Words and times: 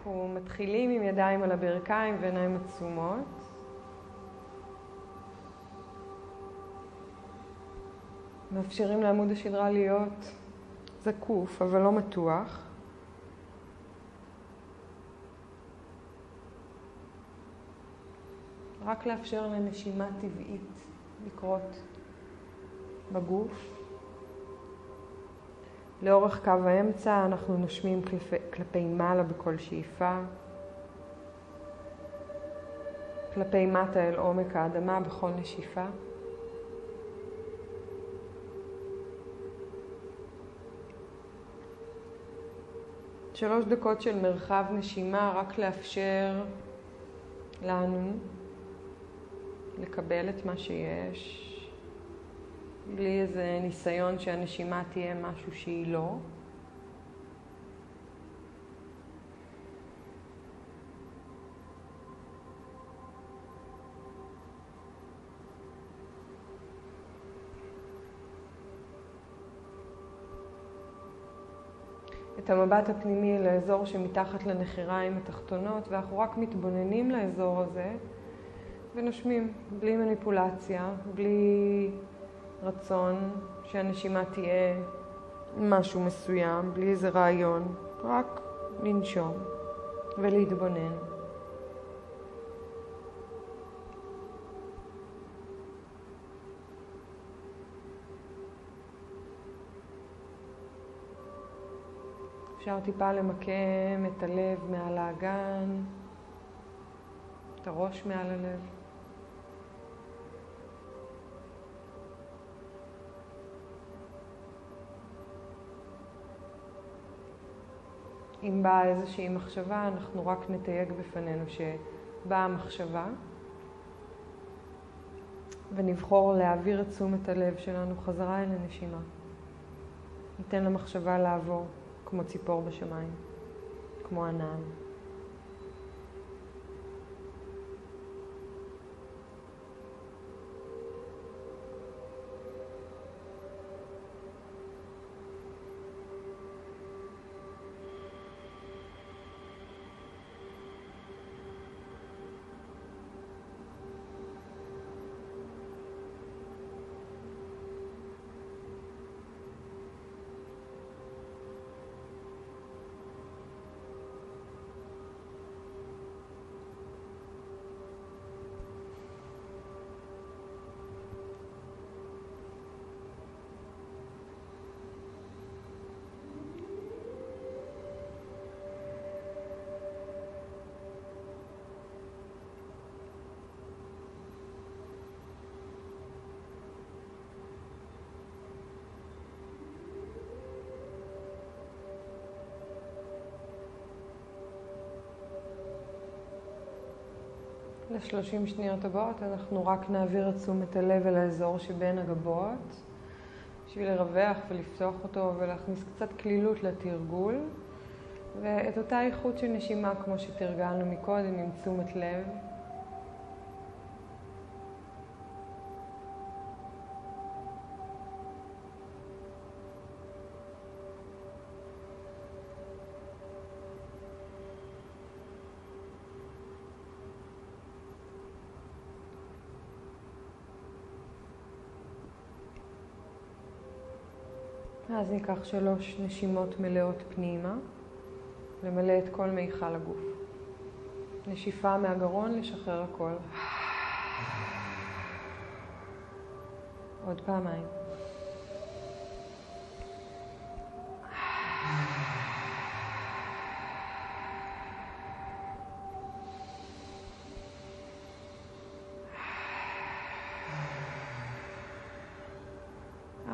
אנחנו 0.00 0.28
מתחילים 0.34 0.90
עם 0.90 1.02
ידיים 1.02 1.42
על 1.42 1.52
הברכיים 1.52 2.16
ועיניים 2.20 2.56
עצומות. 2.56 3.42
מאפשרים 8.52 9.02
לעמוד 9.02 9.30
השדרה 9.30 9.70
להיות 9.70 10.32
זקוף, 11.00 11.62
אבל 11.62 11.80
לא 11.80 11.92
מתוח. 11.92 12.66
רק 18.84 19.06
לאפשר 19.06 19.46
לנשימה 19.46 20.08
טבעית 20.20 20.86
לקרות 21.26 21.82
בגוף. 23.12 23.79
לאורך 26.02 26.44
קו 26.44 26.50
האמצע 26.50 27.26
אנחנו 27.26 27.56
נושמים 27.56 28.02
כלפי, 28.02 28.36
כלפי 28.52 28.84
מעלה 28.84 29.22
בכל 29.22 29.58
שאיפה, 29.58 30.20
כלפי 33.34 33.66
מטה 33.66 34.08
אל 34.08 34.14
עומק 34.14 34.56
האדמה 34.56 35.00
בכל 35.00 35.30
נשיפה. 35.30 35.84
שלוש 43.34 43.64
דקות 43.64 44.00
של 44.00 44.20
מרחב 44.22 44.64
נשימה 44.72 45.32
רק 45.36 45.58
לאפשר 45.58 46.42
לנו 47.62 48.12
לקבל 49.78 50.28
את 50.28 50.46
מה 50.46 50.56
שיש. 50.56 51.49
בלי 52.86 53.20
איזה 53.20 53.58
ניסיון 53.62 54.18
שהנשימה 54.18 54.82
תהיה 54.92 55.14
משהו 55.14 55.52
שהיא 55.52 55.92
לא. 55.92 56.16
את 72.44 72.50
המבט 72.50 72.88
הפנימי 72.88 73.38
לאזור 73.38 73.84
שמתחת 73.84 74.46
לנחיריים 74.46 75.16
התחתונות 75.16 75.88
ואנחנו 75.88 76.18
רק 76.18 76.36
מתבוננים 76.38 77.10
לאזור 77.10 77.60
הזה 77.60 77.92
ונושמים 78.94 79.52
בלי 79.78 79.96
מניפולציה, 79.96 80.90
בלי 81.14 81.90
רצון 82.62 83.30
שהנשימה 83.64 84.24
תהיה 84.24 84.76
משהו 85.58 86.00
מסוים, 86.00 86.74
בלי 86.74 86.90
איזה 86.90 87.08
רעיון, 87.08 87.74
רק 88.04 88.40
לנשום 88.82 89.32
ולהתבונן. 90.18 90.92
אפשר 102.58 102.80
טיפה 102.80 103.12
למקם 103.12 104.06
את 104.06 104.22
הלב 104.22 104.70
מעל 104.70 104.98
האגן, 104.98 105.82
את 107.62 107.66
הראש 107.66 108.06
מעל 108.06 108.26
הלב. 108.26 108.79
אם 118.42 118.62
באה 118.62 118.88
איזושהי 118.88 119.28
מחשבה, 119.28 119.88
אנחנו 119.88 120.26
רק 120.26 120.50
נתייג 120.50 120.92
בפנינו 120.92 121.44
שבאה 121.48 122.48
מחשבה, 122.48 123.06
ונבחור 125.74 126.34
להעביר 126.34 126.80
את 126.80 126.88
תשומת 126.88 127.28
הלב 127.28 127.56
שלנו 127.56 127.94
חזרה 127.96 128.42
אל 128.42 128.48
הנשימה. 128.52 129.00
ניתן 130.38 130.64
למחשבה 130.64 131.18
לעבור 131.18 131.66
כמו 132.06 132.24
ציפור 132.24 132.62
בשמיים, 132.62 133.10
כמו 134.08 134.24
ענן. 134.24 134.60
לשלושים 197.90 198.46
שניות 198.46 198.84
הבאות 198.84 199.22
אנחנו 199.22 199.66
רק 199.66 199.90
נעביר 199.90 200.28
את 200.28 200.36
תשומת 200.36 200.76
הלב 200.76 201.06
אל 201.06 201.16
האזור 201.16 201.58
שבין 201.58 201.98
הגבות 201.98 202.82
בשביל 203.66 203.88
לרווח 203.90 204.36
ולפתוח 204.48 204.94
אותו 205.02 205.34
ולהכניס 205.38 205.84
קצת 205.94 206.12
כלילות 206.12 206.62
לתרגול 206.62 207.40
ואת 208.40 208.78
אותה 208.78 209.02
איכות 209.02 209.38
של 209.38 209.46
נשימה 209.46 209.92
כמו 210.04 210.18
שתרגלנו 210.18 210.86
מקודם 210.86 211.34
עם 211.34 211.50
תשומת 211.60 211.96
לב 211.96 212.24
ניקח 235.10 235.44
שלוש 235.44 236.00
נשימות 236.00 236.60
מלאות 236.60 237.02
פנימה, 237.14 237.54
למלא 238.64 238.98
את 238.98 239.04
כל 239.12 239.30
מיכל 239.30 239.74
הגוף. 239.74 240.00
נשיפה 241.26 241.78
מהגרון, 241.78 242.38
לשחרר 242.38 242.82
הכל. 242.82 243.12
עוד 247.06 247.20
פעמיים. 247.20 247.79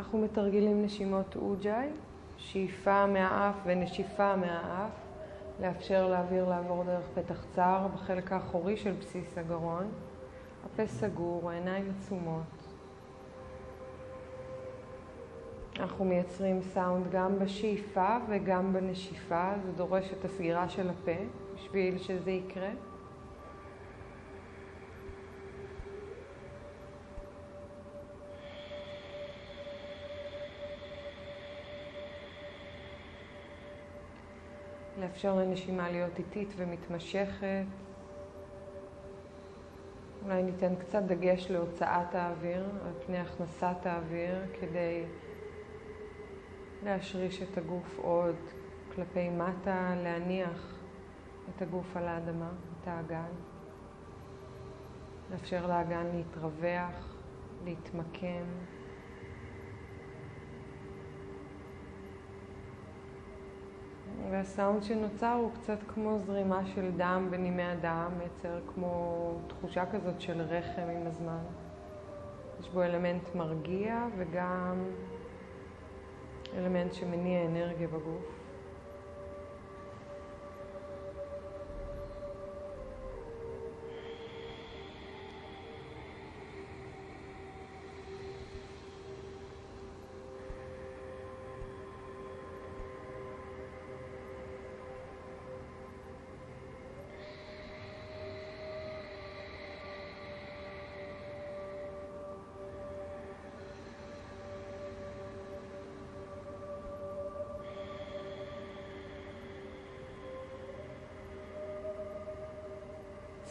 אנחנו 0.07 0.19
מתרגלים 0.19 0.85
נשימות 0.85 1.37
אוג'אי, 1.37 1.89
שאיפה 2.37 3.07
מהאף 3.07 3.55
ונשיפה 3.65 4.37
מהאף, 4.37 4.91
לאפשר 5.61 6.09
לאוויר 6.09 6.49
לעבור 6.49 6.85
דרך 6.85 7.05
פתח 7.15 7.45
צר 7.55 7.87
בחלק 7.95 8.33
האחורי 8.33 8.77
של 8.77 8.93
בסיס 8.93 9.39
הגרון, 9.39 9.85
הפה 10.65 10.87
סגור, 10.87 11.51
העיניים 11.51 11.93
עצומות. 11.99 12.73
אנחנו 15.79 16.05
מייצרים 16.05 16.63
סאונד 16.63 17.11
גם 17.11 17.39
בשאיפה 17.39 18.17
וגם 18.29 18.73
בנשיפה, 18.73 19.53
זה 19.65 19.73
דורש 19.73 20.13
את 20.13 20.25
הסגירה 20.25 20.69
של 20.69 20.91
הפה 20.91 21.23
בשביל 21.55 21.99
שזה 21.99 22.31
יקרה. 22.31 22.71
לאפשר 35.01 35.35
לנשימה 35.35 35.91
להיות 35.91 36.19
איטית 36.19 36.55
ומתמשכת. 36.57 37.65
אולי 40.25 40.43
ניתן 40.43 40.77
קצת 40.77 41.03
דגש 41.03 41.51
להוצאת 41.51 42.15
האוויר 42.15 42.65
על 42.87 42.93
פני 43.07 43.19
הכנסת 43.19 43.87
האוויר 43.87 44.43
כדי 44.61 45.05
להשריש 46.85 47.43
את 47.43 47.59
הגוף 47.59 47.99
עוד 47.99 48.37
כלפי 48.95 49.31
מטה, 49.31 49.95
להניח 50.03 50.75
את 51.51 51.63
הגוף 51.63 51.97
על 51.97 52.09
האדמה, 52.09 52.51
את 52.83 52.89
האגן. 52.89 53.33
לאפשר 55.31 55.67
לאגן 55.67 56.07
להתרווח, 56.15 57.17
להתמקם. 57.65 58.45
והסאונד 64.31 64.83
שנוצר 64.83 65.33
הוא 65.33 65.51
קצת 65.55 65.79
כמו 65.89 66.19
זרימה 66.27 66.67
של 66.67 66.91
דם 66.97 67.29
בנימי 67.31 67.63
הדם, 67.63 68.11
מייצר 68.19 68.61
כמו 68.75 69.33
תחושה 69.47 69.87
כזאת 69.87 70.21
של 70.21 70.41
רחם 70.41 70.89
עם 71.01 71.07
הזמן. 71.07 71.43
יש 72.61 72.69
בו 72.69 72.83
אלמנט 72.83 73.35
מרגיע 73.35 74.07
וגם 74.17 74.85
אלמנט 76.57 76.93
שמניע 76.93 77.47
אנרגיה 77.47 77.89
בגוף. 77.89 78.36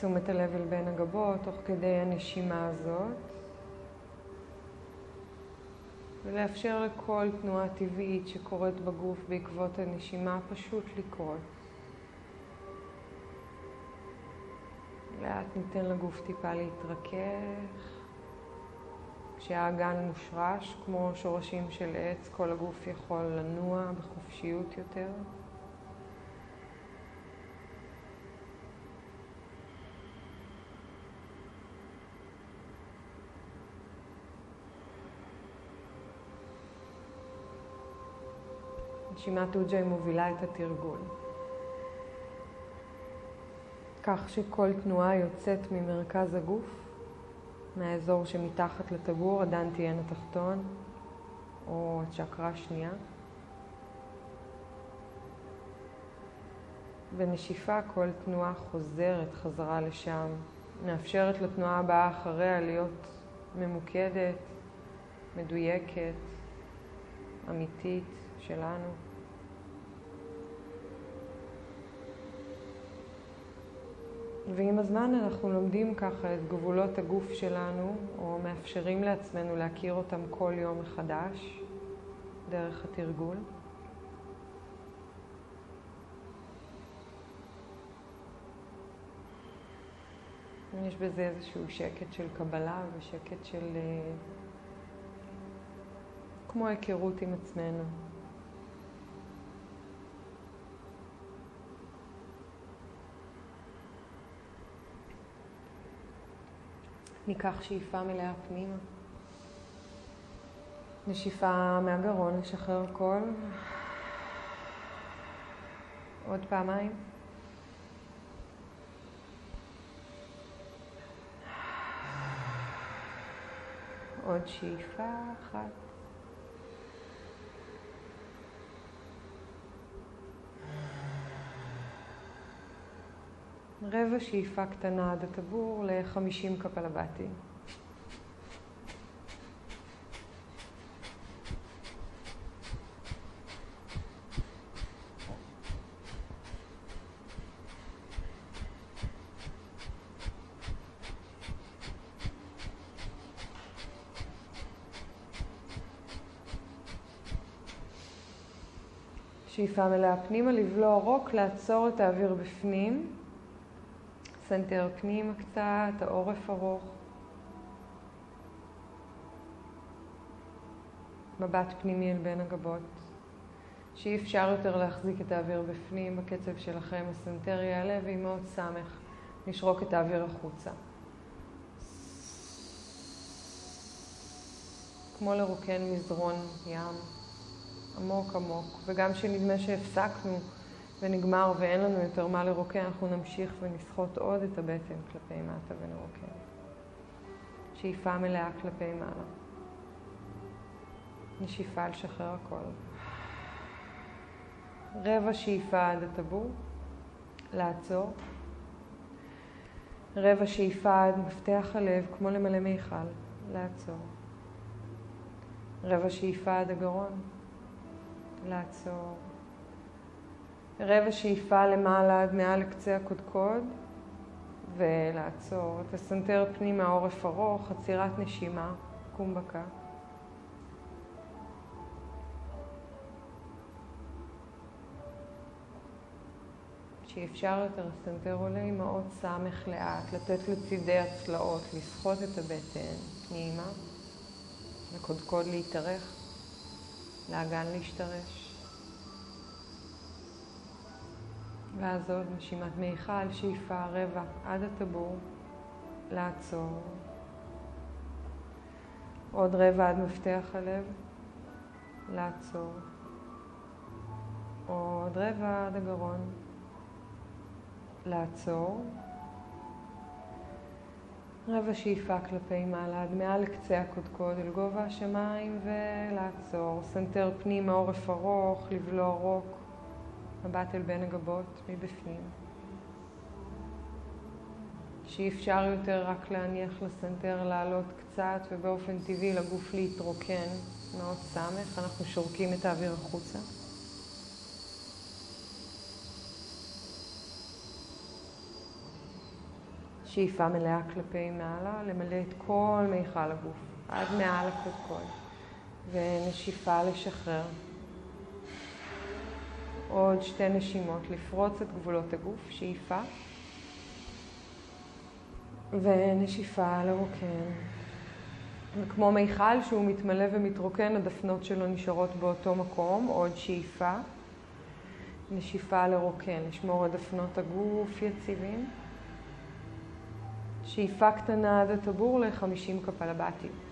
תשומת 0.05 0.29
הלב 0.29 0.55
אל 0.55 0.65
בין 0.69 0.87
הגבות 0.87 1.39
תוך 1.43 1.55
כדי 1.65 1.95
הנשימה 1.95 2.67
הזאת 2.67 3.17
ולאפשר 6.23 6.85
לכל 6.85 7.27
תנועה 7.41 7.69
טבעית 7.69 8.27
שקורית 8.27 8.79
בגוף 8.79 9.17
בעקבות 9.29 9.79
הנשימה 9.79 10.39
פשוט 10.49 10.83
לקרות. 10.97 11.39
לאט 15.21 15.45
ניתן 15.55 15.85
לגוף 15.85 16.21
טיפה 16.25 16.53
להתרכך. 16.53 18.01
כשהאגן 19.37 19.95
מושרש, 20.07 20.77
כמו 20.85 21.11
שורשים 21.15 21.71
של 21.71 21.95
עץ, 21.95 22.29
כל 22.31 22.51
הגוף 22.51 22.87
יכול 22.87 23.23
לנוע 23.23 23.91
בחופשיות 23.91 24.77
יותר. 24.77 25.09
נשימת 39.25 39.55
אוג'י 39.55 39.81
מובילה 39.81 40.31
את 40.31 40.43
התרגול. 40.43 40.97
כך 44.03 44.29
שכל 44.29 44.69
תנועה 44.83 45.15
יוצאת 45.15 45.59
ממרכז 45.71 46.33
הגוף, 46.33 46.65
מהאזור 47.75 48.25
שמתחת 48.25 48.91
לטבור, 48.91 49.41
הדנטיין 49.41 49.99
התחתון, 49.99 50.63
או 51.67 52.01
הצ'קרה 52.07 52.47
השנייה. 52.47 52.89
ונשיפה, 57.17 57.81
כל 57.81 58.07
תנועה 58.25 58.53
חוזרת 58.53 59.33
חזרה 59.33 59.81
לשם, 59.81 60.27
מאפשרת 60.85 61.41
לתנועה 61.41 61.79
הבאה 61.79 62.09
אחריה 62.09 62.61
להיות 62.61 63.07
ממוקדת, 63.59 64.39
מדויקת, 65.37 66.13
אמיתית 67.49 68.03
שלנו. 68.39 69.14
ועם 74.53 74.79
הזמן 74.79 75.13
אנחנו 75.23 75.49
לומדים 75.49 75.95
ככה 75.95 76.35
את 76.35 76.47
גבולות 76.47 76.97
הגוף 76.97 77.33
שלנו, 77.33 77.95
או 78.17 78.39
מאפשרים 78.43 79.03
לעצמנו 79.03 79.55
להכיר 79.55 79.93
אותם 79.93 80.21
כל 80.29 80.53
יום 80.57 80.79
מחדש, 80.79 81.61
דרך 82.49 82.85
התרגול. 82.85 83.37
יש 90.87 90.95
בזה 90.95 91.29
איזשהו 91.29 91.61
שקט 91.69 92.13
של 92.13 92.27
קבלה 92.37 92.81
ושקט 92.97 93.45
של... 93.45 93.65
אה, 93.75 94.11
כמו 96.47 96.67
היכרות 96.67 97.21
עם 97.21 97.33
עצמנו. 97.33 97.83
ניקח 107.27 107.61
שאיפה 107.61 108.03
מלאה 108.03 108.33
פנימה. 108.47 108.75
נשיפה 111.07 111.79
מהגרון, 111.79 112.39
נשחרר 112.39 112.85
קול. 112.93 113.23
עוד 116.27 116.39
פעמיים. 116.49 116.91
עוד 124.25 124.47
שאיפה 124.47 125.09
אחת. 125.33 125.84
רבע 133.91 134.19
שאיפה 134.19 134.65
קטנה 134.65 135.11
עד 135.11 135.23
הטבור 135.23 135.85
ל-50 135.85 136.63
קפלבטים. 136.63 137.29
שאיפה 159.47 159.89
מלאה 159.89 160.17
פנימה, 160.17 160.51
לבלוע 160.51 160.95
רוק, 160.95 161.33
לעצור 161.33 161.87
את 161.87 161.99
האוויר 161.99 162.33
בפנים. 162.33 163.14
סנטר 164.49 164.89
פנימה 165.01 165.33
קצת, 165.33 166.01
העורף 166.01 166.49
ארוך. 166.49 166.83
מבט 171.39 171.73
פנימי 171.81 172.11
אל 172.11 172.17
בין 172.17 172.41
הגבות. 172.41 172.81
שאי 173.95 174.15
אפשר 174.15 174.55
יותר 174.57 174.77
להחזיק 174.77 175.21
את 175.21 175.31
האוויר 175.31 175.61
בפנים 175.61 176.17
בקצב 176.17 176.57
שלכם, 176.57 177.05
הסנטר 177.09 177.61
יעלה 177.61 177.99
ועם 178.03 178.23
מאוד 178.23 178.45
סמך 178.45 178.97
נשרוק 179.47 179.83
את 179.83 179.93
האוויר 179.93 180.23
החוצה. 180.23 180.71
כמו 185.17 185.33
לרוקן 185.33 185.81
מזרון 185.93 186.35
ים, 186.67 186.95
עמוק 187.97 188.35
עמוק, 188.35 188.79
וגם 188.85 189.13
כשנדמה 189.13 189.57
שהפסקנו 189.57 190.39
ונגמר 191.05 191.53
ואין 191.59 191.81
לנו 191.81 192.01
יותר 192.03 192.27
מה 192.27 192.43
לרוקן, 192.43 192.79
אנחנו 192.79 193.07
נמשיך 193.07 193.53
ונסחוט 193.59 194.17
עוד 194.17 194.41
את 194.41 194.57
הבטן 194.57 194.95
כלפי 195.11 195.41
מטה 195.41 195.75
ונרוקן. 195.81 196.33
שאיפה 197.73 198.17
מלאה 198.17 198.49
כלפי 198.61 198.93
מעלה. 198.93 199.25
נשיפה 201.41 201.87
לשחרר 201.87 202.35
הכל. 202.45 202.65
רבע 204.95 205.33
שאיפה 205.33 205.91
עד 205.91 206.03
הטבור, 206.03 206.51
לעצור. 207.53 208.13
רבע 210.15 210.45
שאיפה 210.47 211.05
עד 211.05 211.17
מפתח 211.17 211.69
הלב, 211.73 212.05
כמו 212.17 212.29
למלא 212.29 212.59
מיכל, 212.59 212.95
לעצור. 213.51 213.99
רבע 215.83 216.09
שאיפה 216.09 216.59
עד 216.59 216.71
הגרון, 216.71 217.21
לעצור. 218.47 219.17
רבע 220.79 221.11
שאיפה 221.11 221.67
למעלה 221.67 222.23
עד 222.23 222.33
מעל 222.33 222.59
לקצה 222.59 222.95
הקודקוד, 222.95 223.63
ולעצור. 224.77 225.79
תסנתר 225.91 226.45
פנימה 226.57 226.85
עורף 226.85 227.25
ארוך, 227.25 227.71
עצירת 227.71 228.19
נשימה, 228.19 228.73
קומבקה. 229.17 229.63
שאפשר 237.07 237.67
יותר 237.69 237.87
לסנטר 237.87 238.33
עולה 238.33 238.61
אימהות 238.61 239.03
סמך 239.21 239.67
לאט, 239.67 240.13
לתת 240.13 240.47
לצידי 240.47 240.97
הצלעות, 240.97 241.61
לסחוט 241.73 242.17
את 242.23 242.37
הבטן 242.37 242.95
פנימה, 243.27 243.67
לקודקוד 244.95 245.45
להתארך, 245.47 246.15
לאגן 247.29 247.65
להשתרש. 247.65 248.44
ואז 251.79 252.11
עוד 252.11 252.25
נשימת 252.37 252.77
מיכל, 252.77 253.31
שאיפה 253.31 253.85
רבע 253.85 254.23
עד 254.45 254.61
הטבור, 254.63 255.15
לעצור. 256.11 256.81
עוד 259.31 259.55
רבע 259.55 259.89
עד 259.89 259.99
מפתח 259.99 260.41
הלב, 260.53 260.83
לעצור. 262.09 262.73
עוד 264.67 265.17
רבע 265.17 265.67
עד 265.67 265.75
הגרון. 265.75 266.31
לעצור. 268.05 268.85
רבע 271.47 271.73
שאיפה 271.73 272.19
כלפי 272.19 272.65
מעלה, 272.65 273.03
עד 273.03 273.13
מעל 273.13 273.45
קצה 273.45 273.81
הקודקוד 273.81 274.37
אל 274.37 274.49
גובה 274.49 274.83
השמיים 274.83 275.59
ולעצור. 275.63 276.79
סנטר 276.83 277.31
פנימה, 277.43 277.71
עורף 277.71 278.09
ארוך, 278.09 278.67
לבלוע 278.71 279.13
רוק, 279.13 279.64
מבט 280.45 280.75
אל 280.75 280.81
בין 280.81 281.03
הגבות 281.03 281.61
מבפנים. 281.69 282.21
שאי 285.07 285.29
אפשר 285.29 285.63
יותר 285.63 286.07
רק 286.07 286.31
להניח 286.31 286.71
לסנטר 286.81 287.43
לעלות 287.43 287.85
קצת 287.97 288.41
ובאופן 288.51 288.99
טבעי 288.99 289.33
לגוף 289.33 289.73
להתרוקן 289.73 290.47
מאוד 290.97 291.17
סמך, 291.21 291.79
אנחנו 291.79 292.05
שורקים 292.05 292.53
את 292.53 292.65
האוויר 292.65 292.93
החוצה. 292.93 293.39
שאיפה 300.05 300.49
מלאה 300.49 300.81
כלפי 300.93 301.31
מעלה, 301.31 301.83
למלא 301.83 302.21
את 302.29 302.33
כל 302.37 302.85
מיכל 302.89 303.31
הגוף, 303.31 303.57
עד 303.89 304.07
מעל 304.17 304.47
הקודקוד, 304.47 305.07
ונשיפה 305.91 306.83
לשחרר. 306.83 307.43
עוד 309.89 310.21
שתי 310.21 310.49
נשימות, 310.49 311.01
לפרוץ 311.09 311.61
את 311.61 311.67
גבולות 311.73 312.13
הגוף, 312.13 312.49
שאיפה, 312.49 312.99
ונשיפה 315.71 316.83
לרוקן. 316.83 317.51
וכמו 318.81 319.11
מיכל 319.11 319.63
שהוא 319.69 319.85
מתמלא 319.85 320.25
ומתרוקן, 320.31 320.95
הדפנות 320.95 321.43
שלו 321.43 321.67
נשארות 321.67 322.09
באותו 322.19 322.55
מקום, 322.55 323.07
עוד 323.07 323.31
שאיפה, 323.35 323.93
נשיפה 325.31 325.87
לרוקן, 325.87 326.39
לשמור 326.49 326.85
את 326.85 326.91
דפנות 326.91 327.37
הגוף 327.37 328.01
יציבים. 328.01 328.69
שאיפה 330.65 331.11
קטנה 331.11 331.61
עד 331.61 331.69
הטבור 331.69 332.19
ל-50 332.19 332.85
קפלבטים. 332.85 333.64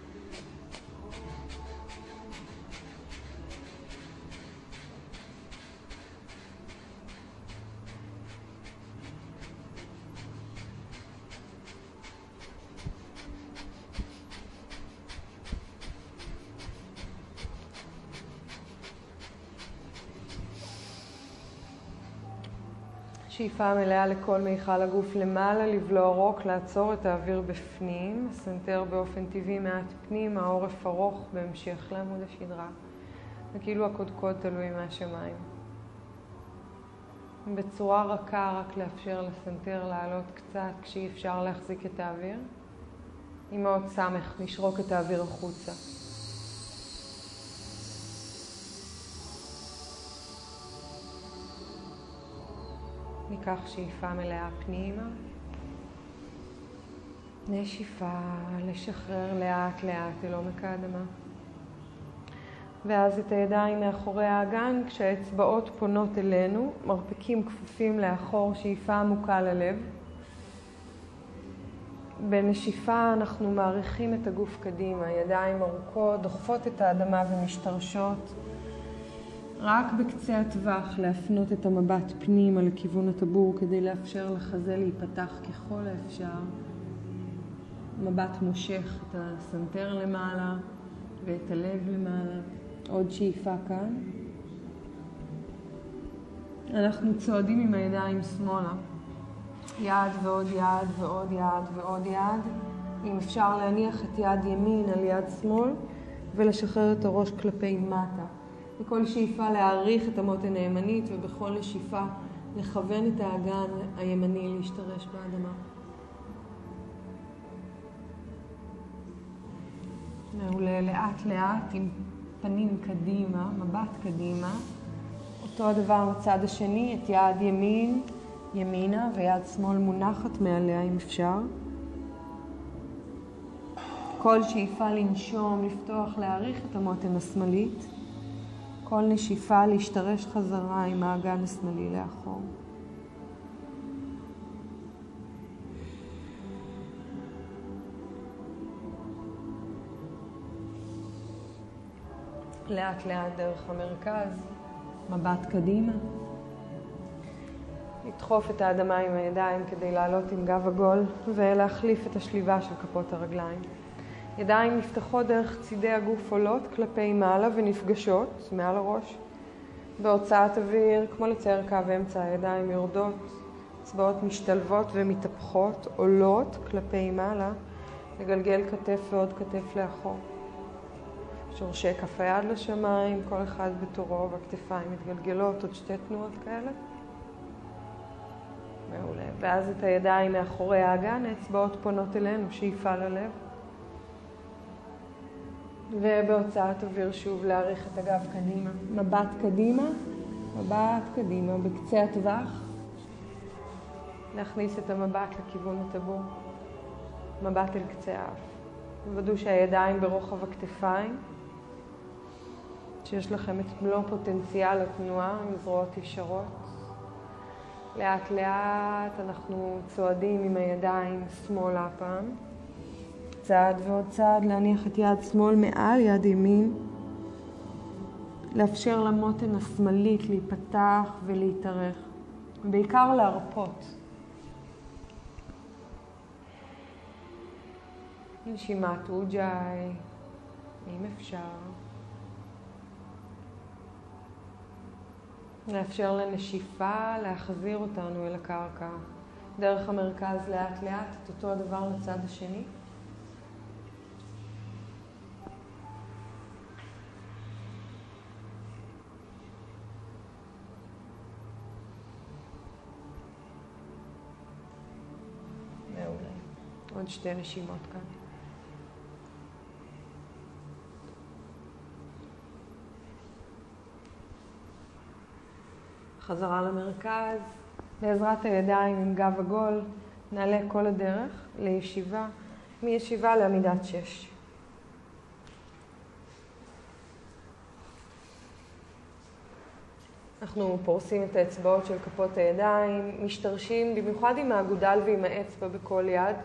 שאיפה 23.38 23.74
מלאה 23.74 24.08
לכל 24.08 24.42
מיכל 24.42 24.82
הגוף 24.82 25.16
למעלה, 25.16 25.68
לבלוע 25.68 26.08
רוק, 26.08 26.46
לעצור 26.46 26.94
את 26.94 27.06
האוויר 27.06 27.42
בפנים, 27.42 28.28
סנטר 28.32 28.84
באופן 28.90 29.26
טבעי 29.26 29.60
מעט 29.60 29.94
פנים, 30.08 30.38
העורף 30.38 30.88
ארוך 30.88 31.26
בהמשך 31.34 31.92
לעמוד 31.92 32.20
השדרה, 32.22 32.68
וכאילו 33.54 33.86
הקודקוד 33.86 34.36
תלוי 34.42 34.70
מהשמיים. 34.70 35.36
בצורה 37.56 38.04
רכה 38.04 38.62
רק 38.62 38.78
לאפשר 38.78 39.22
לסנטר 39.22 39.88
לעלות 39.88 40.26
קצת 40.34 40.74
כשאי 40.82 41.08
אפשר 41.14 41.44
להחזיק 41.44 41.86
את 41.86 42.00
האוויר. 42.00 42.38
עם 43.52 43.64
מאוד 43.64 43.88
סמך, 43.88 44.34
נשרוק 44.40 44.80
את 44.80 44.92
האוויר 44.92 45.22
החוצה. 45.22 45.72
ניקח 53.38 53.68
שאיפה 53.68 54.14
מלאה 54.14 54.50
פנימה. 54.66 55.04
נשיפה, 57.50 58.20
לשחרר 58.66 59.40
לאט 59.40 59.84
לאט 59.84 60.24
אל 60.24 60.34
עומק 60.34 60.64
האדמה. 60.64 61.04
ואז 62.86 63.20
את 63.20 63.32
הידיים 63.32 63.80
מאחורי 63.80 64.26
האגן, 64.26 64.82
כשהאצבעות 64.88 65.70
פונות 65.80 66.18
אלינו, 66.18 66.74
מרפקים 66.86 67.44
כפופים 67.44 68.00
לאחור, 68.00 68.54
שאיפה 68.54 68.96
עמוקה 68.96 69.42
ללב. 69.42 69.76
בנשיפה 72.30 73.14
אנחנו 73.14 73.52
מעריכים 73.52 74.14
את 74.14 74.28
הגוף 74.28 74.58
קדימה, 74.62 75.12
ידיים 75.12 75.62
ארוכות, 75.62 76.22
דוחפות 76.22 76.68
את 76.68 76.82
האדמה 76.82 77.24
ומשתרשות. 77.30 78.34
רק 79.66 79.86
בקצה 80.00 80.40
הטווח 80.40 81.00
להפנות 81.00 81.52
את 81.52 81.66
המבט 81.66 82.14
פנימה 82.20 82.62
לכיוון 82.62 83.10
הטבור 83.10 83.56
כדי 83.60 83.82
לאפשר 83.82 84.34
לחזה 84.34 84.78
להיפתח 84.78 85.40
ככל 85.50 85.82
האפשר. 85.88 86.40
מבט 88.04 88.42
מושך 88.42 89.00
את 89.02 89.16
הסנטר 89.16 89.94
למעלה 89.94 90.56
ואת 91.26 91.52
הלב 91.52 91.90
למעלה. 91.90 92.42
עוד 92.90 93.12
שאיפה 93.12 93.56
כאן. 93.68 93.96
אנחנו 96.74 97.18
צועדים 97.18 97.60
עם 97.60 97.74
הידיים 97.74 98.20
שמאלה. 98.24 98.74
יד 99.82 100.12
ועוד 100.24 100.48
יד 100.48 100.88
ועוד 101.00 101.32
יד 101.32 101.76
ועוד 101.76 102.06
יד. 102.06 102.42
אם 103.06 103.18
אפשר 103.18 103.58
להניח 103.58 104.04
את 104.04 104.20
יד 104.20 104.46
ימין 104.46 104.86
על 104.96 105.04
יד 105.04 105.26
שמאל 105.42 105.70
ולשחרר 106.36 106.92
את 106.92 107.06
הראש 107.06 107.32
כלפי 107.32 107.78
מטה. 107.78 108.43
בכל 108.80 109.06
שאיפה 109.06 109.50
להעריך 109.50 110.04
את 110.14 110.18
המותן 110.18 110.56
הימנית 110.56 111.04
ובכל 111.12 111.52
נשיפה 111.60 112.02
לכוון 112.58 113.08
את 113.08 113.20
האגן 113.20 113.72
הימני 113.98 114.58
להשתרש 114.58 115.08
באדמה. 115.08 115.50
מעולה, 120.38 120.82
לאט 120.82 121.26
לאט 121.26 121.74
עם 121.74 121.90
פנים 122.42 122.78
קדימה, 122.82 123.50
מבט 123.60 123.90
קדימה. 124.04 124.52
אותו 125.44 125.70
הדבר 125.70 126.10
בצד 126.10 126.40
השני, 126.44 127.00
את 127.04 127.10
יד 127.10 127.42
ימין 127.42 128.02
ימינה 128.54 129.10
ויד 129.16 129.46
שמאל 129.56 129.78
מונחת 129.78 130.42
מעליה 130.42 130.82
אם 130.82 130.96
אפשר. 130.96 131.40
כל 134.18 134.44
שאיפה 134.44 134.90
לנשום, 134.90 135.66
לפתוח, 135.66 136.18
להעריך 136.18 136.62
את 136.70 136.76
המותן 136.76 137.16
השמאלית. 137.16 137.93
כל 138.94 139.06
נשיפה 139.08 139.66
להשתרש 139.66 140.26
חזרה 140.26 140.84
עם 140.84 141.04
האגן 141.04 141.44
השמאלי 141.44 141.90
לאחור. 141.90 142.42
לאט 152.68 153.06
לאט 153.06 153.32
דרך 153.38 153.70
המרכז, 153.70 154.48
מבט 155.10 155.46
קדימה. 155.50 155.94
לדחוף 158.06 158.50
את 158.50 158.62
האדמה 158.62 158.98
עם 158.98 159.12
הידיים 159.12 159.66
כדי 159.70 159.92
לעלות 159.92 160.32
עם 160.32 160.46
גב 160.46 160.68
עגול 160.68 161.06
ולהחליף 161.36 162.08
את 162.08 162.16
השליבה 162.16 162.62
של 162.62 162.76
כפות 162.76 163.14
הרגליים. 163.14 163.62
ידיים 164.38 164.78
נפתחות 164.78 165.28
דרך 165.28 165.62
צידי 165.62 165.92
הגוף 165.92 166.32
עולות 166.32 166.62
כלפי 166.76 167.14
מעלה 167.14 167.48
ונפגשות 167.56 168.50
מעל 168.52 168.76
הראש. 168.76 169.18
בהוצאת 170.02 170.58
אוויר, 170.58 171.08
כמו 171.18 171.28
לצייר 171.28 171.70
קו 171.70 171.78
אמצע, 171.96 172.24
הידיים 172.24 172.72
יורדות, 172.72 173.16
אצבעות 173.84 174.24
משתלבות 174.24 174.88
ומתהפכות, 174.94 175.88
עולות 175.96 176.58
כלפי 176.72 177.12
מעלה, 177.12 177.52
לגלגל 178.20 178.62
כתף 178.72 179.00
ועוד 179.10 179.34
כתף 179.34 179.76
לאחור. 179.76 180.18
שורשי 181.56 181.94
כף 181.94 182.22
היד 182.22 182.46
לשמיים, 182.46 183.22
כל 183.30 183.44
אחד 183.44 183.70
בתורו, 183.82 184.30
והכתפיים 184.32 184.92
מתגלגלות, 184.92 185.64
עוד 185.64 185.76
שתי 185.76 185.94
תנועות 186.08 186.32
כאלה. 186.46 186.72
ואז 189.40 189.70
את 189.70 189.84
הידיים 189.84 190.32
מאחורי 190.32 190.82
האגן, 190.82 191.26
האצבעות 191.26 191.78
פונות 191.82 192.16
אלינו, 192.16 192.48
שאיפה 192.52 192.96
ללב. 192.96 193.32
ובהוצאת 195.92 196.84
אוויר 196.84 197.12
שוב 197.12 197.46
להאריך 197.46 197.88
את 197.94 197.98
הגב 197.98 198.28
קדימה. 198.34 198.70
מבט 198.96 199.28
קדימה, 199.42 199.84
מבט 200.58 201.04
קדימה, 201.16 201.54
בקצה 201.58 202.04
הטווח. 202.04 202.64
להכניס 204.36 204.80
את 204.80 204.90
המבט 204.90 205.30
לכיוון 205.40 205.78
הטבור. 205.90 206.22
מבט 207.44 207.76
אל 207.76 207.82
קצה 207.90 208.12
האף. 208.12 208.40
תוודאו 209.06 209.38
שהידיים 209.38 210.00
ברוחב 210.00 210.44
הכתפיים, 210.44 211.18
שיש 213.06 213.32
לכם 213.32 213.60
את 213.60 213.82
מלוא 213.82 214.02
פוטנציאל 214.10 214.82
התנועה 214.82 215.38
עם 215.48 215.58
זרועות 215.64 215.98
ישרות. 215.98 216.46
לאט 217.98 218.32
לאט 218.32 219.20
אנחנו 219.20 219.80
צועדים 219.88 220.44
עם 220.44 220.58
הידיים 220.58 221.24
שמאלה 221.48 221.86
הפעם. 221.86 222.26
צעד 223.44 223.82
ועוד 223.88 224.06
צעד, 224.10 224.46
להניח 224.46 224.88
את 224.88 224.98
יד 224.98 225.22
שמאל 225.32 225.56
מעל 225.56 226.00
יד 226.00 226.26
ימין. 226.26 226.74
לאפשר 228.56 229.04
למותן 229.04 229.56
השמאלית 229.56 230.30
להיפתח 230.30 231.14
ולהתארך. 231.26 231.96
בעיקר 232.64 233.16
להרפות. 233.16 233.96
נשימת 238.46 239.10
אוג'אי, 239.10 239.92
אם 240.88 241.06
אפשר. 241.16 241.38
לאפשר 245.68 246.18
לנשיפה 246.18 247.18
להחזיר 247.24 247.78
אותנו 247.78 248.28
אל 248.28 248.36
הקרקע. 248.36 248.90
דרך 249.60 249.90
המרכז 249.90 250.50
לאט 250.50 250.84
לאט, 250.84 251.16
את 251.24 251.30
אותו 251.30 251.52
הדבר 251.52 251.90
לצד 251.90 252.18
השני. 252.26 252.64
מעולה. 265.96 266.30
עוד 266.96 267.10
שתי 267.10 267.34
נשימות 267.34 267.80
כאן. 267.92 268.02
חזרה 276.22 276.62
למרכז, 276.62 277.40
בעזרת 278.02 278.46
הידיים 278.46 278.96
עם 278.96 279.16
גב 279.16 279.34
עגול, 279.40 279.82
נעלה 280.32 280.60
כל 280.68 280.88
הדרך 280.88 281.32
לישיבה, 281.60 282.28
מישיבה 282.84 283.36
לעמידת 283.36 283.86
שש. 283.86 284.33
אנחנו 290.44 290.78
פורסים 290.86 291.24
את 291.24 291.36
האצבעות 291.36 291.86
של 291.86 291.98
כפות 292.00 292.38
הידיים, 292.38 293.26
משתרשים 293.26 293.96
במיוחד 293.96 294.38
עם 294.38 294.52
האגודל 294.52 295.00
ועם 295.06 295.26
האצבע 295.26 295.68
בכל 295.68 296.06
יד. 296.08 296.36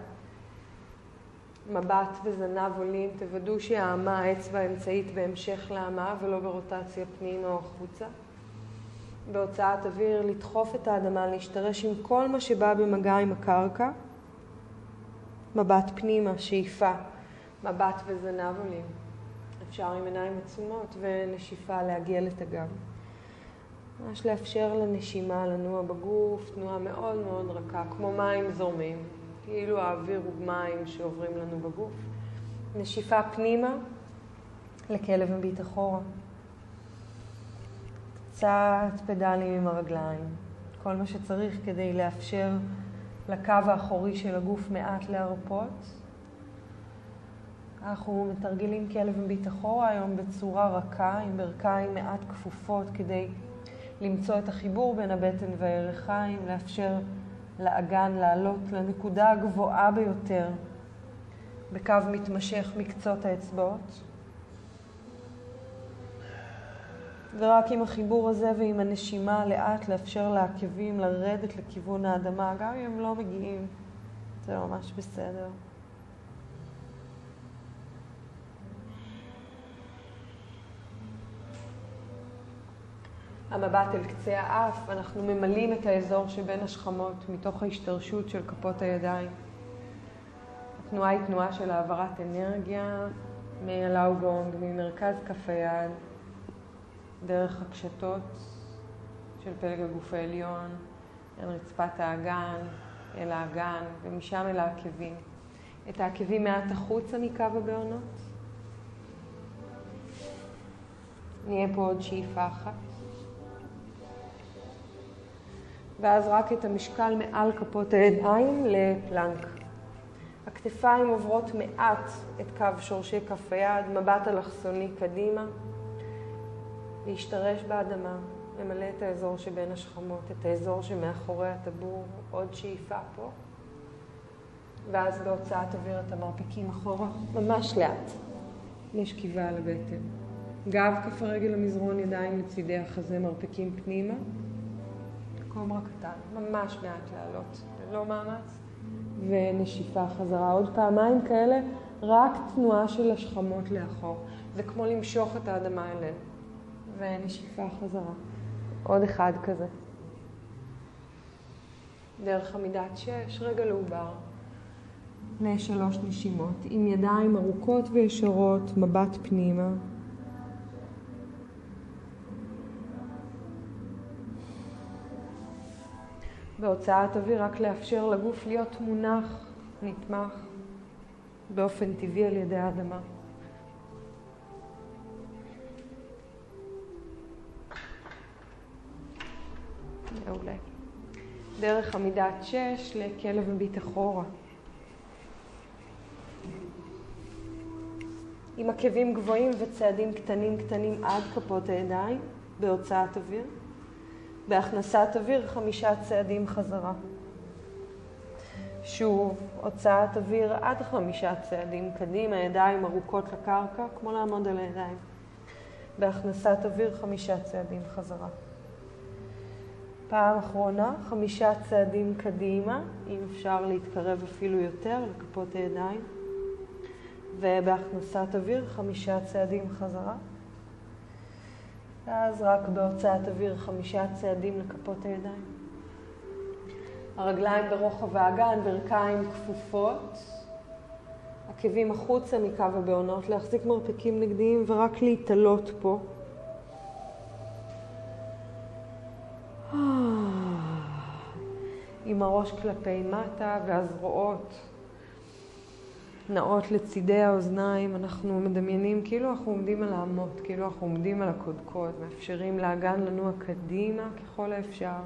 מבט 1.70 2.18
וזנב 2.24 2.72
עולים, 2.76 3.10
תוודאו 3.18 3.60
שהאמה, 3.60 4.18
האצבע 4.18 4.58
האמצעית 4.58 5.14
בהמשך 5.14 5.70
לאמה 5.70 6.14
ולא 6.22 6.40
ברוטציה 6.40 7.04
פנימה 7.18 7.48
או 7.48 7.58
החוצה. 7.58 8.04
בהוצאת 9.32 9.86
אוויר, 9.86 10.22
לדחוף 10.26 10.74
את 10.74 10.88
האדמה, 10.88 11.26
להשתרש 11.26 11.84
עם 11.84 11.92
כל 12.02 12.28
מה 12.28 12.40
שבא 12.40 12.74
במגע 12.74 13.16
עם 13.16 13.32
הקרקע. 13.32 13.90
מבט 15.56 15.90
פנימה, 15.94 16.38
שאיפה, 16.38 16.92
מבט 17.64 18.02
וזנב 18.06 18.54
עולים. 18.64 18.86
אפשר 19.68 19.92
עם 19.92 20.04
עיניים 20.04 20.32
עצומות 20.44 20.96
ונשיפה 21.00 21.82
להגיע 21.82 22.20
לתגב. 22.20 22.68
ממש 24.00 24.26
לאפשר 24.26 24.74
לנשימה 24.74 25.46
לנוע 25.46 25.82
בגוף, 25.82 26.50
תנועה 26.54 26.78
מאוד 26.78 27.16
מאוד 27.16 27.50
רכה, 27.50 27.84
כמו 27.90 28.12
מים 28.12 28.52
זורמים, 28.52 28.98
כאילו 29.44 29.80
האוויר 29.80 30.20
הוא 30.24 30.46
מים 30.46 30.86
שעוברים 30.86 31.36
לנו 31.36 31.58
בגוף. 31.58 31.92
נשיפה 32.76 33.22
פנימה, 33.22 33.74
לכלב 34.90 35.30
מביט 35.30 35.60
אחורה. 35.60 36.00
קצת 38.32 39.00
פדלים 39.06 39.54
עם 39.54 39.66
הרגליים, 39.66 40.24
כל 40.82 40.96
מה 40.96 41.06
שצריך 41.06 41.58
כדי 41.64 41.92
לאפשר 41.92 42.50
לקו 43.28 43.52
האחורי 43.52 44.16
של 44.16 44.34
הגוף 44.34 44.70
מעט 44.70 45.08
להרפות. 45.08 45.86
אנחנו 47.82 48.32
מתרגלים 48.32 48.88
כלב 48.88 49.18
מביט 49.18 49.46
אחורה 49.46 49.88
היום 49.88 50.16
בצורה 50.16 50.68
רכה, 50.78 51.18
עם 51.18 51.36
ברכיים 51.36 51.94
מעט 51.94 52.20
כפופות, 52.28 52.86
כדי 52.94 53.28
למצוא 54.00 54.38
את 54.38 54.48
החיבור 54.48 54.94
בין 54.96 55.10
הבטן 55.10 55.50
והירכיים, 55.58 56.38
לאפשר 56.48 56.98
לאגן 57.60 58.12
לעלות 58.12 58.72
לנקודה 58.72 59.30
הגבוהה 59.30 59.90
ביותר 59.90 60.48
בקו 61.72 61.94
מתמשך 62.10 62.72
מקצות 62.76 63.24
האצבעות. 63.24 64.02
ורק 67.38 67.72
עם 67.72 67.82
החיבור 67.82 68.28
הזה 68.28 68.52
ועם 68.58 68.80
הנשימה 68.80 69.46
לאט 69.46 69.88
לאפשר 69.88 70.32
לעקבים 70.32 71.00
לרדת 71.00 71.56
לכיוון 71.56 72.04
האדמה, 72.04 72.54
גם 72.58 72.74
אם 72.74 72.84
הם 72.86 73.00
לא 73.00 73.14
מגיעים, 73.14 73.66
זה 74.44 74.58
ממש 74.58 74.92
בסדר. 74.92 75.48
המבט 83.50 83.94
אל 83.94 84.04
קצה 84.04 84.40
האף, 84.40 84.90
אנחנו 84.90 85.22
ממלאים 85.22 85.72
את 85.72 85.86
האזור 85.86 86.28
שבין 86.28 86.60
השכמות 86.60 87.28
מתוך 87.28 87.62
ההשתרשות 87.62 88.28
של 88.28 88.42
כפות 88.46 88.82
הידיים. 88.82 89.30
התנועה 90.86 91.10
היא 91.10 91.20
תנועה 91.26 91.52
של 91.52 91.70
העברת 91.70 92.20
אנרגיה 92.20 93.06
מהלאוגונג, 93.66 94.54
ממרכז 94.60 95.14
כף 95.26 95.48
היד, 95.48 95.90
דרך 97.26 97.62
הקשתות 97.62 98.38
של 99.44 99.52
פלג 99.60 99.80
הגוף 99.80 100.14
העליון, 100.14 100.70
אל 101.42 101.48
רצפת 101.48 102.00
האגן, 102.00 102.60
אל 103.18 103.32
האגן, 103.32 103.84
ומשם 104.02 104.44
אל 104.50 104.58
העקבים. 104.58 105.14
את 105.88 106.00
העקבים 106.00 106.44
מעט 106.44 106.70
החוצה 106.70 107.18
מקו 107.18 107.42
הבעונות. 107.42 108.20
נהיה 111.46 111.68
פה 111.74 111.86
עוד 111.86 112.02
שאיפה 112.02 112.46
אחת. 112.46 112.87
ואז 116.00 116.28
רק 116.28 116.52
את 116.52 116.64
המשקל 116.64 117.14
מעל 117.14 117.52
כפות 117.52 117.94
הידיים 117.94 118.66
לפלנק. 118.66 119.46
הכתפיים 120.46 121.08
עוברות 121.08 121.54
מעט 121.54 122.10
את 122.40 122.46
קו 122.58 122.80
שורשי 122.80 123.20
כף 123.28 123.52
היד, 123.52 123.86
מבט 123.94 124.28
אלכסוני 124.28 124.88
קדימה. 124.98 125.46
להשתרש 127.06 127.62
באדמה, 127.62 128.18
למלא 128.60 128.84
את 128.96 129.02
האזור 129.02 129.36
שבין 129.36 129.72
השכמות, 129.72 130.20
את 130.30 130.44
האזור 130.44 130.82
שמאחורי 130.82 131.48
הטבור, 131.48 132.04
עוד 132.30 132.54
שאיפה 132.54 132.98
פה. 133.16 133.30
ואז 134.90 135.20
בהוצאת 135.20 135.74
אוויר 135.74 136.00
את 136.00 136.12
המרפיקים 136.12 136.68
אחורה, 136.68 137.08
ממש 137.34 137.78
לאט. 137.78 138.10
יש 138.94 139.26
על 139.38 139.56
הבטן. 139.56 140.02
גב 140.68 140.92
כף 141.04 141.22
הרגל 141.22 141.48
למזרון, 141.48 141.98
ידיים 142.00 142.38
לצידי 142.38 142.76
החזה, 142.76 143.18
מרפקים 143.18 143.76
פנימה. 143.84 144.14
קומרה 145.58 145.80
קטן, 145.80 146.40
ממש 146.40 146.78
מעט 146.82 147.10
לעלות, 147.14 147.62
ללא 147.90 148.06
מאמץ. 148.06 148.58
ונשיפה 149.28 150.08
חזרה. 150.08 150.52
עוד 150.52 150.74
פעמיים 150.74 151.22
כאלה, 151.28 151.60
רק 152.02 152.32
תנועה 152.54 152.88
של 152.88 153.10
השכמות 153.10 153.70
לאחור. 153.70 154.16
זה 154.54 154.62
כמו 154.62 154.86
למשוך 154.86 155.36
את 155.36 155.48
האדמה 155.48 155.92
אלינו. 155.92 156.16
ונשיפה 156.98 157.66
חזרה. 157.80 158.12
עוד 158.82 159.02
אחד 159.02 159.32
כזה. 159.42 159.66
דרך 162.24 162.54
עמידת 162.54 162.96
שש, 162.96 163.42
רגע 163.42 163.64
לעובר. 163.64 164.08
לשלוש 165.40 165.98
נשימות, 166.08 166.56
עם 166.64 166.86
ידיים 166.86 167.36
ארוכות 167.36 167.88
וישרות, 167.92 168.76
מבט 168.76 169.16
פנימה. 169.22 169.68
בהוצאת 176.58 177.16
אוויר 177.16 177.42
רק 177.42 177.60
לאפשר 177.60 178.06
לגוף 178.06 178.46
להיות 178.46 178.80
מונח, 178.80 179.46
נתמך, 179.82 180.34
באופן 181.54 181.94
טבעי 181.94 182.24
על 182.24 182.36
ידי 182.36 182.56
האדמה. 182.56 183.00
מעולה. 190.26 190.54
דרך 191.60 191.94
עמידת 191.94 192.34
שש 192.42 192.96
לכלב 192.96 193.50
מביט 193.50 193.78
אחורה. 193.78 194.24
עם 198.56 198.70
עקבים 198.70 199.14
גבוהים 199.14 199.50
וצעדים 199.58 200.12
קטנים 200.12 200.56
קטנים 200.56 201.04
עד 201.04 201.22
כפות 201.34 201.68
הידיים 201.68 202.20
בהוצאת 202.60 203.16
אוויר. 203.16 203.44
בהכנסת 204.48 205.08
אוויר 205.16 205.48
חמישה 205.48 205.90
צעדים 206.02 206.46
חזרה. 206.46 206.92
שוב, 208.82 209.40
הוצאת 209.60 210.16
אוויר 210.16 210.54
עד 210.60 210.82
חמישה 210.82 211.34
צעדים 211.34 211.90
קדימה, 211.98 212.36
ידיים 212.36 212.84
ארוכות 212.84 213.24
לקרקע, 213.32 213.86
כמו 214.00 214.12
לעמוד 214.12 214.48
על 214.48 214.58
הידיים. 214.58 214.96
בהכנסת 215.98 216.58
אוויר 216.64 216.94
חמישה 216.94 217.40
צעדים 217.40 217.82
חזרה. 217.94 218.28
פעם 220.08 220.38
אחרונה, 220.38 220.94
חמישה 221.08 221.52
צעדים 221.68 222.14
קדימה, 222.16 222.82
אם 223.06 223.18
אפשר 223.30 223.60
להתקרב 223.60 224.22
אפילו 224.24 224.60
יותר 224.60 224.98
לכפות 225.10 225.54
הידיים. 225.54 226.00
ובהכנסת 227.40 228.34
אוויר 228.34 228.66
חמישה 228.66 229.18
צעדים 229.24 229.68
חזרה. 229.68 230.14
ואז 232.08 232.42
רק 232.42 232.68
בהוצאת 232.68 233.28
אוויר 233.28 233.56
חמישה 233.56 234.04
צעדים 234.14 234.60
לכפות 234.60 235.04
הידיים. 235.04 235.44
הרגליים 237.16 237.70
ברוחב 237.70 238.16
האגן, 238.16 238.60
ברכיים 238.64 239.30
כפופות, 239.30 240.18
עקבים 241.48 241.90
החוצה 241.90 242.38
מקו 242.38 242.62
הבעונות, 242.62 243.28
להחזיק 243.28 243.64
מרפקים 243.66 244.20
נגדיים 244.20 244.64
ורק 244.66 245.02
להתעלות 245.02 245.70
פה. 245.80 245.98
עם 252.04 252.22
הראש 252.22 252.52
כלפי 252.52 253.02
מטה 253.02 253.60
והזרועות 253.66 254.54
נעות 256.30 256.70
לצידי 256.70 257.22
האוזניים, 257.22 257.96
אנחנו 257.96 258.40
מדמיינים 258.40 259.02
כאילו 259.04 259.30
אנחנו 259.30 259.52
עומדים 259.52 259.82
על 259.82 259.92
האמות, 259.92 260.40
כאילו 260.44 260.64
אנחנו 260.64 260.86
עומדים 260.86 261.22
על 261.22 261.28
הקודקוד, 261.28 261.90
מאפשרים 262.00 262.58
לאגן 262.58 263.00
לנוע 263.00 263.32
קדימה 263.38 264.02
ככל 264.16 264.52
האפשר. 264.52 264.98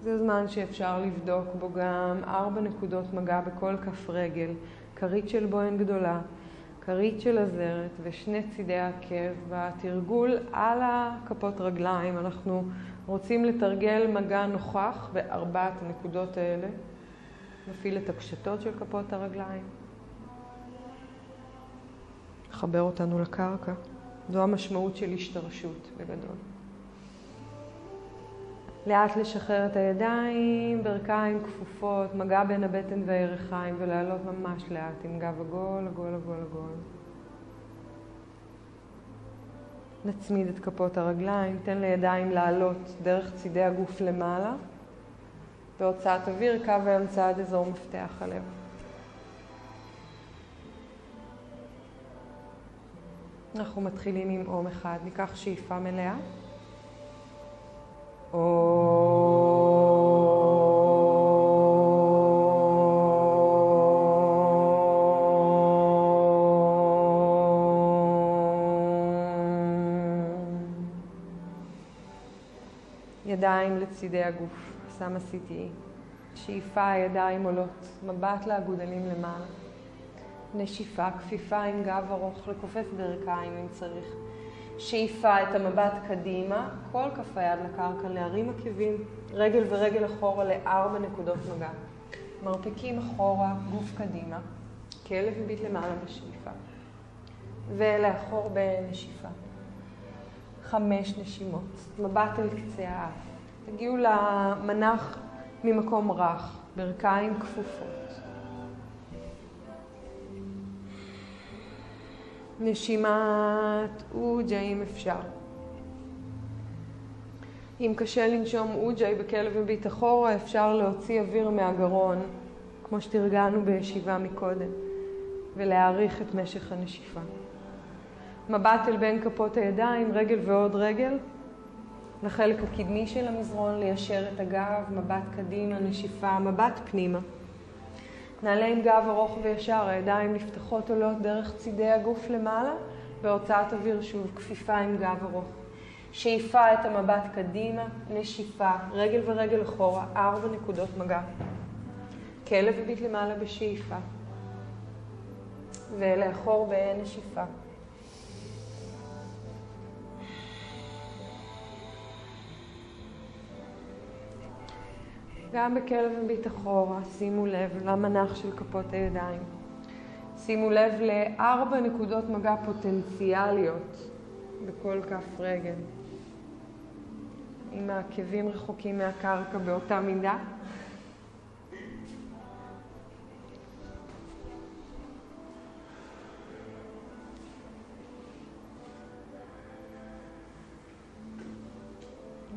זה 0.00 0.18
זמן 0.18 0.48
שאפשר 0.48 1.00
לבדוק 1.00 1.44
בו 1.58 1.70
גם 1.72 2.16
ארבע 2.24 2.60
נקודות 2.60 3.14
מגע 3.14 3.40
בכל 3.40 3.76
כף 3.76 4.10
רגל, 4.10 4.50
כרית 4.96 5.28
של 5.28 5.46
בוהן 5.46 5.76
גדולה, 5.76 6.20
כרית 6.80 7.20
של 7.20 7.38
הזרת 7.38 7.90
ושני 8.02 8.42
צידי 8.50 8.76
העקב. 8.76 9.32
בתרגול 9.50 10.36
על 10.52 10.78
הכפות 10.82 11.60
רגליים 11.60 12.18
אנחנו 12.18 12.64
רוצים 13.06 13.44
לתרגל 13.44 14.06
מגע 14.12 14.46
נוכח 14.46 15.10
בארבעת 15.12 15.72
הנקודות 15.82 16.36
האלה. 16.36 16.68
נפעיל 17.70 17.98
את 17.98 18.08
הקשתות 18.08 18.60
של 18.60 18.70
כפות 18.78 19.12
הרגליים. 19.12 19.62
לחבר 22.50 22.82
אותנו 22.82 23.18
לקרקע. 23.18 23.72
זו 24.30 24.42
המשמעות 24.42 24.96
של 24.96 25.10
השתרשות 25.14 25.90
בגדול. 25.96 26.36
לאט 28.86 29.16
לשחרר 29.16 29.66
את 29.66 29.76
הידיים, 29.76 30.84
ברכיים 30.84 31.42
כפופות, 31.44 32.14
מגע 32.14 32.44
בין 32.44 32.64
הבטן 32.64 33.02
והירכיים 33.06 33.74
ולעלות 33.78 34.20
ממש 34.24 34.62
לאט 34.70 35.04
עם 35.04 35.18
גב 35.18 35.40
עגול, 35.40 35.88
עגול, 35.88 36.14
עגול, 36.14 36.36
עגול. 36.50 36.70
נצמיד 40.04 40.48
את 40.48 40.58
כפות 40.58 40.98
הרגליים, 40.98 41.58
תן 41.64 41.78
לידיים 41.78 42.30
לעלות 42.30 42.96
דרך 43.02 43.34
צידי 43.34 43.62
הגוף 43.62 44.00
למעלה. 44.00 44.54
בהוצאת 45.80 46.28
אוויר, 46.28 46.64
קו 46.64 46.70
האמצע 46.70 47.28
עד 47.28 47.40
אזור 47.40 47.66
מפתח 47.66 48.10
הלב. 48.20 48.42
אנחנו 53.56 53.80
מתחילים 53.80 54.30
עם 54.30 54.46
אום 54.46 54.66
אחד, 54.66 54.98
ניקח 55.04 55.36
שאיפה 55.36 55.78
מלאה. 55.78 56.16
ידיים 73.26 73.76
לצידי 73.76 74.24
הגוף. 74.24 74.75
שם 74.98 75.16
עשיתי 75.16 75.68
שאיפה, 76.34 76.96
ידיים 76.96 77.44
עולות, 77.44 77.86
מבט 78.06 78.46
לאגודלים 78.46 79.06
למעלה. 79.06 79.44
נשיפה, 80.54 81.10
כפיפה 81.10 81.62
עם 81.62 81.82
גב 81.82 82.04
ארוך, 82.10 82.48
לכופף 82.48 82.84
ברכיים 82.96 83.52
אם 83.52 83.66
צריך. 83.70 84.06
שאיפה 84.78 85.42
את 85.42 85.54
המבט 85.54 85.92
קדימה, 86.08 86.68
כל 86.92 87.08
כף 87.16 87.36
היד 87.36 87.58
לקרקע, 87.64 88.08
להרים 88.08 88.50
עקבים, 88.50 88.96
רגל 89.32 89.64
ורגל 89.68 90.06
אחורה 90.06 90.44
לארבע 90.44 90.98
נקודות 90.98 91.38
מגע. 91.56 91.70
מרפקים 92.42 92.98
אחורה, 92.98 93.54
גוף 93.70 93.92
קדימה, 93.96 94.40
כלב 95.06 95.34
מביט 95.44 95.60
למעלה 95.64 95.94
בשאיפה. 96.04 96.50
ולאחור 97.76 98.50
בנשיפה. 98.52 99.28
חמש 100.62 101.18
נשימות, 101.18 101.62
מבט 101.98 102.38
אל 102.38 102.48
קצה 102.48 102.88
האף. 102.88 103.25
תגיעו 103.66 103.96
למנח 103.96 105.18
ממקום 105.64 106.12
רך, 106.12 106.58
ברכיים 106.76 107.34
כפופות. 107.40 108.20
נשימת 112.60 114.02
אוג'ה 114.14 114.60
אם 114.60 114.82
אפשר. 114.82 115.16
אם 117.80 117.92
קשה 117.96 118.28
לנשום 118.28 118.74
אוג'י 118.74 119.14
בכלב 119.14 119.58
מביט 119.58 119.86
אחורה, 119.86 120.34
אפשר 120.34 120.74
להוציא 120.74 121.20
אוויר 121.20 121.50
מהגרון, 121.50 122.18
כמו 122.84 123.00
שתרגלנו 123.00 123.62
בישיבה 123.64 124.18
מקודם, 124.18 124.70
ולהאריך 125.56 126.22
את 126.22 126.34
משך 126.34 126.72
הנשיפה. 126.72 127.20
מבט 128.48 128.80
אל 128.88 128.96
בין 128.96 129.22
כפות 129.22 129.56
הידיים, 129.56 130.12
רגל 130.12 130.38
ועוד 130.44 130.74
רגל, 130.74 131.18
לחלק 132.22 132.56
הקדמי 132.62 133.06
של 133.06 133.28
המזרון, 133.28 133.80
ליישר 133.80 134.24
את 134.34 134.40
הגב, 134.40 134.82
מבט 134.90 135.22
קדימה, 135.36 135.78
נשיפה, 135.78 136.38
מבט 136.38 136.80
פנימה. 136.90 137.18
נעלה 138.42 138.66
עם 138.66 138.82
גב 138.82 139.04
ארוך 139.08 139.38
וישר, 139.42 139.86
הידיים 139.86 140.34
נפתחות 140.34 140.90
עולות 140.90 141.22
דרך 141.22 141.56
צידי 141.56 141.90
הגוף 141.90 142.30
למעלה, 142.30 142.74
בהוצאת 143.22 143.72
אוויר 143.72 144.02
שוב, 144.02 144.26
כפיפה 144.36 144.76
עם 144.76 144.96
גב 144.96 145.16
ארוך. 145.22 145.44
שאיפה 146.12 146.72
את 146.72 146.84
המבט 146.84 147.22
קדימה, 147.34 147.84
נשיפה, 148.10 148.70
רגל 148.92 149.20
ורגל 149.24 149.62
אחורה, 149.62 150.06
ארבע 150.16 150.48
נקודות 150.48 150.88
מגע. 150.98 151.20
כלב 152.48 152.74
הביט 152.82 153.00
למעלה 153.00 153.34
בשאיפה, 153.34 153.96
ולאחור 155.98 156.66
בנשיפה. 156.70 157.44
גם 165.52 165.74
בכלב 165.74 166.12
מביט 166.24 166.46
אחורה, 166.46 167.04
שימו 167.04 167.46
לב 167.46 167.70
למנח 167.84 168.36
של 168.36 168.56
כפות 168.56 168.92
הידיים. 168.92 169.42
שימו 170.36 170.70
לב 170.70 170.92
לארבע 171.00 171.80
נקודות 171.80 172.24
מגע 172.30 172.54
פוטנציאליות 172.64 174.10
בכל 174.66 175.00
כף 175.08 175.24
רגל. 175.38 175.74
עם 177.72 177.90
העקבים 177.90 178.48
רחוקים 178.48 178.98
מהקרקע 178.98 179.58
באותה 179.58 180.00
מידה. 180.00 180.38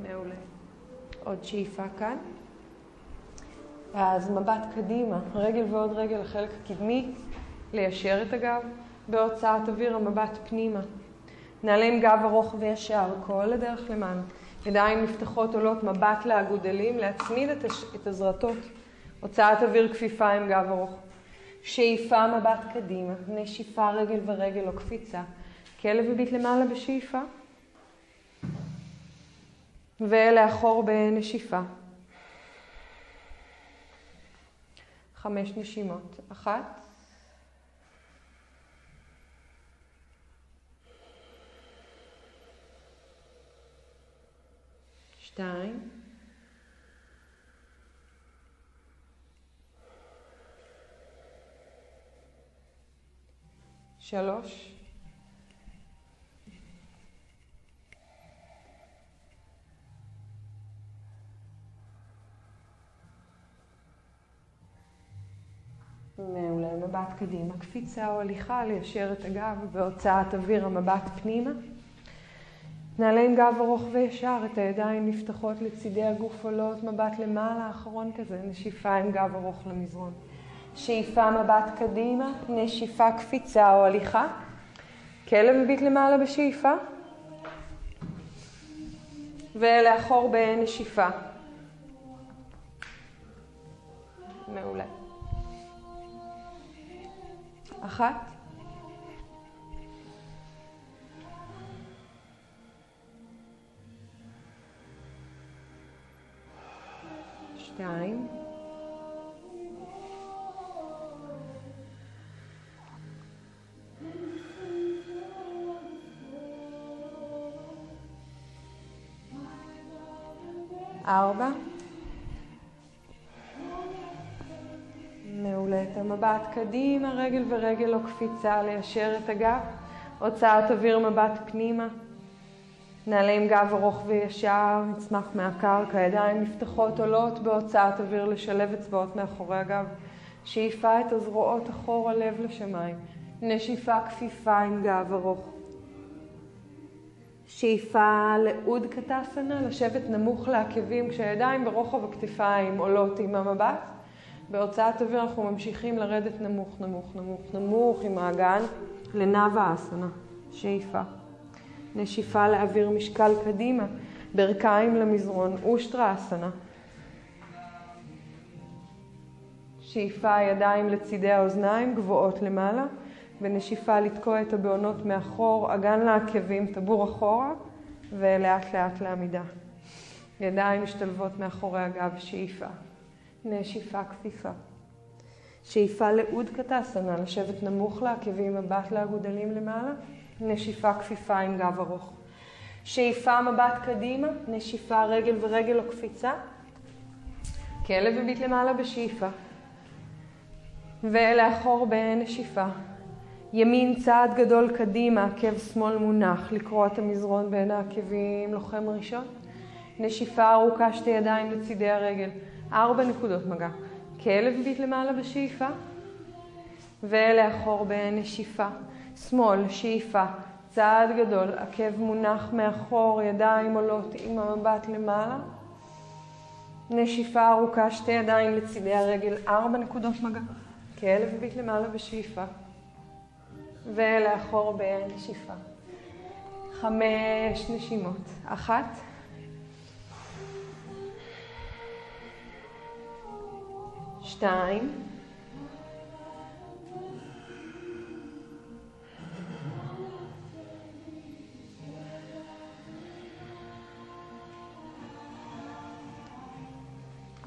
מעולה. 0.03 0.35
עוד 1.23 1.43
שאיפה 1.43 1.83
כאן. 1.99 2.17
אז 3.93 4.31
מבט 4.31 4.65
קדימה, 4.75 5.19
רגל 5.35 5.65
ועוד 5.71 5.91
רגל 5.91 6.21
החלק 6.21 6.49
הקדמי, 6.63 7.11
ליישר 7.73 8.21
את 8.21 8.33
הגב. 8.33 8.61
בהוצאת 9.07 9.69
אוויר 9.69 9.95
המבט 9.95 10.37
פנימה. 10.49 10.79
נעלה 11.63 11.85
עם 11.85 11.99
גב 11.99 12.19
ארוך 12.23 12.55
וישר, 12.59 13.05
כל 13.25 13.53
הדרך 13.53 13.89
למעלה. 13.89 14.21
ידיים 14.65 15.03
נפתחות 15.03 15.55
עולות 15.55 15.83
מבט 15.83 16.25
לאגודלים, 16.25 16.97
להצמיד 16.97 17.49
את, 17.49 17.63
הש... 17.63 17.83
את 17.95 18.07
הזרטות. 18.07 18.57
הוצאת 19.19 19.63
אוויר 19.63 19.93
כפיפה 19.93 20.29
עם 20.29 20.47
גב 20.49 20.65
ארוך. 20.69 20.95
שאיפה 21.63 22.27
מבט 22.27 22.59
קדימה, 22.73 23.13
נשיפה 23.27 23.91
רגל 23.91 24.19
ורגל 24.25 24.67
או 24.67 24.73
קפיצה. 24.73 25.21
כלב 25.81 26.05
הביט 26.11 26.31
למעלה 26.31 26.65
בשאיפה. 26.65 27.19
ולאחור 30.01 30.83
בנשיפה. 30.83 31.59
חמש 35.21 35.51
נשימות. 35.57 36.19
אחת. 36.31 36.81
שתיים. 45.19 45.89
שלוש. 53.99 54.78
מעולה, 66.19 66.67
מבט 66.87 67.13
קדימה, 67.19 67.53
קפיצה 67.59 68.07
או 68.07 68.21
הליכה, 68.21 68.65
ליישר 68.65 69.11
את 69.11 69.25
הגב 69.25 69.57
בהוצאת 69.71 70.33
אוויר 70.33 70.65
המבט 70.65 71.09
פנימה. 71.21 71.51
נעלה 72.99 73.21
עם 73.21 73.35
גב 73.35 73.55
ארוך 73.59 73.83
וישר, 73.91 74.37
את 74.51 74.57
הידיים 74.57 75.09
נפתחות 75.09 75.61
לצידי 75.61 76.03
הגוף 76.03 76.45
עולות, 76.45 76.83
מבט 76.83 77.19
למעלה, 77.19 77.69
אחרון 77.69 78.11
כזה, 78.17 78.41
נשיפה 78.43 78.95
עם 78.95 79.11
גב 79.11 79.35
ארוך 79.35 79.67
למזרון. 79.67 80.13
שאיפה 80.75 81.31
מבט 81.31 81.79
קדימה, 81.79 82.31
נשיפה 82.49 83.11
קפיצה 83.11 83.75
או 83.75 83.85
הליכה. 83.85 84.27
כלב 85.29 85.55
מביט 85.55 85.81
למעלה 85.81 86.17
בשאיפה. 86.17 86.73
ולאחור 89.55 90.31
בנשיפה. 90.31 91.07
מעולה. 94.53 94.98
אחת. 97.81 98.31
שתיים. 107.57 108.27
ארבע. 121.05 121.68
מעולה. 125.43 125.83
את 125.83 125.97
המבט 125.97 126.41
קדימה, 126.53 127.13
רגל 127.13 127.43
ורגל 127.49 127.93
או 127.93 127.99
קפיצה, 128.03 128.63
ליישר 128.63 129.17
את 129.23 129.29
הגב. 129.29 129.59
הוצאת 130.19 130.71
אוויר 130.71 131.09
מבט 131.09 131.39
פנימה. 131.51 131.87
נעלה 133.07 133.31
עם 133.31 133.47
גב 133.47 133.67
ארוך 133.71 134.03
וישר, 134.05 134.83
נצמח 134.91 135.29
מהקרקע, 135.35 136.01
ידיים 136.01 136.41
נפתחות 136.41 136.99
עולות 136.99 137.39
בהוצאת 137.39 137.99
אוויר 137.99 138.25
לשלב 138.25 138.73
אצבעות 138.73 139.15
מאחורי 139.15 139.57
הגב. 139.57 139.85
שאיפה 140.43 141.01
את 141.01 141.11
הזרועות 141.11 141.69
אחורה, 141.69 142.13
לב 142.13 142.41
לשמיים. 142.41 142.95
נשיפה 143.41 144.01
כפיפה 144.01 144.57
עם 144.57 144.83
גב 144.83 145.13
ארוך. 145.13 145.49
שאיפה 147.45 148.35
לאוד 148.37 148.85
קטסנה, 148.85 149.61
לשבת 149.61 150.09
נמוך 150.09 150.47
לעקבים 150.47 151.09
כשהידיים 151.09 151.65
ברוחב 151.65 152.03
הכתפיים 152.03 152.77
עולות 152.77 153.19
עם 153.19 153.35
המבט. 153.35 153.98
בהוצאת 154.51 155.01
אוויר 155.01 155.21
אנחנו 155.21 155.43
ממשיכים 155.43 155.97
לרדת 155.97 156.41
נמוך, 156.41 156.81
נמוך, 156.81 157.15
נמוך, 157.15 157.41
נמוך 157.53 158.03
עם 158.03 158.17
האגן 158.17 158.61
לנאווה 159.13 159.73
אסנה, 159.73 160.07
שאיפה. 160.51 161.01
נשיפה 161.95 162.47
לאוויר 162.49 162.89
משקל 162.89 163.31
קדימה, 163.45 163.85
ברכיים 164.35 164.95
למזרון, 164.95 165.55
אושטרה 165.63 166.13
אסנה. 166.13 166.49
שאיפה 169.79 170.41
ידיים 170.41 170.89
לצידי 170.89 171.31
האוזניים, 171.31 171.95
גבוהות 171.95 172.41
למעלה. 172.41 172.85
ונשיפה 173.41 173.99
לתקוע 173.99 174.41
את 174.41 174.53
הבעונות 174.53 175.05
מאחור, 175.05 175.75
אגן 175.75 175.99
לעקבים, 175.99 176.73
טבור 176.73 177.03
אחורה, 177.03 177.53
ולאט 178.09 178.73
לאט 178.73 179.01
לעמידה. 179.01 179.43
ידיים 180.39 180.83
משתלבות 180.83 181.39
מאחורי 181.39 181.81
הגב, 181.81 182.11
שאיפה. 182.17 182.65
נשיפה 183.45 184.03
כפיפה. 184.03 184.49
שאיפה 185.63 186.11
לאוד 186.11 186.49
קטסנה, 186.49 187.17
לשבת 187.17 187.63
נמוך 187.63 188.01
לעקבים, 188.01 188.55
מבט 188.55 188.91
לאגודלים 188.91 189.51
למעלה. 189.51 189.91
נשיפה 190.41 190.93
כפיפה 190.93 191.37
עם 191.37 191.57
גב 191.57 191.79
ארוך. 191.79 192.13
שאיפה 192.83 193.41
מבט 193.41 193.73
קדימה, 193.85 194.27
נשיפה 194.47 195.05
רגל 195.05 195.35
ורגל 195.41 195.79
או 195.79 195.91
קפיצה. 195.91 196.33
כלב 197.87 198.17
הביט 198.17 198.39
למעלה 198.39 198.73
בשאיפה. 198.73 199.27
ולאחור 201.03 201.87
בנשיפה. 201.87 202.65
ימין 203.53 203.95
צעד 203.95 204.33
גדול 204.35 204.71
קדימה, 204.77 205.25
עקב 205.25 205.57
שמאל 205.57 205.97
מונח, 205.97 206.51
לקרוע 206.51 206.87
את 206.87 206.99
המזרון 206.99 207.51
בין 207.51 207.71
העקבים, 207.71 208.53
לוחם 208.53 208.89
ראשון. 208.89 209.25
נשיפה 209.99 210.53
ארוכה, 210.53 210.93
שתי 210.93 211.09
ידיים 211.09 211.51
לצידי 211.51 211.89
הרגל, 211.89 212.29
ארבע 212.73 213.03
נקודות 213.03 213.45
מגע. 213.45 213.69
כלב 214.23 214.53
ביט 214.63 214.79
למעלה 214.79 215.13
בשאיפה, 215.13 215.67
ולאחור 217.03 217.85
בנשיפה. 217.85 218.67
שמאל, 219.15 219.69
שאיפה, 219.69 220.23
צעד 220.69 221.09
גדול, 221.17 221.49
עקב 221.57 221.97
מונח 221.97 222.53
מאחור, 222.53 223.21
ידיים 223.21 223.75
עולות 223.75 224.13
עם 224.25 224.39
המבט 224.39 224.87
למעלה. 224.87 225.37
נשיפה 226.89 227.51
ארוכה, 227.51 227.91
שתי 227.91 228.11
ידיים 228.11 228.53
לצידי 228.53 228.93
הרגל, 228.93 229.33
ארבע 229.47 229.77
נקודות 229.77 230.15
מגע. 230.21 230.39
כלב 230.99 231.29
ביט 231.39 231.55
למעלה 231.55 231.87
בשאיפה. 231.87 232.43
ולאחור 233.93 234.77
בנשיפה. 234.77 235.53
חמש 236.71 237.69
נשימות. 237.69 238.29
אחת. 238.45 239.08
שתיים. 244.29 244.91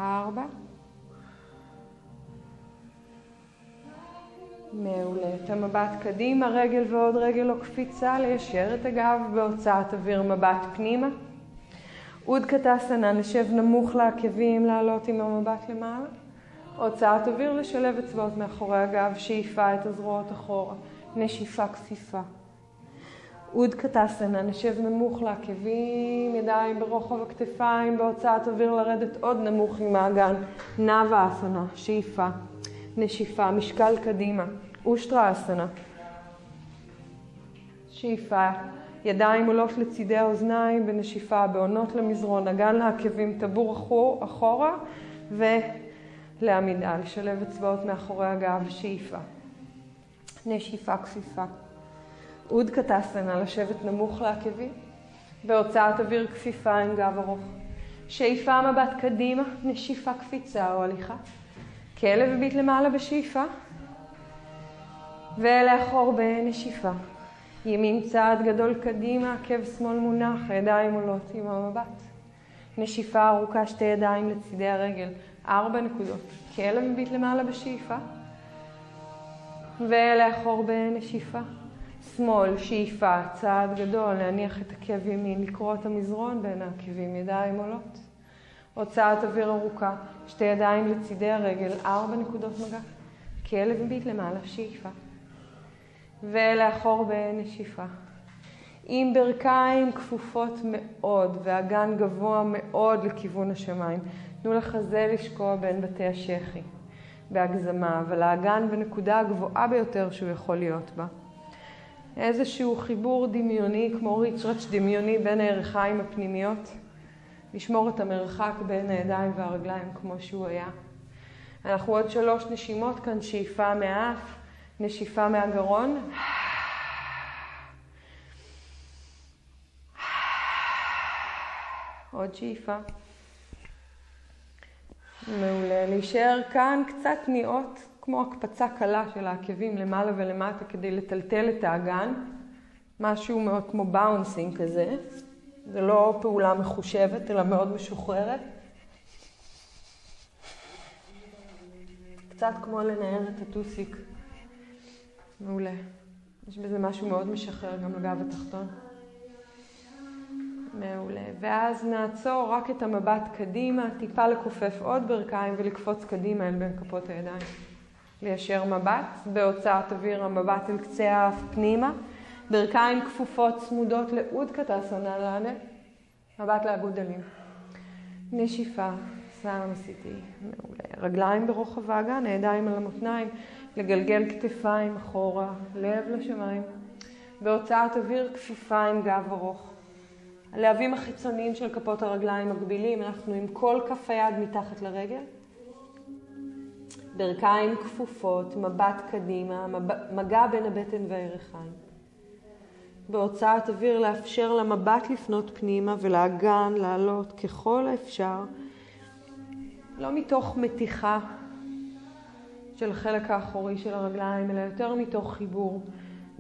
ארבע. 0.01 0.43
מעולה. 4.73 5.35
את 5.45 5.51
המבט 5.51 5.91
קדימה, 6.03 6.49
רגל 6.49 6.85
ועוד 6.91 7.17
רגל 7.17 7.51
או 7.51 7.61
קפיצה, 7.61 8.19
ליישר 8.19 8.75
את 8.75 8.87
הגב 8.87 9.21
בהוצאת 9.35 9.95
אוויר 9.95 10.23
מבט 10.23 10.67
פנימה. 10.75 11.09
אוד 12.27 12.47
קטסנה, 12.47 13.13
נשב 13.13 13.47
נמוך 13.53 13.95
לעקבים, 13.95 14.67
לעלות 14.67 15.09
עם 15.09 15.21
המבט 15.21 15.69
למעלה. 15.69 16.22
הוצאת 16.83 17.29
אוויר, 17.29 17.53
לשלב 17.53 17.99
אצבעות 17.99 18.37
מאחורי 18.37 18.79
הגב, 18.79 19.13
שאיפה 19.15 19.75
את 19.75 19.87
הזרועות 19.87 20.33
אחורה. 20.33 20.75
נשיפה 21.17 21.69
כפיפה. 21.69 22.21
אוד 23.55 23.75
קטסנה, 23.75 24.43
נשב 24.43 24.81
נמוך 24.81 25.23
לעקבים, 25.23 26.35
ידיים 26.35 26.79
ברוחב 26.79 27.23
הכתפיים, 27.23 27.99
בהוצאת 27.99 28.49
אוויר 28.49 28.73
לרדת 28.75 29.17
עוד 29.21 29.37
נמוך 29.41 29.81
עם 29.81 29.97
האגן. 29.97 30.35
נאווה 30.79 31.29
אסנה, 31.33 31.65
שאיפה. 31.75 32.27
נשיפה, 32.97 33.51
משקל 33.51 33.95
קדימה, 34.05 34.45
אושטרה 34.87 35.33
אסנה. 35.33 35.67
שאיפה, 37.91 38.49
ידיים 39.05 39.47
עולות 39.47 39.79
לצידי 39.79 40.17
האוזניים 40.17 40.87
בנשיפה, 40.87 41.47
בעונות 41.47 41.95
למזרון, 41.95 42.49
אגן 42.49 42.77
לעקבים, 42.77 43.39
טבור 43.41 43.73
אחור, 43.73 44.25
אחורה 44.25 44.77
ולעמידה, 46.43 46.97
לשלב 46.97 47.43
אצבעות 47.43 47.85
מאחורי 47.85 48.27
הגב, 48.27 48.69
שאיפה. 48.69 49.17
נשיפה 50.47 50.97
כפיפה. 50.97 51.45
אוד 52.51 52.71
קטסנה, 52.71 53.41
לשבת 53.41 53.85
נמוך 53.85 54.21
לעקבים, 54.21 54.73
בהוצאת 55.45 56.01
אוויר 56.01 56.27
כפיפה 56.27 56.75
עם 56.79 56.97
גב 56.97 57.19
ארוך. 57.19 57.41
שאיפה 58.09 58.73
מבט 58.73 58.91
קדימה, 59.01 59.43
נשיפה 59.65 60.11
קפיצה 60.21 60.75
או 60.75 60.83
הליכה. 60.83 61.15
כלב 62.01 62.33
הביט 62.33 62.55
למעלה 62.55 62.91
בשאיפה, 62.91 63.43
ולאחור 65.39 66.13
בנשיפה. 66.13 66.93
ימין 67.67 68.03
צעד 68.09 68.43
גדול 68.45 68.75
קדימה, 68.75 69.35
עקב 69.35 69.65
שמאל 69.79 69.99
מונח, 69.99 70.41
הידיים 70.49 70.95
עולות 70.95 71.31
עם 71.35 71.47
המבט. 71.47 72.03
נשיפה 72.79 73.29
ארוכה, 73.29 73.67
שתי 73.67 73.85
ידיים 73.85 74.31
לצידי 74.31 74.69
הרגל, 74.69 75.09
ארבע 75.49 75.81
נקודות. 75.81 76.21
כלב 76.57 76.85
מביט 76.85 77.13
למעלה 77.13 77.45
בשאיפה. 77.45 77.97
ולאחור 79.81 80.65
בנשיפה. 80.65 81.41
שמאל, 82.17 82.59
שאיפה, 82.59 83.23
צעד 83.35 83.81
גדול, 83.81 84.15
להניח 84.15 84.61
את 84.61 84.73
עקב 84.73 85.07
ימין, 85.07 85.43
לקרוא 85.43 85.75
את 85.75 85.87
המזרון 85.87 86.43
בין 86.43 86.63
העקבים, 86.63 87.17
ידיים 87.17 87.57
עולות. 87.57 87.99
הוצאת 88.75 89.25
אוויר 89.25 89.51
ארוכה, 89.51 89.97
שתי 90.29 90.45
ידיים 90.45 90.89
לצידי 90.89 91.31
הרגל, 91.31 91.71
ארבע 91.85 92.17
נקודות 92.17 92.53
מגע. 92.69 92.79
כלב 93.51 93.83
מביט 93.83 94.07
למעלה, 94.07 94.39
שאיפה. 94.45 94.89
ולאחור 96.23 97.05
בנשיפה. 97.05 97.85
עם 98.85 99.15
ברכיים 99.15 99.93
כפופות 99.93 100.61
מאוד 100.65 101.39
ואגן 101.45 101.97
גבוה 101.99 102.43
מאוד 102.47 103.05
לכיוון 103.05 103.51
השמיים. 103.51 104.01
תנו 104.43 104.55
לחזה 104.55 105.11
לשקוע 105.13 105.57
בין 105.57 105.81
בתי 105.81 106.07
השחי 106.07 106.63
בהגזמה, 107.31 108.01
אבל 108.01 108.23
האגן 108.23 108.69
בנקודה 108.71 109.19
הגבוהה 109.21 109.67
ביותר 109.67 110.11
שהוא 110.11 110.31
יכול 110.31 110.57
להיות 110.57 110.91
בה. 110.97 111.07
איזשהו 112.17 112.77
חיבור 112.77 113.27
דמיוני, 113.27 113.93
כמו 113.99 114.19
ריצ'רץ' 114.19 114.67
דמיוני 114.71 115.19
בין 115.19 115.41
הירכיים 115.41 116.01
הפנימיות. 116.01 116.73
לשמור 117.55 117.89
את 117.89 118.01
המרחק 118.01 118.53
בין 118.67 118.91
הידיים 118.91 119.33
והרגליים 119.37 119.89
כמו 119.95 120.15
שהוא 120.21 120.47
היה. 120.47 120.69
אנחנו 121.65 121.93
עוד 121.93 122.11
שלוש 122.11 122.45
נשימות 122.51 123.01
כאן, 123.01 123.23
שאיפה 123.23 123.75
מהאף, 123.75 124.35
נשיפה 124.81 125.29
מהגרון. 125.29 126.11
עוד 132.13 132.35
שאיפה. 132.35 132.77
מעולה. 135.29 135.87
להישאר 135.87 136.41
כאן 136.53 136.83
קצת 136.89 137.19
תניעות, 137.25 137.83
כמו 138.01 138.23
הקפצה 138.23 138.69
קלה 138.69 139.05
של 139.15 139.27
העקבים 139.27 139.77
למעלה 139.77 140.13
ולמטה 140.17 140.65
כדי 140.65 140.91
לטלטל 140.91 141.49
את 141.49 141.65
האגן. 141.65 142.15
משהו 143.01 143.41
מאוד 143.41 143.71
כמו 143.71 143.85
באונסינג 143.85 144.59
כזה. 144.59 144.97
זה 145.67 145.81
לא 145.81 146.19
פעולה 146.23 146.55
מחושבת, 146.55 147.31
אלא 147.31 147.43
מאוד 147.43 147.75
משוחררת. 147.75 148.41
קצת 152.29 152.53
כמו 152.63 152.81
לנער 152.81 153.29
את 153.29 153.49
הטוסיק. 153.49 153.97
מעולה. 155.41 155.75
יש 156.49 156.59
בזה 156.59 156.79
משהו 156.79 157.09
מאוד 157.09 157.27
משחרר 157.27 157.77
גם 157.77 157.93
לגב 157.93 158.17
התחתון. 158.21 158.67
מעולה. 160.75 161.25
ואז 161.41 161.85
נעצור 161.85 162.49
רק 162.51 162.71
את 162.71 162.83
המבט 162.83 163.23
קדימה, 163.37 163.89
טיפה 163.99 164.29
לכופף 164.29 164.79
עוד 164.83 165.09
ברכיים 165.09 165.55
ולקפוץ 165.59 166.05
קדימה 166.05 166.49
אל 166.49 166.55
בין 166.55 166.77
כפות 166.77 167.09
הידיים. 167.09 167.43
ליישר 168.23 168.65
מבט, 168.65 169.07
בהוצאת 169.27 169.93
אוויר 169.93 170.25
המבט 170.25 170.71
אל 170.71 170.79
קצה 170.79 171.13
האף 171.13 171.43
פנימה, 171.55 171.93
ברכיים 172.51 173.01
כפופות 173.01 173.57
צמודות 173.59 174.13
לאוד 174.13 174.51
קטסונה 174.51 175.19
לאנה, 175.19 175.53
מבט 176.39 176.65
לאגודלים. 176.65 177.21
נשיפה, 178.33 178.91
סלאם 179.33 179.71
עשיתי, 179.71 180.15
מעולה. 180.43 181.09
רגליים 181.09 181.47
ברוחב 181.47 181.91
האגן, 181.91 182.27
הידיים 182.27 182.69
על 182.69 182.75
המותניים, 182.75 183.29
לגלגל 183.77 184.25
כתפיים 184.31 184.97
אחורה, 184.97 185.53
לב 185.75 186.05
לשמיים. 186.09 186.63
בהוצאת 187.41 187.97
אוויר 187.97 188.31
כפיפה 188.35 188.85
עם 188.85 189.03
גב 189.03 189.29
ארוך. 189.31 189.72
הלהבים 190.53 190.95
החיצוניים 190.95 191.55
של 191.55 191.75
כפות 191.75 192.03
הרגליים 192.03 192.51
מגבילים, 192.51 193.03
אנחנו 193.03 193.35
עם 193.35 193.47
כל 193.49 193.81
כף 193.89 194.11
היד 194.11 194.39
מתחת 194.39 194.83
לרגל. 194.83 195.23
ברכיים 197.17 197.77
כפופות, 197.77 198.57
מבט 198.57 199.03
קדימה, 199.11 199.67
מגע 200.13 200.47
בין 200.47 200.65
הבטן 200.65 201.05
והירכיים. 201.09 201.73
בהוצאת 203.09 203.69
אוויר 203.69 203.99
לאפשר 203.99 204.55
למבט 204.55 205.11
לפנות 205.11 205.51
פנימה 205.55 205.97
ולאגן 206.01 206.73
לעלות 206.77 207.33
ככל 207.33 207.87
האפשר, 207.87 208.45
לא 209.99 210.13
מתוך 210.13 210.57
מתיחה 210.57 211.19
של 212.77 212.91
החלק 212.91 213.31
האחורי 213.31 213.79
של 213.79 213.95
הרגליים, 213.95 214.51
אלא 214.51 214.61
יותר 214.61 214.95
מתוך 214.95 215.35
חיבור, 215.35 215.83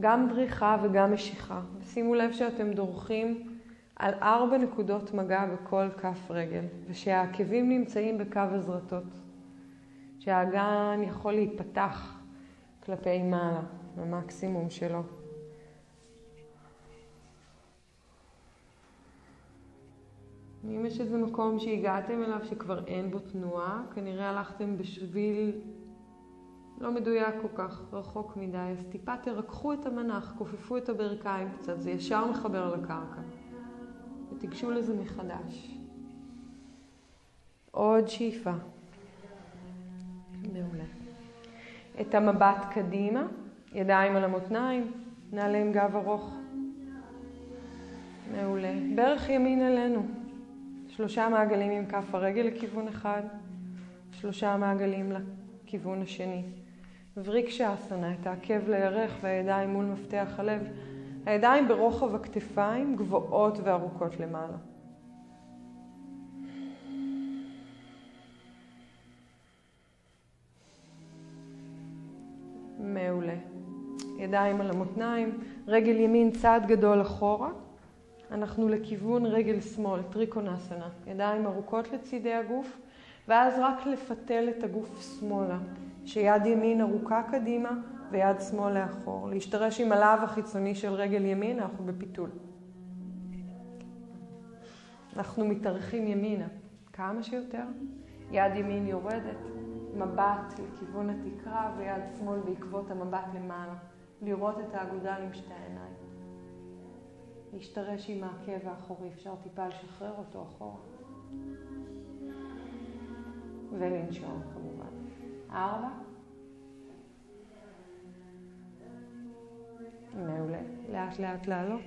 גם 0.01 0.29
דריכה 0.29 0.77
וגם 0.83 1.12
משיכה. 1.12 1.61
שימו 1.85 2.14
לב 2.14 2.33
שאתם 2.33 2.70
דורכים 2.72 3.52
על 4.03 4.15
ארבע 4.23 4.59
נקודות 4.59 5.15
מגע 5.15 5.47
בכל 5.47 5.88
כף 5.99 6.31
רגל, 6.31 6.65
ושהעקבים 6.88 7.69
נמצאים 7.69 8.19
בקו 8.19 8.41
הזרטות, 8.41 9.05
שהאגן 10.19 11.01
יכול 11.03 11.33
להיפתח 11.33 12.21
כלפי 12.85 13.23
מעלה, 13.23 13.62
במקסימום 13.97 14.71
שלו. 14.71 15.03
אם 20.65 20.87
יש 20.87 21.01
איזה 21.01 21.19
מקום 21.19 21.59
שהגעתם 21.59 22.23
אליו 22.23 22.45
שכבר 22.45 22.85
אין 22.87 23.11
בו 23.11 23.19
תנועה, 23.19 23.83
כנראה 23.95 24.31
הלכתם 24.31 24.77
בשביל 24.77 25.61
לא 26.79 26.93
מדויק 26.93 27.35
כל 27.43 27.49
כך, 27.55 27.81
רחוק 27.93 28.37
מדי, 28.37 28.59
אז 28.59 28.85
טיפה 28.91 29.17
תרככו 29.17 29.73
את 29.73 29.87
המנח, 29.87 30.35
כופפו 30.38 30.77
את 30.77 30.88
הברכיים 30.88 31.49
קצת, 31.59 31.81
זה 31.81 31.91
ישר 31.91 32.31
מחבר 32.31 32.75
לקרקע. 32.77 33.42
ותיגשו 34.43 34.71
לזה 34.71 34.95
מחדש. 34.95 35.77
עוד 37.71 38.09
שאיפה. 38.09 38.51
מעולה. 40.53 40.85
את 42.01 42.15
המבט 42.15 42.67
קדימה, 42.75 43.27
ידיים 43.73 44.17
על 44.17 44.25
המותניים, 44.25 44.93
נעלה 45.33 45.59
עם 45.59 45.73
גב 45.73 45.97
ארוך. 45.97 46.37
מעולה. 48.33 48.73
ברך 48.95 49.29
ימין 49.29 49.63
אלינו. 49.63 50.07
שלושה 50.89 51.29
מעגלים 51.29 51.71
עם 51.71 51.87
כף 51.87 52.15
הרגל 52.15 52.43
לכיוון 52.43 52.89
אחד, 52.89 53.23
שלושה 54.13 54.57
מעגלים 54.57 55.13
לכיוון 55.13 56.03
השני. 56.03 56.43
וריקשה 57.17 57.75
אסנה, 57.75 58.15
את 58.21 58.27
העקב 58.27 58.69
לירך 58.69 59.13
והידיים 59.21 59.71
מול 59.71 59.85
מפתח 59.85 60.35
הלב. 60.39 60.63
הידיים 61.27 61.69
ברוחב 61.69 62.15
הכתפיים 62.15 62.97
גבוהות 62.97 63.59
וארוכות 63.65 64.21
למעלה. 64.21 64.57
מעולה. 72.79 73.35
ידיים 74.19 74.61
על 74.61 74.71
המותניים, 74.71 75.39
רגל 75.67 75.97
ימין 75.97 76.31
צעד 76.31 76.67
גדול 76.67 77.03
אחורה. 77.03 77.51
אנחנו 78.31 78.69
לכיוון 78.69 79.27
רגל 79.27 79.61
שמאל, 79.61 80.03
טריקונסנה. 80.03 80.89
ידיים 81.07 81.47
ארוכות 81.47 81.93
לצידי 81.93 82.35
הגוף, 82.35 82.81
ואז 83.29 83.55
רק 83.59 83.87
לפתל 83.87 84.49
את 84.49 84.65
הגוף 84.65 85.19
שמאלה. 85.19 85.59
שיד 86.05 86.47
ימין 86.47 86.81
ארוכה 86.81 87.23
קדימה 87.31 87.71
ויד 88.12 88.40
שמאל 88.51 88.79
לאחור. 88.79 89.29
להשתרש 89.29 89.81
עם 89.81 89.92
הלאו 89.92 90.25
החיצוני 90.25 90.75
של 90.75 90.92
רגל 90.92 91.25
ימין, 91.25 91.61
אנחנו 91.61 91.85
בפיתול. 91.85 92.31
אנחנו 95.16 95.44
מתארחים 95.44 96.07
ימינה, 96.07 96.48
כמה 96.92 97.22
שיותר. 97.22 97.64
יד 98.31 98.57
ימין 98.57 98.87
יורדת, 98.87 99.37
מבט 99.94 100.59
לכיוון 100.59 101.11
התקרה 101.11 101.75
ויד 101.79 102.03
שמאל 102.18 102.40
בעקבות 102.40 102.90
המבט 102.90 103.25
למעלה. 103.35 103.75
לראות 104.22 104.59
את 104.61 104.75
האגודל 104.75 105.22
עם 105.22 105.33
שתי 105.33 105.53
העיניים. 105.53 105.94
להשתרש 107.52 108.10
עם 108.10 108.25
העקב 108.25 108.69
האחורי, 108.69 109.08
אפשר 109.08 109.35
טיפה 109.42 109.69
לשחרר 109.69 110.13
אותו 110.19 110.42
אחורה. 110.42 110.77
ולנשום 113.79 114.42
כמובן. 114.54 114.87
ארבע. 115.50 116.12
לאט 120.92 121.19
לאט 121.19 121.46
לעלות. 121.46 121.81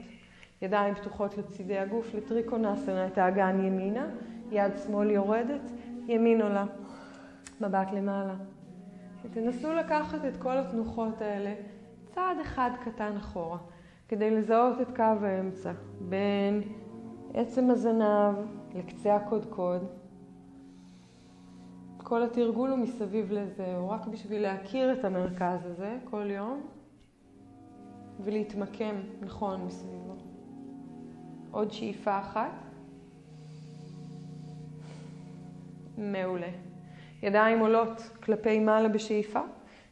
ידיים 0.61 0.95
פתוחות 0.95 1.37
לצידי 1.37 1.77
הגוף, 1.77 2.13
לטריקונסנה, 2.13 3.07
את 3.07 3.17
האגן 3.17 3.65
ימינה, 3.65 4.07
יד 4.51 4.71
שמאל 4.85 5.11
יורדת, 5.11 5.71
ימין 6.07 6.41
עולה. 6.41 6.65
מבט 7.61 7.91
למעלה. 7.93 8.35
ותנסו 9.23 9.73
לקחת 9.73 10.25
את 10.25 10.37
כל 10.37 10.57
התנוחות 10.57 11.21
האלה 11.21 11.53
צעד 12.05 12.37
אחד 12.41 12.69
קטן 12.83 13.17
אחורה, 13.17 13.57
כדי 14.07 14.31
לזהות 14.31 14.81
את 14.81 14.95
קו 14.95 15.25
האמצע 15.25 15.71
בין 16.01 16.61
עצם 17.33 17.69
הזנב 17.69 18.35
לקצה 18.75 19.15
הקודקוד. 19.15 19.87
כל 21.97 22.23
התרגול 22.23 22.69
הוא 22.69 22.79
מסביב 22.79 23.31
לזה, 23.31 23.77
הוא 23.77 23.89
רק 23.89 24.07
בשביל 24.07 24.41
להכיר 24.41 24.93
את 24.93 25.05
המרכז 25.05 25.65
הזה 25.65 25.97
כל 26.03 26.31
יום 26.31 26.61
ולהתמקם 28.23 28.95
נכון 29.21 29.65
מסביבו. 29.65 30.15
עוד 31.51 31.71
שאיפה 31.71 32.19
אחת. 32.19 32.51
מעולה. 35.97 36.49
ידיים 37.23 37.59
עולות 37.59 38.01
כלפי 38.23 38.59
מעלה 38.59 38.89
בשאיפה. 38.89 39.39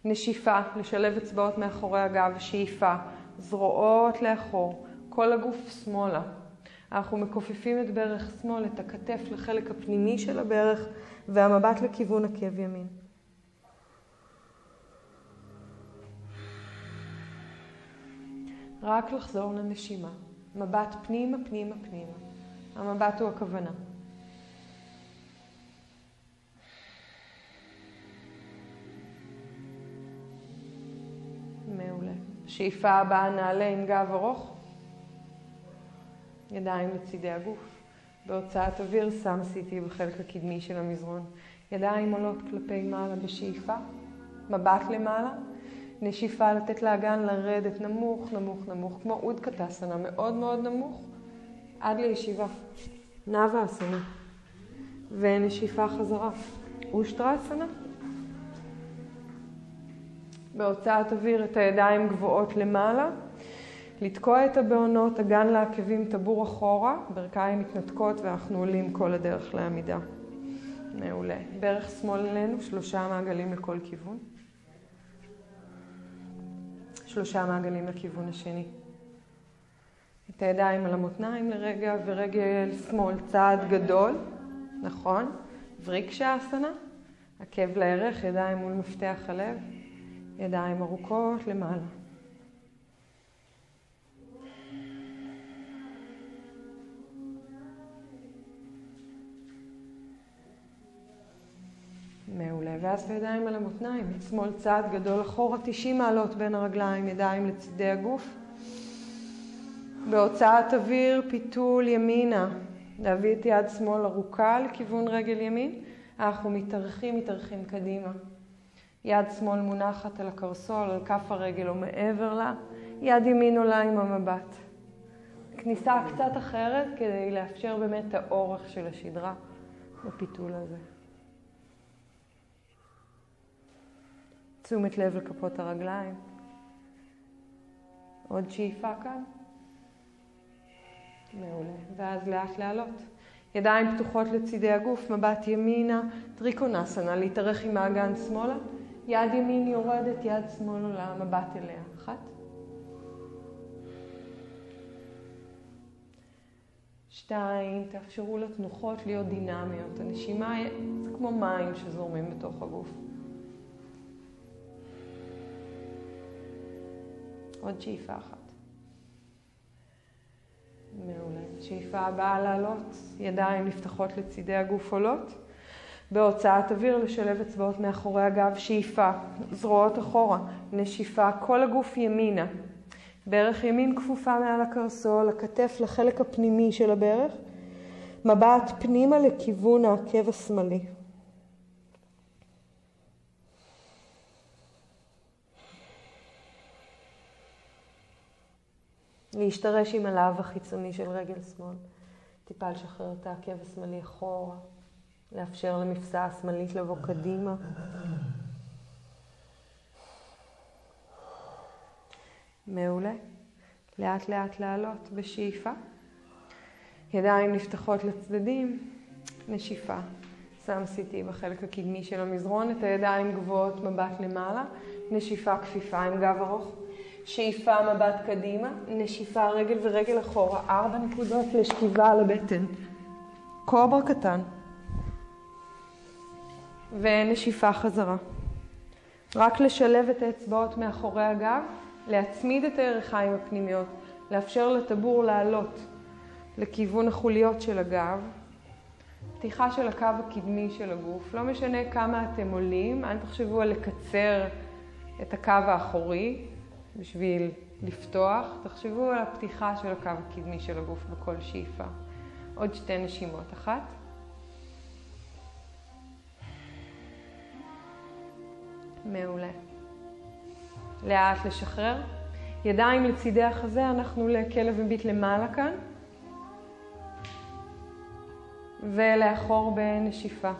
נשיפה, 0.05 0.59
לשלב 0.75 1.17
אצבעות 1.17 1.57
מאחורי 1.57 1.99
הגב, 1.99 2.35
שאיפה. 2.39 2.95
זרועות 3.37 4.21
לאחור, 4.21 4.85
כל 5.09 5.33
הגוף 5.33 5.83
שמאלה. 5.83 6.21
אנחנו 6.91 7.17
מכופפים 7.17 7.81
את 7.81 7.93
ברך 7.93 8.31
שמאל, 8.41 8.65
את 8.65 8.79
הכתף 8.79 9.21
לחלק 9.31 9.71
הפנימי 9.71 10.17
של 10.17 10.39
הברך 10.39 10.87
והמבט 11.27 11.81
לכיוון 11.81 12.25
עקב 12.25 12.59
ימין. 12.59 13.02
רק 18.83 19.11
לחזור 19.11 19.53
לנשימה. 19.53 20.11
מבט 20.55 20.95
פנימה, 21.03 21.37
פנימה, 21.49 21.75
פנימה. 21.89 22.11
המבט 22.75 23.21
הוא 23.21 23.29
הכוונה. 23.29 23.71
מעולה. 31.67 32.11
שאיפה 32.47 32.89
הבאה 32.89 33.29
נעלה 33.29 33.69
עם 33.69 33.85
גב 33.85 34.07
ארוך. 34.11 34.57
ידיים 36.51 36.89
לצידי 36.95 37.29
הגוף. 37.29 37.81
בהוצאת 38.25 38.79
אוויר 38.79 39.09
שם 39.23 39.39
סיטי 39.43 39.81
בחלק 39.81 40.19
הקדמי 40.19 40.61
של 40.61 40.77
המזרון. 40.77 41.25
ידיים 41.71 42.13
עולות 42.13 42.41
כלפי 42.49 42.81
מעלה 42.81 43.15
בשאיפה. 43.15 43.75
מבט 44.49 44.81
למעלה. 44.89 45.33
נשיפה 46.03 46.53
לתת 46.53 46.81
לאגן 46.81 47.19
לרדת 47.19 47.81
נמוך, 47.81 48.33
נמוך, 48.33 48.67
נמוך, 48.67 48.99
כמו 49.03 49.13
אוד 49.13 49.39
קטסנה, 49.39 49.97
מאוד 49.97 50.33
מאוד 50.33 50.67
נמוך, 50.67 51.01
עד 51.79 51.99
לישיבה. 51.99 52.47
נאווה 53.27 53.65
אסנה. 53.65 53.99
ונשיפה 55.11 55.87
חזרה. 55.87 56.29
אושטרה 56.93 57.35
אסנה. 57.35 57.65
בהוצאת 60.55 61.13
אוויר 61.13 61.45
את 61.45 61.57
הידיים 61.57 62.07
גבוהות 62.07 62.55
למעלה. 62.55 63.09
לתקוע 64.01 64.45
את 64.45 64.57
הבעונות, 64.57 65.19
אגן 65.19 65.47
לעקבים, 65.47 66.05
טבור 66.05 66.43
אחורה, 66.43 66.97
ברכיים 67.13 67.59
מתנתקות 67.59 68.21
ואנחנו 68.21 68.57
עולים 68.57 68.93
כל 68.93 69.13
הדרך 69.13 69.55
לעמידה. 69.55 69.99
מעולה. 70.99 71.37
ברך 71.59 71.89
שמאל 71.89 72.19
אלינו, 72.19 72.61
שלושה 72.61 73.07
מעגלים 73.07 73.53
לכל 73.53 73.77
כיוון. 73.83 74.17
שלושה 77.13 77.45
מעגלים 77.45 77.87
לכיוון 77.87 78.29
השני. 78.29 78.65
את 80.29 80.41
הידיים 80.41 80.85
על 80.85 80.93
המותניים 80.93 81.49
לרגע 81.49 81.95
ורגל 82.05 82.69
שמאל 82.89 83.15
צעד 83.25 83.59
גדול, 83.69 84.17
נכון? 84.83 85.31
וריקשה 85.83 86.37
אסנה, 86.37 86.71
עקב 87.39 87.77
לירך, 87.77 88.23
ידיים 88.23 88.57
מול 88.57 88.73
מפתח 88.73 89.17
הלב, 89.27 89.57
ידיים 90.39 90.81
ארוכות 90.81 91.47
למעלה. 91.47 92.02
ואז 102.81 103.07
בידיים 103.07 103.47
על 103.47 103.55
המותניים, 103.55 104.05
שמאל 104.29 104.51
צעד 104.51 104.91
גדול 104.91 105.21
אחורה, 105.21 105.57
90 105.63 105.97
מעלות 105.97 106.35
בין 106.35 106.55
הרגליים, 106.55 107.07
ידיים 107.07 107.47
לצידי 107.47 107.89
הגוף. 107.89 108.37
בהוצאת 110.09 110.73
אוויר, 110.73 111.21
פיתול 111.29 111.87
ימינה. 111.87 112.49
להביא 112.99 113.35
את 113.35 113.45
יד 113.45 113.69
שמאל 113.77 114.05
ארוכה 114.05 114.59
לכיוון 114.59 115.07
רגל 115.07 115.41
ימין. 115.41 115.81
אנחנו 116.19 116.49
מתארחים, 116.49 117.17
מתארחים 117.17 117.65
קדימה. 117.65 118.11
יד 119.05 119.25
שמאל 119.39 119.59
מונחת 119.59 120.19
על 120.19 120.27
הקרסול, 120.27 120.89
על 120.89 121.05
כף 121.05 121.31
הרגל 121.31 121.67
או 121.67 121.75
מעבר 121.75 122.33
לה. 122.33 122.53
יד 123.01 123.25
ימין 123.25 123.57
עולה 123.57 123.81
עם 123.81 123.97
המבט. 123.97 124.55
כניסה 125.57 126.03
קצת 126.13 126.37
אחרת 126.37 126.87
כדי 126.97 127.31
לאפשר 127.31 127.77
באמת 127.77 128.03
את 128.09 128.13
האורך 128.13 128.69
של 128.69 128.87
השדרה 128.87 129.33
בפיתול 130.05 130.53
הזה. 130.53 130.92
תשומת 134.73 134.97
לב 134.97 135.15
לכפות 135.15 135.59
הרגליים. 135.59 136.15
עוד 138.27 138.49
שאיפה 138.51 138.93
כאן. 139.03 139.23
מעולה. 141.33 141.73
ואז 141.95 142.27
לאט 142.27 142.57
לעלות. 142.57 143.03
ידיים 143.55 143.87
פתוחות 143.95 144.27
לצידי 144.27 144.71
הגוף, 144.71 145.11
מבט 145.11 145.47
ימינה, 145.47 146.01
טריקונסנה, 146.35 147.15
להתארך 147.15 147.63
עם 147.65 147.77
האגן 147.77 148.15
שמאלה. 148.15 148.57
יד 149.07 149.33
ימין 149.33 149.67
יורדת, 149.67 150.25
יד 150.25 150.49
שמאל 150.57 150.83
עולה, 150.83 151.15
מבט 151.19 151.55
אליה. 151.55 151.81
אחת. 151.95 152.19
שתיים, 157.09 157.87
תאפשרו 157.91 158.37
לתנוחות 158.37 159.05
להיות 159.05 159.27
דינמיות. 159.27 159.99
הנשימה 159.99 160.55
זה 161.03 161.09
כמו 161.17 161.31
מים 161.31 161.75
שזורמים 161.75 162.29
בתוך 162.29 162.61
הגוף. 162.61 163.12
עוד 167.63 167.81
שאיפה 167.81 168.15
אחת. 168.15 168.37
מעולה. 170.97 171.39
שאיפה 171.59 171.99
הבאה 171.99 172.41
לעלות, 172.41 172.95
ידיים 173.19 173.65
נפתחות 173.65 174.17
לצידי 174.17 174.55
הגוף 174.55 174.93
עולות. 174.93 175.33
בהוצאת 176.11 176.71
אוויר 176.71 176.97
לשלב 176.97 177.41
אצבעות 177.41 177.79
מאחורי 177.79 178.23
הגב, 178.23 178.55
שאיפה, 178.55 179.11
זרועות 179.51 179.99
אחורה, 179.99 180.39
נשיפה, 180.73 181.31
כל 181.31 181.63
הגוף 181.63 181.97
ימינה. 181.97 182.45
ברך 183.27 183.63
ימין 183.63 183.95
כפופה 183.95 184.39
מעל 184.39 184.61
הקרסול, 184.61 185.29
הכתף 185.29 185.77
לחלק 185.79 186.21
הפנימי 186.21 186.71
של 186.71 186.91
הברך, 186.91 187.31
מבט 188.25 188.71
פנימה 188.79 189.19
לכיוון 189.19 189.85
העקב 189.85 190.29
השמאלי. 190.29 190.79
להשתרש 199.35 199.95
עם 199.95 200.05
הלהב 200.05 200.39
החיצוני 200.39 200.93
של 200.93 201.09
רגל 201.09 201.41
שמאל. 201.41 201.75
טיפה 202.45 202.69
לשחרר 202.69 203.13
את 203.21 203.27
העקב 203.27 203.61
השמאלי 203.61 203.99
אחורה, 203.99 204.55
לאפשר 205.31 205.77
למפסעה 205.77 206.25
השמאלית 206.25 206.75
לבוא 206.75 206.97
קדימה. 207.01 207.55
מעולה. 212.67 213.13
לאט 213.99 214.29
לאט 214.29 214.59
לעלות 214.59 215.09
בשאיפה. 215.13 215.71
ידיים 217.13 217.53
נפתחות 217.53 218.03
לצדדים, 218.03 218.93
נשיפה. 219.47 219.97
שם 220.65 220.85
סיטי 220.85 221.23
בחלק 221.23 221.63
הקדמי 221.63 222.03
של 222.03 222.19
המזרון, 222.19 222.71
את 222.71 222.83
הידיים 222.83 223.31
גבוהות 223.31 223.83
מבט 223.83 224.19
למעלה, 224.19 224.63
נשיפה 225.11 225.57
כפיפה 225.57 226.01
עם 226.01 226.21
גב 226.21 226.35
ארוך. 226.41 226.82
שאיפה 227.25 227.93
מבט 227.93 228.15
קדימה, 228.25 228.69
נשיפה 228.87 229.49
רגל 229.49 229.77
ורגל 229.81 230.19
אחורה, 230.19 230.61
ארבע 230.69 230.97
נקודות 230.97 231.45
לשכיבה 231.53 232.11
על 232.11 232.19
הבטן. 232.19 232.65
קוברה 233.65 234.01
קטן. 234.01 234.39
ונשיפה 236.99 237.73
חזרה. 237.73 238.15
רק 239.35 239.59
לשלב 239.59 240.09
את 240.09 240.21
האצבעות 240.21 240.77
מאחורי 240.77 241.23
הגב, 241.23 241.61
להצמיד 242.07 242.63
את 242.63 242.79
הירכיים 242.79 243.33
הפנימיות, 243.33 243.87
לאפשר 244.31 244.69
לטבור 244.69 245.23
לעלות 245.23 245.79
לכיוון 246.57 247.07
החוליות 247.07 247.61
של 247.61 247.79
הגב. 247.79 248.19
פתיחה 249.37 249.71
של 249.71 249.87
הקו 249.87 250.05
הקדמי 250.05 250.69
של 250.77 250.91
הגוף, 250.91 251.33
לא 251.33 251.43
משנה 251.43 251.91
כמה 251.91 252.31
אתם 252.33 252.51
עולים, 252.51 253.05
אל 253.05 253.17
תחשבו 253.17 253.61
על 253.61 253.69
לקצר 253.69 254.43
את 255.21 255.33
הקו 255.33 255.51
האחורי, 255.51 256.45
בשביל 256.99 257.51
לפתוח, 257.83 258.45
תחשבו 258.63 259.11
על 259.11 259.17
הפתיחה 259.17 259.77
של 259.77 259.87
הקו 259.87 260.09
הקדמי 260.09 260.59
של 260.59 260.77
הגוף 260.77 261.05
בכל 261.05 261.35
שאיפה. 261.39 261.83
עוד 262.55 262.73
שתי 262.73 262.97
נשימות. 262.97 263.53
אחת. 263.53 263.81
מעולה. 269.05 269.51
לאט 271.03 271.45
לשחרר. 271.45 272.01
ידיים 272.65 273.03
לצידי 273.03 273.43
החזה, 273.43 273.89
אנחנו 273.89 274.27
לכלב 274.27 274.81
מביט 274.81 275.05
למעלה 275.05 275.53
כאן. 275.53 275.71
ולאחור 278.83 279.75
בנשיפה. 279.75 280.51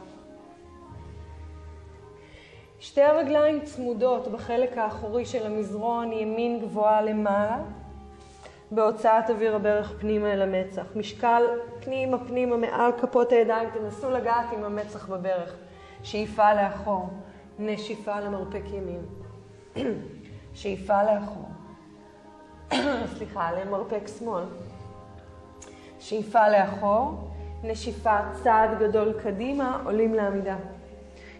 שתי 2.83 3.01
הרגליים 3.01 3.59
צמודות 3.59 4.27
בחלק 4.27 4.77
האחורי 4.77 5.25
של 5.25 5.45
המזרון, 5.45 6.11
ימין 6.11 6.59
גבוהה 6.59 7.01
למעלה. 7.01 7.57
בהוצאת 8.71 9.29
אוויר 9.29 9.55
הברך 9.55 9.93
פנימה 9.99 10.33
אל 10.33 10.41
המצח. 10.41 10.85
משקל 10.95 11.43
פנימה 11.79 12.17
פנימה 12.27 12.57
מעל 12.57 12.91
כפות 13.01 13.31
הידיים, 13.31 13.69
תנסו 13.69 14.09
לגעת 14.09 14.45
עם 14.53 14.63
המצח 14.63 15.09
בברך. 15.09 15.55
שאיפה 16.03 16.53
לאחור, 16.53 17.09
נשיפה 17.59 18.19
למרפק 18.19 18.63
ימין. 18.73 19.05
שאיפה 20.59 21.03
לאחור. 21.03 21.49
סליחה, 23.17 23.51
למרפק 23.51 24.07
שמאל. 24.19 24.43
שאיפה 25.99 26.49
לאחור, 26.49 27.31
נשיפה 27.63 28.17
צעד 28.43 28.79
גדול 28.79 29.13
קדימה, 29.23 29.81
עולים 29.85 30.13
לעמידה. 30.13 30.55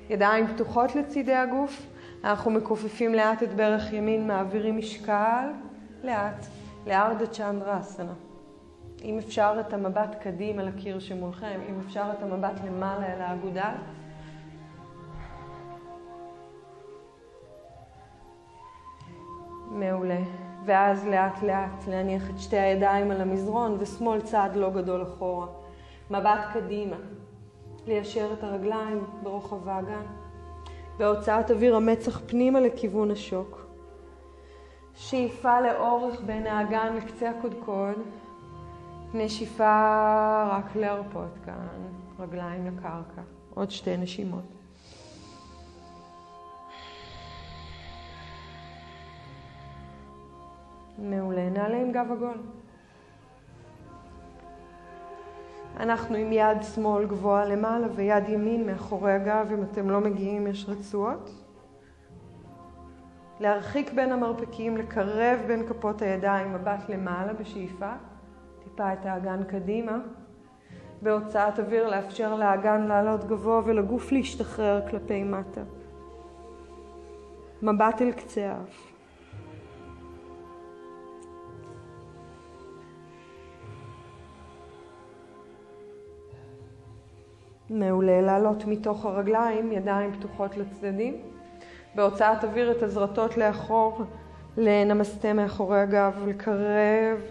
ידיים 0.10 0.48
פתוחות 0.48 0.96
לצידי 0.96 1.34
הגוף, 1.34 1.88
אנחנו 2.24 2.52
מכופפים 2.52 3.14
לאט 3.14 3.44
את 3.44 3.54
ברך 3.54 3.94
ימין, 3.94 4.28
מעבירים 4.28 4.78
משקל 4.78 5.50
לאט 6.04 6.46
לארדה 6.88 7.28
צ'נדרה 7.28 7.80
אסנה. 7.80 8.14
אם 9.04 9.18
אפשר 9.18 9.58
את 9.60 9.74
המבט 9.74 10.16
קדימה 10.22 10.64
לקיר 10.64 11.00
שמולכם, 11.00 11.60
אם 11.70 11.80
אפשר 11.86 12.10
את 12.18 12.24
המבט 12.24 12.60
למעלה 12.66 13.14
אל 13.14 13.22
האגודל. 13.22 13.74
מעולה. 19.72 20.20
ואז 20.66 21.08
לאט 21.08 21.44
לאט 21.44 21.88
להניח 21.88 22.30
את 22.30 22.40
שתי 22.40 22.58
הידיים 22.58 23.12
על 23.12 23.22
המזרון 23.22 23.78
ושמאל 23.80 24.22
צעד 24.22 24.56
לא 24.56 24.70
גדול 24.70 25.04
אחורה. 25.04 25.48
מבט 26.10 26.40
קדימה. 26.54 26.96
ליישר 27.88 28.34
את 28.34 28.44
הרגליים 28.44 29.06
ברוחב 29.24 29.68
האגן. 29.68 30.06
בהוצאת 30.98 31.52
אוויר 31.52 31.76
המצח 31.76 32.22
פנימה 32.28 32.60
לכיוון 32.60 33.12
השוק. 33.12 33.66
שאיפה 34.96 35.62
לאורך 35.62 36.22
בין 36.26 36.48
האגן 36.48 36.96
לקצה 36.96 37.30
הקודקוד. 37.30 37.96
נשיפה 39.14 40.48
רק 40.52 40.76
להרפות 40.76 41.38
כאן, 41.46 41.68
רגליים 42.20 42.68
לקרקע. 42.68 43.22
עוד 43.54 43.72
שתי 43.72 43.98
נשימות. 43.98 44.44
מעולה, 50.98 51.50
נעלה 51.50 51.82
עם 51.82 51.92
גב 51.92 52.12
עגול. 52.12 52.38
אנחנו 55.80 56.16
עם 56.16 56.32
יד 56.32 56.64
שמאל 56.76 57.06
גבוהה 57.06 57.46
למעלה 57.46 57.88
ויד 57.96 58.30
ימין 58.30 58.68
מאחורי 58.68 59.12
הגב, 59.12 59.48
אם 59.54 59.64
אתם 59.64 59.90
לא 59.90 60.00
מגיעים 60.00 60.48
יש 60.48 60.66
רצועות. 60.70 61.30
להרחיק 63.40 63.94
בין 63.94 64.12
המרפקים, 64.12 64.78
לקרב 64.78 65.40
בין 65.48 65.68
כפות 65.68 66.02
הידיים, 66.02 66.54
מבט 66.54 66.90
למעלה 66.90 67.34
בשאיפה, 67.34 67.92
טיפה 68.64 68.94
את 68.94 69.06
האגן 69.06 69.44
קדימה. 69.44 69.98
בהוצאת 71.02 71.60
אוויר 71.60 71.88
לאפשר 71.88 72.36
לאגן 72.36 72.82
לעלות 72.82 73.24
גבוה 73.24 73.62
ולגוף 73.66 74.12
להשתחרר 74.12 74.90
כלפי 74.90 75.24
מטה. 75.24 75.62
מבט 77.62 78.02
אל 78.02 78.12
קצה 78.12 78.52
האף. 78.52 78.93
מעולה. 87.70 88.22
לעלות 88.22 88.66
מתוך 88.66 89.06
הרגליים, 89.06 89.72
ידיים 89.72 90.14
פתוחות 90.14 90.58
לצדדים. 90.58 91.18
בהוצאת 91.96 92.44
אוויר 92.44 92.72
את 92.72 92.84
הזרטות 92.84 93.38
לאחור, 93.38 94.02
לנמסטה 94.58 95.34
מאחורי 95.34 95.80
הגב, 95.80 96.24
לקרב 96.28 97.22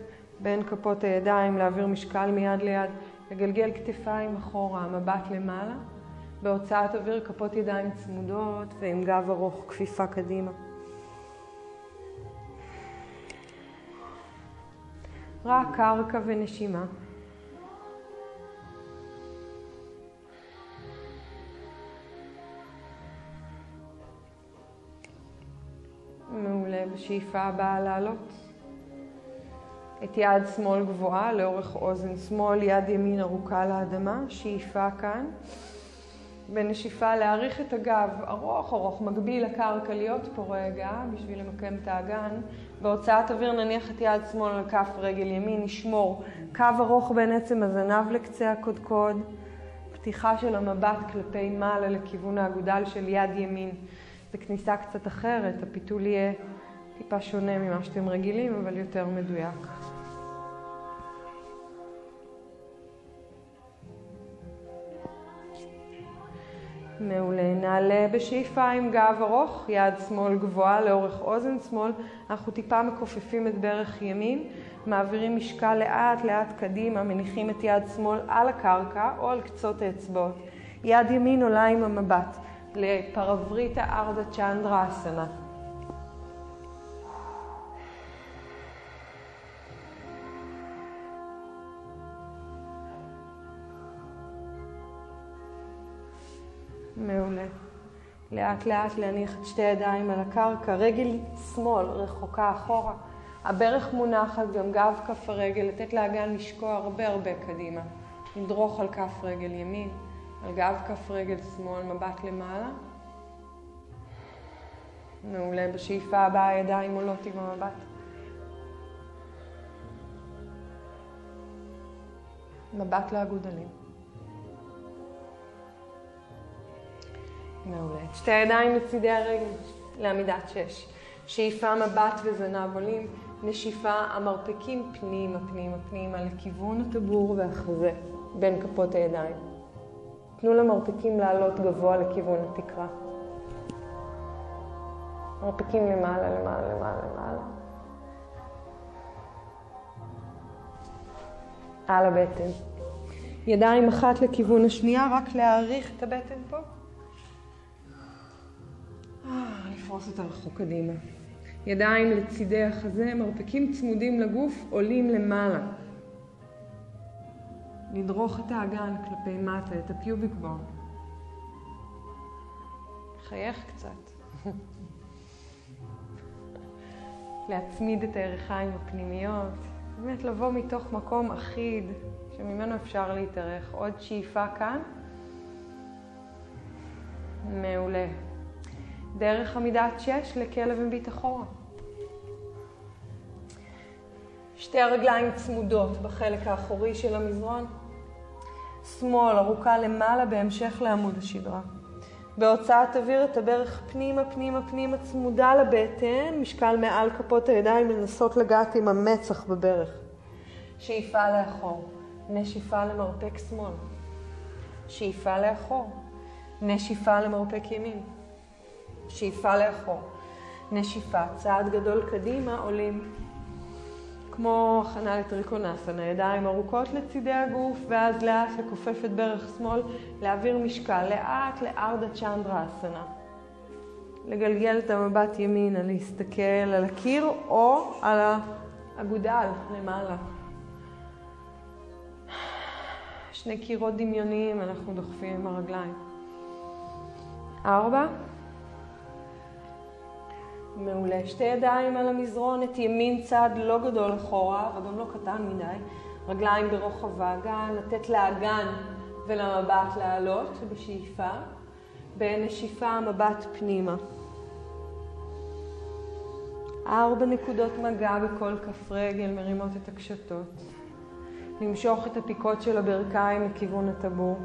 בין 0.41 0.62
כפות 0.62 1.05
הידיים, 1.05 1.59
להעביר 1.59 1.87
משקל 1.87 2.30
מיד 2.30 2.62
ליד, 2.62 2.91
לגלגל 3.30 3.70
כתפיים 3.74 4.37
אחורה, 4.37 4.87
מבט 4.89 5.30
למעלה. 5.30 5.74
בהוצאת 6.43 6.95
אוויר 6.95 7.24
כפות 7.24 7.55
ידיים 7.55 7.91
צמודות 7.91 8.68
ועם 8.80 9.05
גב 9.05 9.30
ארוך, 9.30 9.64
כפיפה 9.68 10.07
קדימה. 10.07 10.51
רק 15.45 15.66
קרקע 15.76 16.20
ונשימה. 16.24 16.85
מעולה. 26.85 26.97
בשאיפה 26.97 27.41
הבאה 27.41 27.80
לעלות. 27.80 28.33
את 30.05 30.16
יד 30.16 30.47
שמאל 30.57 30.85
גבוהה 30.85 31.33
לאורך 31.33 31.76
אוזן 31.76 32.16
שמאל, 32.16 32.62
יד 32.62 32.89
ימין 32.89 33.20
ארוכה 33.20 33.66
לאדמה, 33.66 34.24
שאיפה 34.28 34.91
כאן. 34.91 35.26
בנשיפה 36.53 37.16
להאריך 37.16 37.61
את 37.61 37.72
הגב 37.72 38.09
ארוך 38.28 38.72
ארוך, 38.72 39.03
מקביל 39.03 39.45
לקרקע, 39.45 39.95
להיות 39.95 40.28
פה 40.35 40.47
רגע 40.49 40.91
בשביל 41.14 41.41
למקם 41.41 41.74
את 41.83 41.89
האגן. 41.89 42.41
בהוצאת 42.83 43.30
אוויר 43.30 43.53
נניח 43.53 43.91
את 43.91 44.01
יד 44.01 44.22
שמאל 44.33 44.53
על 44.53 44.70
כף 44.70 44.89
רגל 44.99 45.26
ימין, 45.26 45.62
נשמור 45.62 46.24
קו 46.57 46.64
ארוך 46.78 47.12
בין 47.14 47.33
עצם 47.33 47.62
הזנב 47.62 48.11
לקצה 48.11 48.53
הקודקוד, 48.53 49.16
פתיחה 49.93 50.39
של 50.39 50.55
המבט 50.55 50.99
כלפי 51.12 51.51
מעלה 51.51 51.89
לכיוון 51.89 52.39
האגודל 52.39 52.83
של 52.85 53.09
יד 53.09 53.30
ימין. 53.37 53.70
בכניסה 54.35 54.76
קצת 54.76 55.07
אחרת, 55.07 55.62
הפיתול 55.62 56.07
יהיה 56.07 56.33
טיפה 56.99 57.20
שונה 57.20 57.59
ממה 57.59 57.84
שאתם 57.84 58.09
רגילים, 58.09 58.55
אבל 58.55 58.76
יותר 58.76 59.07
מדויק. 59.07 59.66
מעולה. 67.01 67.55
נעלה 67.55 68.09
בשאיפה 68.12 68.70
עם 68.70 68.90
גב 68.90 69.16
ארוך, 69.20 69.64
יד 69.68 69.95
שמאל 70.09 70.38
גבוהה 70.38 70.80
לאורך 70.80 71.20
אוזן 71.20 71.61
שמאל. 71.70 71.93
אנחנו 72.30 72.53
טיפה 72.53 72.82
מכופפים 72.82 73.47
את 73.47 73.59
ברך 73.59 74.03
ימין, 74.03 74.45
מעבירים 74.86 75.36
משקל 75.36 75.74
לאט 75.74 76.24
לאט 76.24 76.53
קדימה, 76.59 77.03
מניחים 77.03 77.51
את 77.51 77.57
יד 77.62 77.82
שמאל 77.97 78.20
על 78.28 78.49
הקרקע 78.49 79.11
או 79.18 79.30
על 79.30 79.40
קצות 79.40 79.82
האצבעות. 79.82 80.34
יד 80.84 81.11
ימין 81.11 81.43
עולה 81.43 81.64
עם 81.64 81.82
המבט. 81.82 82.36
לפרבריטה 82.74 83.84
ארדה 83.84 84.24
צ'נדרה 84.30 84.88
אסנה. 84.88 85.41
מעולה. 97.03 97.46
לאט 98.32 98.66
לאט 98.66 98.98
להניח 98.98 99.36
את 99.40 99.46
שתי 99.46 99.62
ידיים 99.62 100.11
על 100.11 100.20
הקרקע, 100.20 100.74
רגל 100.74 101.18
שמאל 101.55 101.86
רחוקה 101.86 102.50
אחורה, 102.50 102.94
הברך 103.44 103.94
מונחת, 103.94 104.53
גם 104.55 104.72
גב 104.72 105.00
כף 105.07 105.28
הרגל, 105.28 105.62
לתת 105.62 105.92
לאגן 105.92 106.34
לשקוע 106.34 106.74
הרבה 106.74 107.09
הרבה 107.09 107.30
קדימה. 107.46 107.80
נדרוך 108.36 108.80
על 108.80 108.88
כף 108.88 109.12
רגל 109.22 109.53
ימין. 109.53 109.88
על 110.44 110.55
גב 110.55 110.74
כף 110.88 111.11
רגל 111.11 111.36
שמאל, 111.57 111.82
מבט 111.82 112.24
למעלה. 112.24 112.70
מעולה. 115.24 115.70
בשאיפה 115.74 116.18
הבאה 116.18 116.48
הידיים 116.48 116.94
עולות 116.94 117.26
עם 117.26 117.32
המבט. 117.38 117.72
מבט 122.74 123.12
לאגודלים. 123.12 123.82
מעולה. 127.66 128.00
שתי 128.14 128.30
הידיים 128.30 128.76
לצידי 128.76 129.10
הרגל 129.10 129.52
לעמידת 129.98 130.48
שש. 130.48 130.86
שאיפה 131.26 131.74
מבט 131.74 132.20
וזנב 132.24 132.74
עולים, 132.74 133.06
נשיפה 133.42 133.92
המרפקים 133.92 134.92
פנימה, 135.00 135.38
פנימה, 135.50 135.76
פנימה, 135.90 136.18
לכיוון 136.24 136.80
הטבור 136.80 137.30
והחזה 137.30 137.92
בין 138.34 138.60
כפות 138.60 138.94
הידיים. 138.94 139.36
תנו 140.40 140.54
למרפקים 140.54 141.20
לעלות 141.20 141.60
גבוה 141.60 141.96
לכיוון 141.96 142.38
התקרה. 142.48 142.86
מרפקים 145.42 145.90
למעלה, 145.90 146.40
למעלה, 146.40 146.74
למעלה, 146.74 147.00
למעלה. 147.12 147.42
על 151.88 152.06
הבטן. 152.06 152.50
ידיים 153.46 153.88
אחת 153.88 154.20
לכיוון 154.20 154.64
השנייה, 154.64 155.08
רק 155.12 155.34
להעריך 155.34 155.92
את 155.96 156.02
הבטן 156.02 156.40
פה. 156.50 156.56
אה, 159.27 159.70
לפרוס 159.73 160.09
אותה 160.09 160.23
רחוק 160.23 160.59
קדימה. 160.59 160.93
ידיים 161.66 162.11
לצידי 162.11 162.62
החזה, 162.62 163.14
מרפקים 163.14 163.73
צמודים 163.73 164.20
לגוף, 164.20 164.64
עולים 164.70 165.11
למעלה. 165.11 165.66
לדרוך 167.95 168.41
את 168.41 168.51
האגן 168.51 168.95
כלפי 169.05 169.39
מטה, 169.39 169.79
את 169.79 169.91
הפיוביק 169.91 170.33
בון. 170.41 170.64
חייך 173.29 173.64
קצת. 173.66 173.89
להצמיד 177.49 178.03
את 178.03 178.16
הירכיים 178.16 178.70
הפנימיות, 178.75 179.55
באמת 180.01 180.25
לבוא 180.25 180.53
מתוך 180.53 180.93
מקום 180.93 181.33
אחיד, 181.33 181.85
שממנו 182.37 182.77
אפשר 182.77 183.14
להתארך. 183.14 183.75
עוד 183.75 184.01
שאיפה 184.01 184.47
כאן. 184.59 184.79
מעולה. 187.51 188.32
דרך 189.18 189.56
עמידת 189.56 189.92
שש 189.98 190.36
לכלב 190.36 190.80
מביט 190.80 191.08
אחורה. 191.08 191.44
שתי 194.56 194.80
הרגליים 194.80 195.32
צמודות 195.34 196.02
בחלק 196.02 196.46
האחורי 196.46 196.94
של 196.94 197.14
המזרון. 197.14 197.66
שמאל 198.98 199.36
ארוכה 199.36 199.78
למעלה 199.78 200.26
בהמשך 200.26 200.82
לעמוד 200.82 201.18
השדרה. 201.18 201.60
בהוצאת 202.38 202.96
אוויר 202.96 203.24
את 203.24 203.36
הברך 203.36 203.82
פנימה, 203.92 204.24
פנימה, 204.24 204.68
פנימה, 204.70 204.96
צמודה 204.98 205.54
לבטן, 205.54 206.40
משקל 206.40 206.76
מעל 206.76 207.10
כפות 207.10 207.48
הידיים, 207.48 207.90
לנסות 207.90 208.36
לגעת 208.36 208.74
עם 208.74 208.88
המצח 208.88 209.44
בברך. 209.44 209.90
שאיפה 210.78 211.30
לאחור, 211.30 211.88
נשיפה 212.28 212.84
למרפק 212.84 213.38
שמאל. 213.48 213.72
שאיפה 214.88 215.38
לאחור, 215.38 215.90
נשיפה 216.62 217.20
למרפק 217.20 217.70
ימין. 217.70 218.02
שאיפה 219.14 219.56
לאחור, 219.56 220.00
נשיפה, 220.72 221.22
צעד 221.36 221.68
גדול 221.68 222.02
קדימה, 222.10 222.58
עולים. 222.58 223.12
כמו 224.30 224.84
הכנה 224.86 225.20
לטריקונסן, 225.20 225.98
הידיים 225.98 226.46
ארוכות 226.46 226.88
לצידי 226.92 227.32
הגוף, 227.32 227.78
ואז 227.88 228.22
לאט 228.22 228.48
לכופף 228.58 229.04
את 229.04 229.10
ברך 229.10 229.54
שמאל, 229.58 229.82
להעביר 230.20 230.58
משקל 230.58 231.08
לאט 231.08 231.62
לארדה 231.62 232.08
צ'נדרה 232.14 232.66
אסנה. 232.66 233.02
לגלגל 234.28 234.78
את 234.78 234.90
המבט 234.90 235.38
ימינה, 235.38 235.82
להסתכל 235.82 236.42
על 236.42 236.84
הקיר 236.84 237.26
או 237.48 237.92
על 238.02 238.18
האגודל 238.98 239.46
למעלה. 239.78 240.16
שני 243.32 243.58
קירות 243.58 243.96
דמיוניים 243.96 244.60
אנחנו 244.60 244.94
דוחפים 244.94 245.34
עם 245.34 245.46
הרגליים. 245.46 245.94
ארבע. 247.64 248.06
מעולה. 250.77 251.27
שתי 251.27 251.45
ידיים 251.45 251.97
על 251.97 252.09
המזרון, 252.09 252.62
את 252.62 252.79
ימין 252.79 253.23
צד 253.23 253.51
לא 253.57 253.79
גדול 253.79 254.14
אחורה, 254.14 254.70
אבל 254.77 254.87
גם 254.87 254.99
לא 254.99 255.07
קטן 255.12 255.49
מדי. 255.49 255.85
רגליים 256.29 256.70
ברוחב 256.70 257.20
האגן, 257.20 257.75
לתת 257.79 258.09
לאגן 258.09 258.66
ולמבט 259.27 259.97
לעלות 259.97 260.51
בשאיפה. 260.73 261.31
בנשיפה 262.18 263.01
מבט 263.01 263.47
פנימה. 263.59 263.97
ארבע 266.87 267.27
נקודות 267.27 267.73
מגע 267.79 268.18
בכל 268.18 268.57
כף 268.66 268.93
רגל, 268.93 269.31
מרימות 269.31 269.70
את 269.83 269.89
הקשתות. 269.89 270.62
למשוך 271.61 272.07
את 272.07 272.16
הפיקות 272.16 272.62
של 272.62 272.79
הברכיים 272.79 273.49
לכיוון 273.51 273.89
הטבור. 273.89 274.39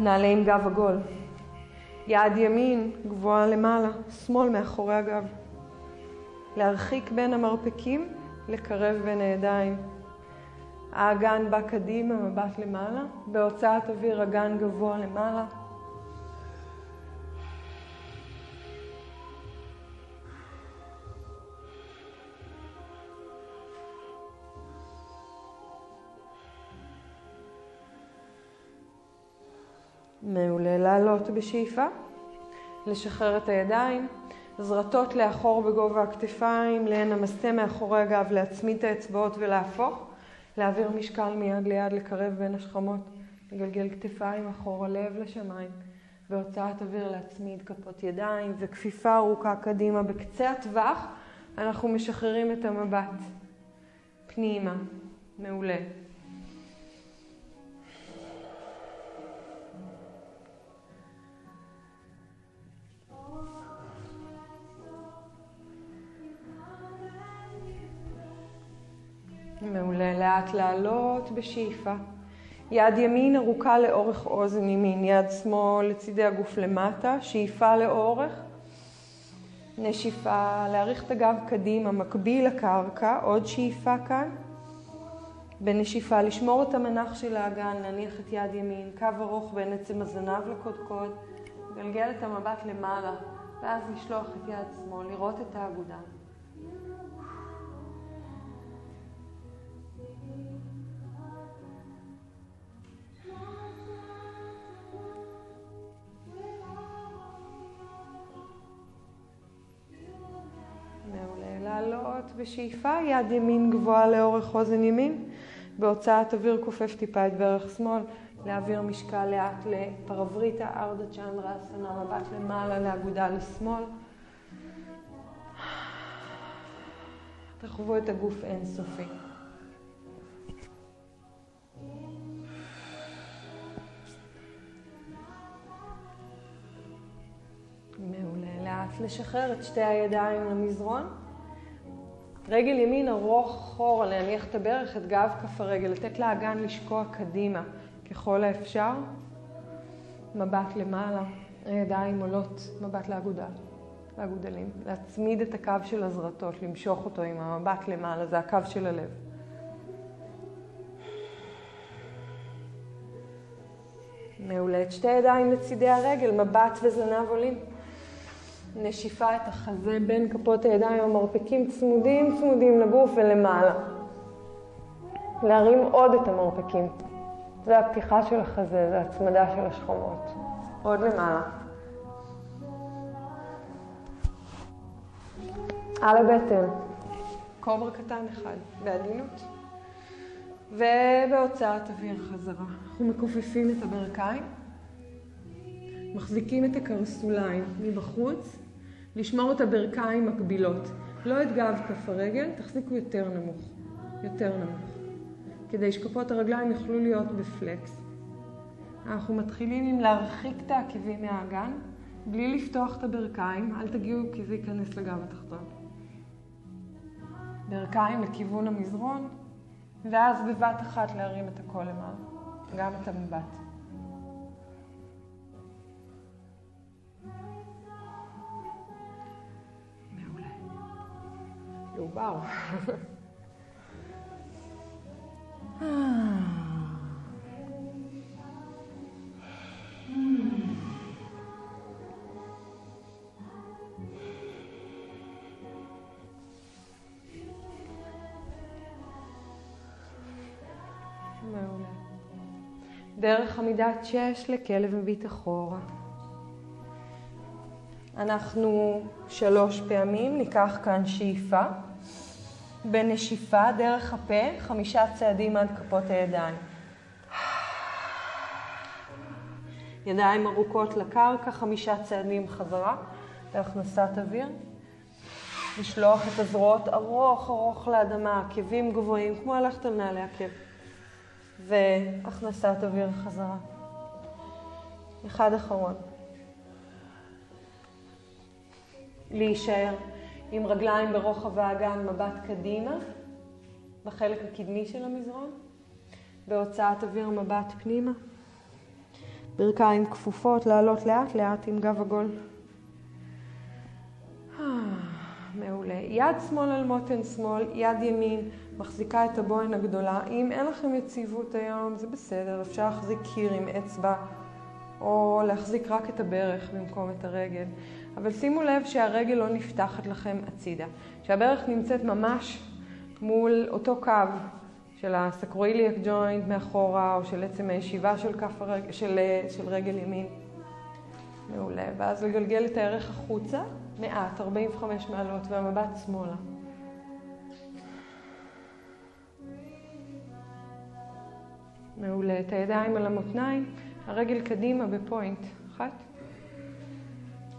נעלה 0.00 0.26
עם 0.26 0.44
גב 0.44 0.66
עגול. 0.66 0.98
יד 2.06 2.36
ימין 2.36 2.90
גבוהה 3.06 3.46
למעלה, 3.46 3.88
שמאל 4.10 4.48
מאחורי 4.48 4.94
הגב. 4.94 5.24
להרחיק 6.56 7.10
בין 7.10 7.34
המרפקים, 7.34 8.08
לקרב 8.48 8.96
בין 9.04 9.20
הידיים. 9.20 9.76
האגן 10.92 11.50
בא 11.50 11.60
קדימה, 11.60 12.14
מבט 12.14 12.58
למעלה. 12.58 13.02
בהוצאת 13.26 13.90
אוויר 13.90 14.22
אגן 14.22 14.58
גבוה 14.60 14.98
למעלה. 14.98 15.44
מעולה. 30.34 30.78
לעלות 30.78 31.30
בשאיפה, 31.30 31.86
לשחרר 32.86 33.36
את 33.36 33.48
הידיים, 33.48 34.08
זרטות 34.58 35.14
לאחור 35.14 35.62
בגובה 35.62 36.02
הכתפיים, 36.02 36.86
המסטה 37.12 37.52
מאחורי 37.52 38.00
הגב, 38.02 38.26
להצמיד 38.30 38.76
את 38.76 38.84
האצבעות 38.84 39.36
ולהפוך, 39.38 40.06
להעביר 40.56 40.90
משקל 40.90 41.34
מיד 41.34 41.68
ליד, 41.68 41.92
לקרב 41.92 42.32
בין 42.38 42.54
השכמות, 42.54 43.00
לגלגל 43.52 43.88
כתפיים 43.90 44.48
אחורה, 44.48 44.88
לב 44.88 45.16
לשמיים, 45.16 45.70
בהוצאת 46.30 46.82
אוויר 46.82 47.10
להצמיד 47.10 47.62
כפות 47.62 48.02
ידיים 48.02 48.54
וכפיפה 48.58 49.16
ארוכה 49.16 49.56
קדימה. 49.56 50.02
בקצה 50.02 50.50
הטווח 50.50 51.06
אנחנו 51.58 51.88
משחררים 51.88 52.52
את 52.52 52.64
המבט 52.64 53.24
פנימה. 54.26 54.74
מעולה. 55.38 55.76
מעולה, 69.62 70.18
לאט 70.18 70.54
לעלות 70.54 71.30
בשאיפה. 71.30 71.94
יד 72.70 72.98
ימין 72.98 73.36
ארוכה 73.36 73.78
לאורך 73.78 74.26
אוזן 74.26 74.68
ימין, 74.68 75.04
יד 75.04 75.30
שמאל 75.42 75.86
לצידי 75.86 76.24
הגוף 76.24 76.58
למטה, 76.58 77.20
שאיפה 77.20 77.76
לאורך. 77.76 78.32
נשיפה, 79.78 80.68
להאריך 80.68 81.04
את 81.04 81.10
הגב 81.10 81.34
קדימה, 81.46 81.92
מקביל 81.92 82.46
לקרקע, 82.46 83.18
עוד 83.22 83.46
שאיפה 83.46 83.98
כאן. 83.98 84.30
בנשיפה, 85.60 86.22
לשמור 86.22 86.62
את 86.62 86.74
המנח 86.74 87.14
של 87.14 87.36
האגן, 87.36 87.76
להניח 87.82 88.20
את 88.20 88.32
יד 88.32 88.54
ימין, 88.54 88.90
קו 88.98 89.06
ארוך 89.20 89.54
בין 89.54 89.72
עצם 89.72 90.02
הזנב 90.02 90.48
לקודקוד, 90.48 91.16
גלגל 91.74 92.10
את 92.18 92.22
המבט 92.22 92.58
למעלה, 92.64 93.14
ואז 93.62 93.82
לשלוח 93.94 94.26
את 94.26 94.48
יד 94.48 94.66
שמאל, 94.76 95.06
לראות 95.06 95.34
את 95.40 95.56
האגודה. 111.20 111.42
לעלות 111.62 112.32
בשאיפה, 112.36 112.92
יד 113.08 113.32
ימין 113.32 113.70
גבוהה 113.70 114.10
לאורך 114.10 114.54
אוזן 114.54 114.82
ימין. 114.82 115.24
בהוצאת 115.78 116.34
אוויר 116.34 116.60
כופף 116.64 116.96
טיפה 116.98 117.26
את 117.26 117.36
ברך 117.36 117.76
שמאל, 117.76 118.02
להעביר 118.46 118.82
משקל 118.82 119.26
לאט 119.26 119.66
לפרבריטה, 119.66 120.68
ארדה 120.76 121.04
צ'נדרה, 121.10 121.56
אסנה, 121.56 122.04
מבט 122.04 122.26
למעלה, 122.36 122.78
לאגודה 122.78 123.28
לשמאל. 123.28 123.82
תחוו 127.58 127.96
את 127.96 128.08
הגוף 128.08 128.44
אינסופי. 128.44 129.31
מעולה. 138.02 138.64
לאט 138.64 139.00
לשחרר 139.00 139.52
את 139.52 139.64
שתי 139.64 139.82
הידיים 139.82 140.44
למזרון. 140.44 141.02
רגל 142.48 142.78
ימין 142.78 143.08
ארוך 143.08 143.54
אחורה, 143.54 144.06
להניח 144.06 144.48
את 144.48 144.54
הברך, 144.54 144.96
את 144.96 145.06
גב 145.06 145.30
כף 145.42 145.60
הרגל, 145.60 145.88
לתת 145.88 146.18
לאגן 146.18 146.58
לשקוע 146.58 147.04
קדימה 147.10 147.62
ככל 148.10 148.44
האפשר. 148.44 148.92
מבט 150.34 150.76
למעלה, 150.76 151.22
הידיים 151.66 152.20
עולות, 152.20 152.60
מבט 152.80 153.08
לאגודה, 153.08 153.46
לאגודלים. 154.18 154.70
להצמיד 154.86 155.40
את 155.40 155.54
הקו 155.54 155.72
של 155.84 156.02
הזרטות, 156.02 156.62
למשוך 156.62 157.04
אותו 157.04 157.22
עם 157.22 157.36
המבט 157.40 157.88
למעלה, 157.88 158.26
זה 158.26 158.38
הקו 158.38 158.58
של 158.64 158.86
הלב. 158.86 159.10
מעולה. 164.38 164.82
את 164.82 164.92
שתי 164.92 165.10
ידיים 165.10 165.52
לצידי 165.52 165.88
הרגל, 165.88 166.44
מבט 166.44 166.78
וזנב 166.82 167.28
עולים. 167.28 167.58
נשיפה 168.76 169.36
את 169.36 169.48
החזה 169.48 169.98
בין 170.06 170.28
כפות 170.28 170.64
הידיים, 170.64 171.00
המרפקים 171.02 171.70
צמודים 171.70 172.36
צמודים 172.36 172.80
לגוף 172.80 173.10
ולמעלה. 173.16 173.74
להרים 175.42 175.78
עוד 175.78 176.14
את 176.14 176.28
המרפקים. 176.28 176.86
זה 177.64 177.78
הפתיחה 177.78 178.22
של 178.22 178.40
החזה, 178.40 178.90
זה 178.90 179.00
הצמדה 179.00 179.46
של 179.56 179.60
השכמות. 179.60 180.34
עוד 180.82 181.00
למעלה. 181.00 181.42
על 186.02 186.16
הבטן. 186.16 186.64
קוברה 187.60 187.90
קטן 187.90 188.24
אחד, 188.32 188.56
בעדינות. 188.84 189.42
ובהוצאת 190.72 191.90
אוויר 191.90 192.16
חזרה. 192.16 192.64
אנחנו 192.88 193.06
מכופפים 193.06 193.70
את 193.70 193.82
הברכיים. 193.82 194.42
מחזיקים 196.14 196.64
את 196.64 196.76
הקרסוליים 196.76 197.64
מבחוץ, 197.80 198.56
לשמור 199.16 199.52
את 199.52 199.60
הברכיים 199.60 200.26
מקבילות. 200.26 200.90
לא 201.24 201.42
את 201.42 201.52
גב 201.54 201.74
כף 201.88 202.08
הרגל, 202.08 202.50
תחזיקו 202.56 202.94
יותר 202.94 203.28
נמוך, 203.28 203.70
יותר 204.22 204.56
נמוך, 204.56 204.90
כדי 205.68 205.92
שכפות 205.92 206.30
הרגליים 206.30 206.70
יוכלו 206.70 206.98
להיות 206.98 207.32
בפלקס. 207.32 208.00
אנחנו 209.06 209.34
מתחילים 209.34 209.86
עם 209.86 210.00
להרחיק 210.00 210.56
את 210.66 210.70
העקבים 210.70 211.22
מהאגן, 211.22 211.72
בלי 212.26 212.56
לפתוח 212.56 212.98
את 212.98 213.04
הברכיים, 213.04 213.74
אל 213.80 213.88
תגיעו 213.88 214.22
כי 214.32 214.44
זה 214.44 214.54
ייכנס 214.54 214.96
לגב 214.96 215.18
התחתון. 215.22 215.64
ברכיים 217.68 218.22
לכיוון 218.22 218.66
המזרון, 218.66 219.28
ואז 220.10 220.36
בבת 220.48 220.80
אחת 220.80 221.14
להרים 221.16 221.48
את 221.48 221.60
הכל 221.60 221.82
למעלה, 221.82 222.14
גם 222.76 222.92
את 223.02 223.08
המבט. 223.08 223.61
לעובר. 231.96 232.38
דרך 253.18 253.58
עמידת 253.58 254.04
שש 254.04 254.50
לכלב 254.50 254.94
מביט 254.94 255.26
אחורה. 255.26 256.01
אנחנו 258.16 259.02
שלוש 259.28 259.80
פעמים 259.80 260.38
ניקח 260.38 260.78
כאן 260.84 261.06
שאיפה. 261.06 261.62
בנשיפה 262.84 263.72
דרך 263.78 264.14
הפה, 264.14 264.58
חמישה 264.58 265.04
צעדים 265.14 265.56
עד 265.56 265.68
כפות 265.76 266.04
הידיים. 266.08 266.54
ידיים 270.06 270.46
ארוכות 270.46 270.96
לקרקע, 270.96 271.50
חמישה 271.50 272.02
צעדים 272.02 272.48
חזרה 272.48 272.96
להכנסת 273.54 274.08
אוויר. 274.18 274.48
לשלוח 275.80 276.22
את 276.28 276.38
הזרועות 276.38 276.88
ארוך 276.88 277.50
ארוך 277.50 277.88
לאדמה, 277.88 278.42
עקבים 278.50 278.92
גבוהים, 278.92 279.34
כמו 279.42 279.54
ללכת 279.54 279.86
על 279.86 279.94
נעלי 279.94 280.20
עקב. 280.20 280.48
והכנסת 281.66 282.76
אוויר 282.82 283.08
חזרה. 283.24 283.56
אחד 285.26 285.52
אחרון. 285.52 285.94
להישאר 289.32 289.94
עם 290.52 290.66
רגליים 290.66 291.12
ברוחב 291.12 291.58
האגן, 291.58 292.06
מבט 292.06 292.34
קדימה, 292.46 292.98
בחלק 294.04 294.38
הקדמי 294.42 294.86
של 294.86 295.04
המזרון, 295.04 295.50
בהוצאת 296.48 297.04
אוויר 297.04 297.28
מבט 297.28 297.72
פנימה. 297.82 298.12
ברכיים 299.56 300.06
כפופות, 300.06 300.66
לעלות 300.66 301.06
לאט 301.06 301.34
לאט 301.34 301.68
עם 301.68 301.78
גב 301.78 302.00
עגול. 302.00 302.30
אה, 304.60 304.64
מעולה. 305.54 305.94
יד 305.94 306.36
שמאל 306.48 306.70
על 306.70 306.84
מותן 306.84 307.22
שמאל, 307.22 307.66
יד 307.72 308.02
ימין 308.02 308.48
מחזיקה 308.78 309.24
את 309.24 309.38
הבוהן 309.38 309.74
הגדולה. 309.74 310.20
אם 310.30 310.52
אין 310.52 310.66
לכם 310.66 310.94
יציבות 310.94 311.54
היום, 311.54 311.96
זה 311.96 312.06
בסדר, 312.06 312.62
אפשר 312.62 312.88
להחזיק 312.88 313.18
קיר 313.34 313.52
עם 313.52 313.68
אצבע, 313.68 314.14
או 315.00 315.42
להחזיק 315.46 315.90
רק 315.90 316.08
את 316.08 316.20
הברך 316.20 316.70
במקום 316.74 317.10
את 317.10 317.24
הרגל. 317.24 317.64
אבל 318.16 318.32
שימו 318.32 318.62
לב 318.62 318.84
שהרגל 318.84 319.34
לא 319.34 319.48
נפתחת 319.48 320.06
לכם 320.06 320.38
הצידה. 320.48 320.86
שהברך 321.22 321.68
נמצאת 321.68 322.04
ממש 322.04 322.62
מול 323.20 323.66
אותו 323.70 323.96
קו 324.00 324.10
של 324.96 325.14
הסקרואיליאק 325.14 325.94
ג'וינט 326.04 326.48
מאחורה, 326.48 327.16
או 327.16 327.24
של 327.24 327.44
עצם 327.44 327.70
הישיבה 327.70 328.18
של, 328.18 328.32
כף 328.38 328.62
הרג... 328.62 328.90
של, 328.90 329.18
של 329.48 329.68
רגל 329.68 329.98
ימין. 329.98 330.26
מעולה. 331.48 331.86
ואז 331.96 332.24
לגלגל 332.24 332.64
את 332.66 332.76
הערך 332.76 333.10
החוצה, 333.10 333.62
מעט, 334.00 334.40
45 334.40 335.08
מעלות, 335.08 335.42
והמבט 335.48 335.96
שמאלה. 336.06 336.34
מעולה. 341.96 342.40
את 342.40 342.52
הידיים 342.52 342.96
על 342.96 343.06
המותניים, 343.06 343.74
הרגל 344.06 344.40
קדימה 344.40 344.86
בפוינט. 344.86 345.38
אחת. 345.70 346.11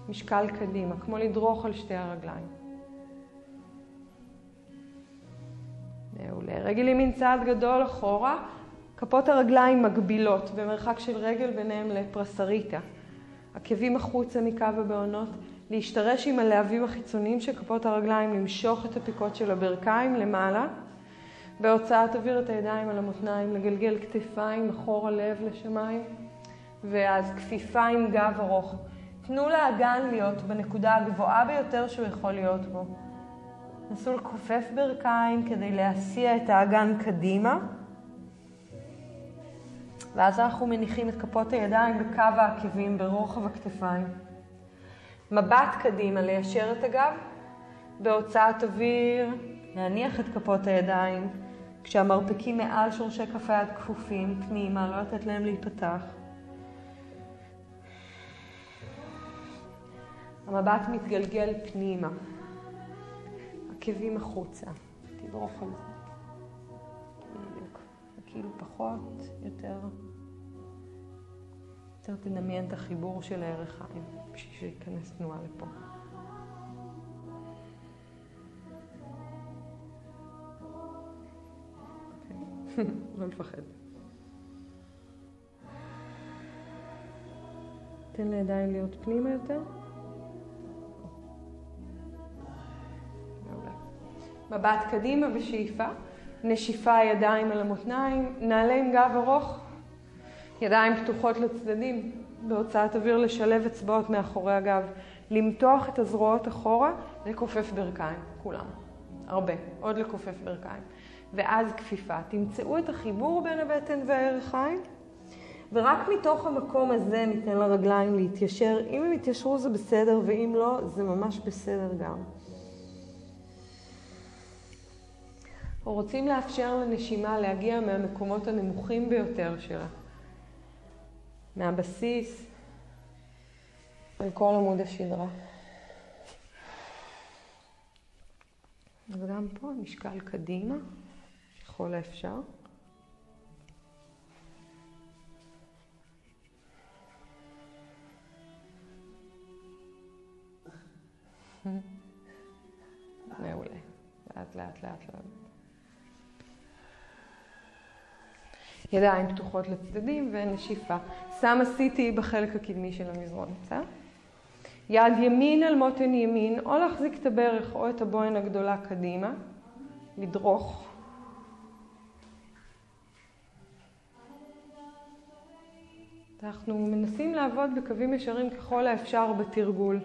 משקל 0.10 0.48
קדימה, 0.60 0.96
כמו 1.00 1.18
לדרוך 1.18 1.66
על 1.66 1.74
שתי 1.74 1.96
הרגליים. 1.96 2.48
מעולה. 6.20 6.54
רגל 6.60 6.88
ימין 6.88 7.12
צעד 7.12 7.40
גדול 7.46 7.84
אחורה, 7.84 8.44
כפות 8.98 9.30
הרגליים 9.30 9.84
מגבילות, 9.84 10.52
במרחק 10.56 11.00
של 11.00 11.18
רגל 11.18 11.52
ביניהם 11.52 11.90
לפרסריטה. 11.90 12.80
עקבים 13.56 13.96
החוצה 13.96 14.42
מקו 14.42 14.66
הבעונות, 14.66 15.30
להשתרש 15.70 16.28
עם 16.28 16.40
הלהבים 16.40 16.84
החיצוניים 16.84 17.42
של 17.42 17.56
כפות 17.56 17.86
הרגליים, 17.86 18.34
למשוך 18.34 18.86
את 18.86 18.98
הפיקות 18.98 19.36
של 19.36 19.52
הברכיים 19.52 20.16
למעלה. 20.16 20.68
בהוצאת 21.60 22.16
אוויר 22.16 22.40
את 22.40 22.50
הידיים 22.50 22.90
על 22.90 22.98
המותניים, 22.98 23.54
לגלגל 23.54 23.98
כתפיים 24.02 24.70
אחורה 24.70 25.12
לב 25.12 25.38
לשמיים, 25.42 26.04
ואז 26.84 27.32
כפיפה 27.38 27.86
עם 27.86 28.12
גב 28.12 28.34
ארוך. 28.40 28.76
תנו 29.28 29.50
לאגן 29.50 30.08
להיות 30.12 30.42
בנקודה 30.42 30.96
הגבוהה 30.96 31.46
ביותר 31.46 31.88
שהוא 31.88 32.08
יכול 32.08 32.32
להיות 32.32 32.66
בו. 32.66 32.86
נסו 33.92 34.14
לכופף 34.18 34.64
ברכיים 34.76 35.50
כדי 35.50 35.72
להסיע 35.72 36.36
את 36.36 36.50
האגן 36.50 36.98
קדימה. 37.06 37.60
ואז 40.16 40.40
אנחנו 40.40 40.68
מניחים 40.68 41.10
את 41.10 41.22
כפות 41.22 41.54
הידיים 41.54 41.98
בקו 42.00 42.22
העקבים 42.22 42.98
ברוחב 42.98 43.46
הכתפיים. 43.46 44.08
מבט 45.32 45.76
קדימה, 45.82 46.22
ליישר 46.22 46.72
את 46.72 46.84
הגב. 46.84 47.14
בהוצאת 48.00 48.64
אוויר, 48.64 49.30
להניח 49.76 50.20
את 50.20 50.26
כפות 50.34 50.68
הידיים, 50.68 51.30
כשהמרפקים 51.84 52.58
מעל 52.58 52.92
שורשי 52.92 53.26
כף 53.26 53.50
היד 53.50 53.68
כפופים 53.76 54.40
פנימה, 54.48 54.88
לא 54.88 55.02
לתת 55.02 55.26
להם 55.26 55.46
להיפתח. 55.46 56.23
המבט 60.48 60.82
מתגלגל 60.92 61.54
פנימה, 61.72 62.10
עקבים 63.72 64.18
החוצה, 64.18 64.72
תדרוך 65.18 65.52
על 65.62 65.70
זה. 65.70 65.94
בדיוק. 67.30 67.80
כאילו 68.26 68.50
פחות, 68.58 69.22
יותר, 69.44 69.80
יותר 71.98 72.16
תדמיין 72.16 72.68
את 72.68 72.74
החיבור 72.74 73.22
של 73.22 73.44
העין, 73.44 74.04
בשביל 74.32 74.54
שייכנס 74.54 75.12
תנועה 75.18 75.38
לפה. 75.44 75.66
אוקיי. 82.22 82.86
לא 83.18 83.28
לפחד. 83.28 83.62
תן 88.12 88.28
לידיים 88.28 88.72
להיות 88.72 88.96
פנימה 89.02 89.30
יותר. 89.30 89.62
מבט 94.52 94.80
קדימה 94.92 95.30
בשאיפה, 95.30 95.86
נשיפה 96.44 97.04
ידיים 97.04 97.52
על 97.52 97.60
המותניים, 97.60 98.34
נעלה 98.40 98.76
עם 98.76 98.92
גב 98.92 99.12
ארוך, 99.16 99.60
ידיים 100.62 100.94
פתוחות 100.96 101.38
לצדדים, 101.38 102.12
בהוצאת 102.48 102.96
אוויר 102.96 103.18
לשלב 103.18 103.66
אצבעות 103.66 104.10
מאחורי 104.10 104.54
הגב, 104.54 104.84
למתוח 105.32 105.90
את 105.90 106.00
הזרועות 106.00 106.48
אחורה, 106.48 106.92
לכופף 107.26 107.72
ברכיים, 107.72 108.20
כולם, 108.44 108.66
הרבה, 109.28 109.54
עוד 109.82 109.98
לכופף 109.98 110.36
ברכיים, 110.44 110.84
ואז 111.34 111.74
כפיפה. 111.74 112.18
תמצאו 112.30 112.78
את 112.78 112.90
החיבור 112.90 113.42
בין 113.44 113.60
הבטן 113.60 114.00
והערכיים, 114.06 114.80
ורק 115.74 116.10
מתוך 116.20 116.46
המקום 116.48 116.92
הזה 116.92 117.26
ניתן 117.26 117.58
לרגליים 117.58 118.16
להתיישר. 118.16 118.80
אם 118.90 119.04
הם 119.04 119.14
יתיישרו 119.14 119.58
זה 119.58 119.70
בסדר, 119.70 120.22
ואם 120.26 120.54
לא, 120.56 120.80
זה 120.86 121.04
ממש 121.04 121.40
בסדר 121.40 121.90
גם. 122.00 122.18
או 125.86 125.94
רוצים 125.94 126.28
לאפשר 126.28 126.76
לנשימה 126.76 127.40
להגיע 127.40 127.80
מהמקומות 127.80 128.48
הנמוכים 128.48 129.10
ביותר 129.10 129.60
שלה, 129.60 129.88
מהבסיס 131.56 132.46
אל 134.22 134.30
כל 134.34 134.54
עמוד 134.56 134.80
השדרה. 134.80 135.28
וגם 139.10 139.48
פה 139.60 139.72
המשקל 139.72 140.20
קדימה, 140.20 140.76
ככל 141.66 141.94
האפשר. 141.94 142.42
מעולה. 153.40 153.78
לאט 154.36 154.56
לאט 154.56 154.84
לאט 154.84 155.04
לאט. 155.14 155.43
ידיים 158.94 159.28
פתוחות 159.28 159.68
לצדדים 159.70 160.30
ונשיפה. 160.34 160.98
שמה 161.42 161.64
CT 161.64 162.00
בחלק 162.16 162.56
הקדמי 162.56 162.94
של 162.94 163.06
המזרון, 163.16 163.48
בסדר? 163.62 163.82
יד 164.90 165.14
ימין 165.20 165.64
על 165.64 165.76
מותן 165.76 166.14
ימין, 166.14 166.60
או 166.60 166.78
להחזיק 166.78 167.14
את 167.22 167.26
הברך 167.26 167.76
או 167.76 167.90
את 167.90 168.02
הבוין 168.02 168.36
הגדולה 168.36 168.78
קדימה, 168.78 169.34
לדרוך. 170.18 170.88
אנחנו 176.44 176.78
מנסים 176.78 177.34
לעבוד 177.34 177.70
בקווים 177.76 178.14
ישרים 178.14 178.50
ככל 178.50 178.88
האפשר 178.88 179.34
בתרגול. 179.34 180.00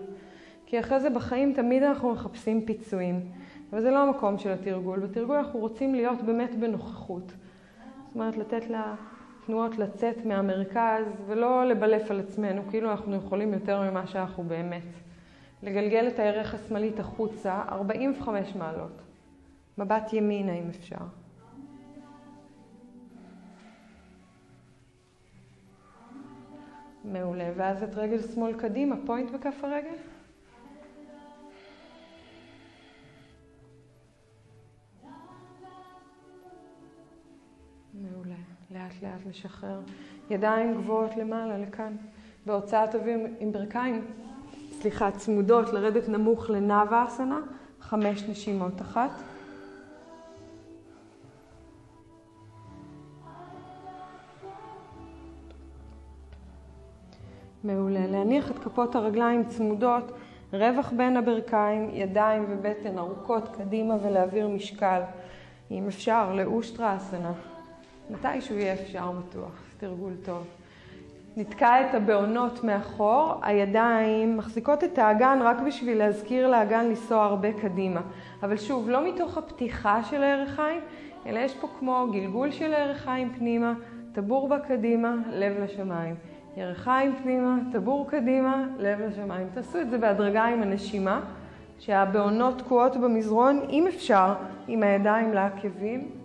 כי 0.66 0.80
אחרי 0.80 1.00
זה 1.00 1.10
בחיים 1.10 1.52
תמיד 1.52 1.82
אנחנו 1.82 2.12
מחפשים 2.12 2.66
פיצויים. 2.66 3.20
אבל 3.70 3.80
זה 3.80 3.90
לא 3.90 4.02
המקום 4.02 4.38
של 4.38 4.50
התרגול. 4.52 4.98
בתרגול 4.98 5.36
אנחנו 5.36 5.60
רוצים 5.60 5.94
להיות 5.94 6.22
באמת 6.22 6.54
בנוכחות. 6.54 7.32
זאת 8.08 8.14
אומרת, 8.14 8.36
לתת 8.36 8.62
לתנועות 8.68 9.78
לצאת 9.78 10.24
מהמרכז 10.24 11.04
ולא 11.26 11.64
לבלף 11.64 12.10
על 12.10 12.20
עצמנו, 12.20 12.62
כאילו 12.70 12.90
אנחנו 12.90 13.16
יכולים 13.16 13.52
יותר 13.52 13.90
ממה 13.90 14.06
שאנחנו 14.06 14.42
באמת. 14.42 14.82
לגלגל 15.62 16.08
את 16.08 16.18
הירך 16.18 16.54
השמאלית 16.54 17.00
החוצה, 17.00 17.62
45 17.68 18.56
מעלות. 18.56 19.02
מבט 19.78 20.12
ימינה 20.12 20.52
אם 20.52 20.68
אפשר. 20.68 21.04
מעולה. 27.04 27.50
ואז 27.56 27.82
את 27.82 27.94
רגל 27.94 28.22
שמאל 28.22 28.52
קדימה, 28.52 28.96
פוינט 29.06 29.30
בכף 29.30 29.64
הרגל. 29.64 29.96
מעולה. 38.02 38.34
לאט 38.70 39.02
לאט 39.02 39.26
לשחרר. 39.26 39.80
ידיים 40.30 40.74
גבוהות 40.74 41.16
למעלה, 41.16 41.58
לכאן. 41.58 41.96
בהוצאת 42.46 42.94
אוויר 42.94 43.18
עם 43.40 43.52
ברכיים, 43.52 44.04
סליחה, 44.70 45.10
צמודות, 45.10 45.72
לרדת 45.72 46.08
נמוך 46.08 46.50
לנאווה 46.50 47.04
אסנה, 47.04 47.38
חמש 47.80 48.22
נשימות. 48.22 48.80
אחת. 48.80 49.10
מעולה. 57.64 58.06
להניח 58.06 58.50
את 58.50 58.58
כפות 58.58 58.94
הרגליים 58.94 59.44
צמודות, 59.44 60.12
רווח 60.52 60.92
בין 60.96 61.16
הברכיים, 61.16 61.90
ידיים 61.92 62.44
ובטן 62.48 62.98
ארוכות 62.98 63.48
קדימה 63.56 63.94
ולהעביר 64.02 64.48
משקל. 64.48 65.00
אם 65.70 65.86
אפשר, 65.86 66.32
לאושטרה-אסנה. 66.34 67.32
מתישהו 68.10 68.58
יהיה 68.58 68.74
אפשר 68.74 69.10
בטוח, 69.10 69.62
תרגול 69.78 70.12
טוב. 70.24 70.44
נתקע 71.36 71.80
את 71.80 71.94
הבעונות 71.94 72.64
מאחור, 72.64 73.34
הידיים 73.42 74.36
מחזיקות 74.36 74.84
את 74.84 74.98
האגן 74.98 75.38
רק 75.42 75.56
בשביל 75.66 75.98
להזכיר 75.98 76.48
לאגן 76.48 76.84
לנסוע 76.84 77.24
הרבה 77.24 77.52
קדימה. 77.52 78.00
אבל 78.42 78.56
שוב, 78.56 78.90
לא 78.90 79.08
מתוך 79.08 79.38
הפתיחה 79.38 80.02
של 80.02 80.22
הירכיים, 80.22 80.80
אלא 81.26 81.38
יש 81.38 81.54
פה 81.54 81.68
כמו 81.78 82.06
גלגול 82.12 82.50
של 82.50 82.74
הירכיים 82.74 83.32
פנימה, 83.38 83.74
טבור 84.12 84.48
בה 84.48 84.58
קדימה, 84.58 85.16
לב 85.32 85.52
לשמיים. 85.62 86.14
ירכיים 86.56 87.16
פנימה, 87.22 87.58
טבור 87.72 88.10
קדימה, 88.10 88.64
לב 88.78 89.00
לשמיים. 89.00 89.46
תעשו 89.54 89.80
את 89.80 89.90
זה 89.90 89.98
בהדרגה 89.98 90.44
עם 90.44 90.62
הנשימה, 90.62 91.20
שהבעונות 91.78 92.58
תקועות 92.58 92.96
במזרון, 92.96 93.60
אם 93.70 93.86
אפשר, 93.86 94.34
עם 94.68 94.82
הידיים 94.82 95.32
לעקבים. 95.32 96.17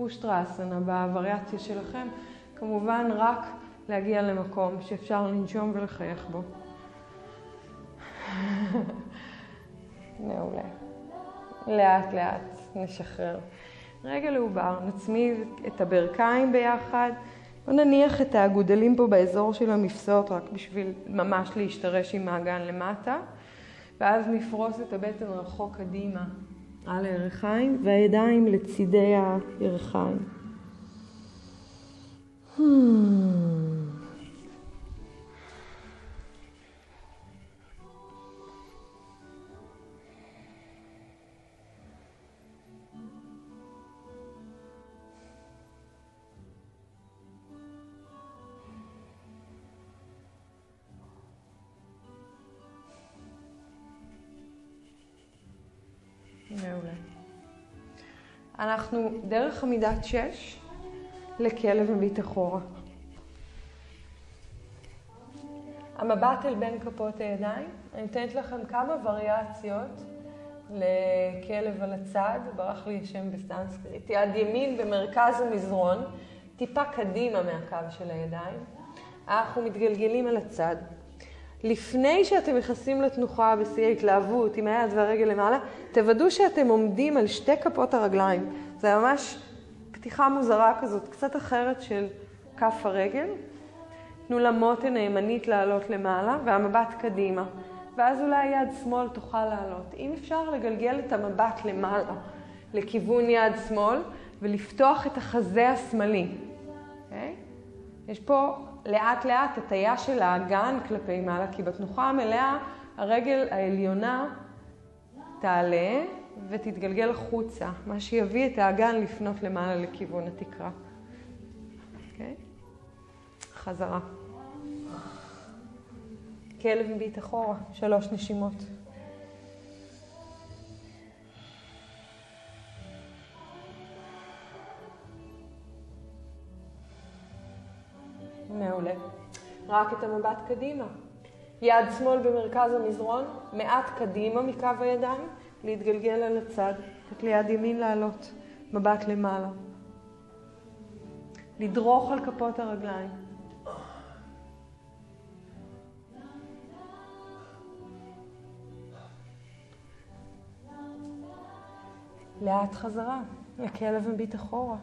אושטראסנה 0.00 0.80
בווריאציה 0.80 1.58
שלכם, 1.58 2.08
כמובן 2.56 3.10
רק 3.16 3.46
להגיע 3.88 4.22
למקום 4.22 4.74
שאפשר 4.80 5.26
לנשום 5.26 5.72
ולחייך 5.74 6.26
בו. 6.30 6.42
מעולה. 10.26 10.62
לאט 11.66 12.14
לאט 12.14 12.58
נשחרר. 12.74 13.38
רגע 14.04 14.30
לעובר, 14.30 14.78
נצמיד 14.86 15.38
את 15.66 15.80
הברכיים 15.80 16.52
ביחד, 16.52 17.10
ונניח 17.68 18.20
את 18.20 18.34
האגודלים 18.34 18.96
פה 18.96 19.06
באזור 19.06 19.52
של 19.52 19.70
המפסעות 19.70 20.30
רק 20.30 20.42
בשביל 20.52 20.92
ממש 21.06 21.50
להשתרש 21.56 22.14
עם 22.14 22.28
האגן 22.28 22.60
למטה, 22.60 23.18
ואז 24.00 24.28
נפרוס 24.28 24.80
את 24.80 24.92
הבטן 24.92 25.26
רחוק 25.26 25.76
קדימה 25.76 26.24
על 26.90 27.04
הירכיים 27.04 27.82
והידיים 27.84 28.46
לצידי 28.46 29.14
הירכיים. 29.60 30.18
Hmm. 32.56 32.60
אנחנו 58.70 59.10
דרך 59.28 59.64
עמידת 59.64 60.04
שש 60.04 60.58
לכלב 61.38 61.90
מביט 61.90 62.20
אחורה. 62.20 62.60
המבט 65.96 66.44
אל 66.44 66.54
בין 66.54 66.80
כפות 66.80 67.20
הידיים, 67.20 67.68
אני 67.94 68.02
נותנת 68.02 68.34
לכם 68.34 68.64
כמה 68.68 68.96
וריאציות 69.04 70.04
לכלב 70.70 71.82
על 71.82 71.92
הצד, 71.92 72.40
ברח 72.56 72.86
לי 72.86 73.00
השם 73.02 73.30
בסנסקריט, 73.30 74.10
יד 74.10 74.36
ימין 74.36 74.76
במרכז 74.76 75.40
המזרון, 75.40 75.98
טיפה 76.56 76.84
קדימה 76.84 77.42
מהקו 77.42 77.90
של 77.90 78.10
הידיים. 78.10 78.64
אנחנו 79.28 79.62
מתגלגלים 79.62 80.26
על 80.26 80.36
הצד. 80.36 80.76
לפני 81.64 82.24
שאתם 82.24 82.56
נכנסים 82.56 83.02
לתנוחה 83.02 83.56
בשיא 83.56 83.86
ההתלהבות 83.86 84.56
עם 84.56 84.66
היד 84.66 84.90
והרגל 84.94 85.24
למעלה, 85.24 85.58
תוודאו 85.92 86.30
שאתם 86.30 86.68
עומדים 86.68 87.16
על 87.16 87.26
שתי 87.26 87.56
כפות 87.56 87.94
הרגליים. 87.94 88.52
זה 88.78 88.96
ממש 88.96 89.38
פתיחה 89.90 90.28
מוזרה 90.28 90.78
כזאת, 90.80 91.08
קצת 91.08 91.36
אחרת 91.36 91.82
של 91.82 92.06
כף 92.56 92.80
הרגל. 92.84 93.26
תנו 94.28 94.38
למותן 94.38 94.96
הימנית 94.96 95.48
לעלות 95.48 95.90
למעלה 95.90 96.38
והמבט 96.44 96.94
קדימה. 97.00 97.44
ואז 97.96 98.20
אולי 98.20 98.46
יד 98.46 98.68
שמאל 98.82 99.08
תוכל 99.08 99.44
לעלות. 99.44 99.94
אם 99.96 100.12
אפשר 100.18 100.50
לגלגל 100.50 101.00
את 101.06 101.12
המבט 101.12 101.60
למעלה, 101.64 102.14
לכיוון 102.74 103.30
יד 103.30 103.52
שמאל, 103.68 103.98
ולפתוח 104.42 105.06
את 105.06 105.16
החזה 105.16 105.68
השמאלי. 105.68 106.28
Okay? 106.28 106.50
אוקיי? 107.04 107.34
יש 108.08 108.20
פה 108.20 108.56
לאט 108.86 109.24
לאט 109.24 109.58
הטיה 109.58 109.98
של 109.98 110.22
האגן 110.22 110.78
כלפי 110.88 111.20
מעלה, 111.20 111.52
כי 111.52 111.62
בתנוחה 111.62 112.08
המלאה 112.08 112.58
הרגל 112.96 113.46
העליונה 113.50 114.34
תעלה 115.40 116.04
ותתגלגל 116.48 117.10
החוצה, 117.10 117.70
מה 117.86 118.00
שיביא 118.00 118.46
את 118.46 118.58
האגן 118.58 118.96
לפנות 118.96 119.42
למעלה 119.42 119.76
לכיוון 119.76 120.26
התקרה. 120.26 120.70
Okay? 120.70 122.12
אוקיי? 122.12 122.34
חזרה. 123.54 124.00
כלב 126.62 126.86
מביט 126.94 127.18
אחורה, 127.18 127.56
שלוש 127.72 128.12
נשימות. 128.12 128.79
מעולה. 138.50 138.94
רק 139.68 139.92
את 139.92 140.02
המבט 140.02 140.38
קדימה. 140.48 140.86
יד 141.62 141.84
שמאל 141.98 142.18
במרכז 142.18 142.72
המזרון, 142.72 143.24
מעט 143.52 143.90
קדימה 143.98 144.42
מקו 144.42 144.68
הידיים, 144.80 145.28
להתגלגל 145.64 146.22
על 146.22 146.38
הצד. 146.38 146.74
לתת 147.12 147.22
ליד 147.22 147.50
ימין 147.50 147.80
לעלות, 147.80 148.32
מבט 148.72 149.04
למעלה. 149.08 149.48
לדרוך 151.58 152.10
על 152.10 152.24
כפות 152.24 152.58
הרגליים. 152.58 153.10
לאט 162.42 162.74
חזרה, 162.74 163.22
לכלב 163.58 164.08
מביט 164.08 164.34
אחורה. 164.34 164.76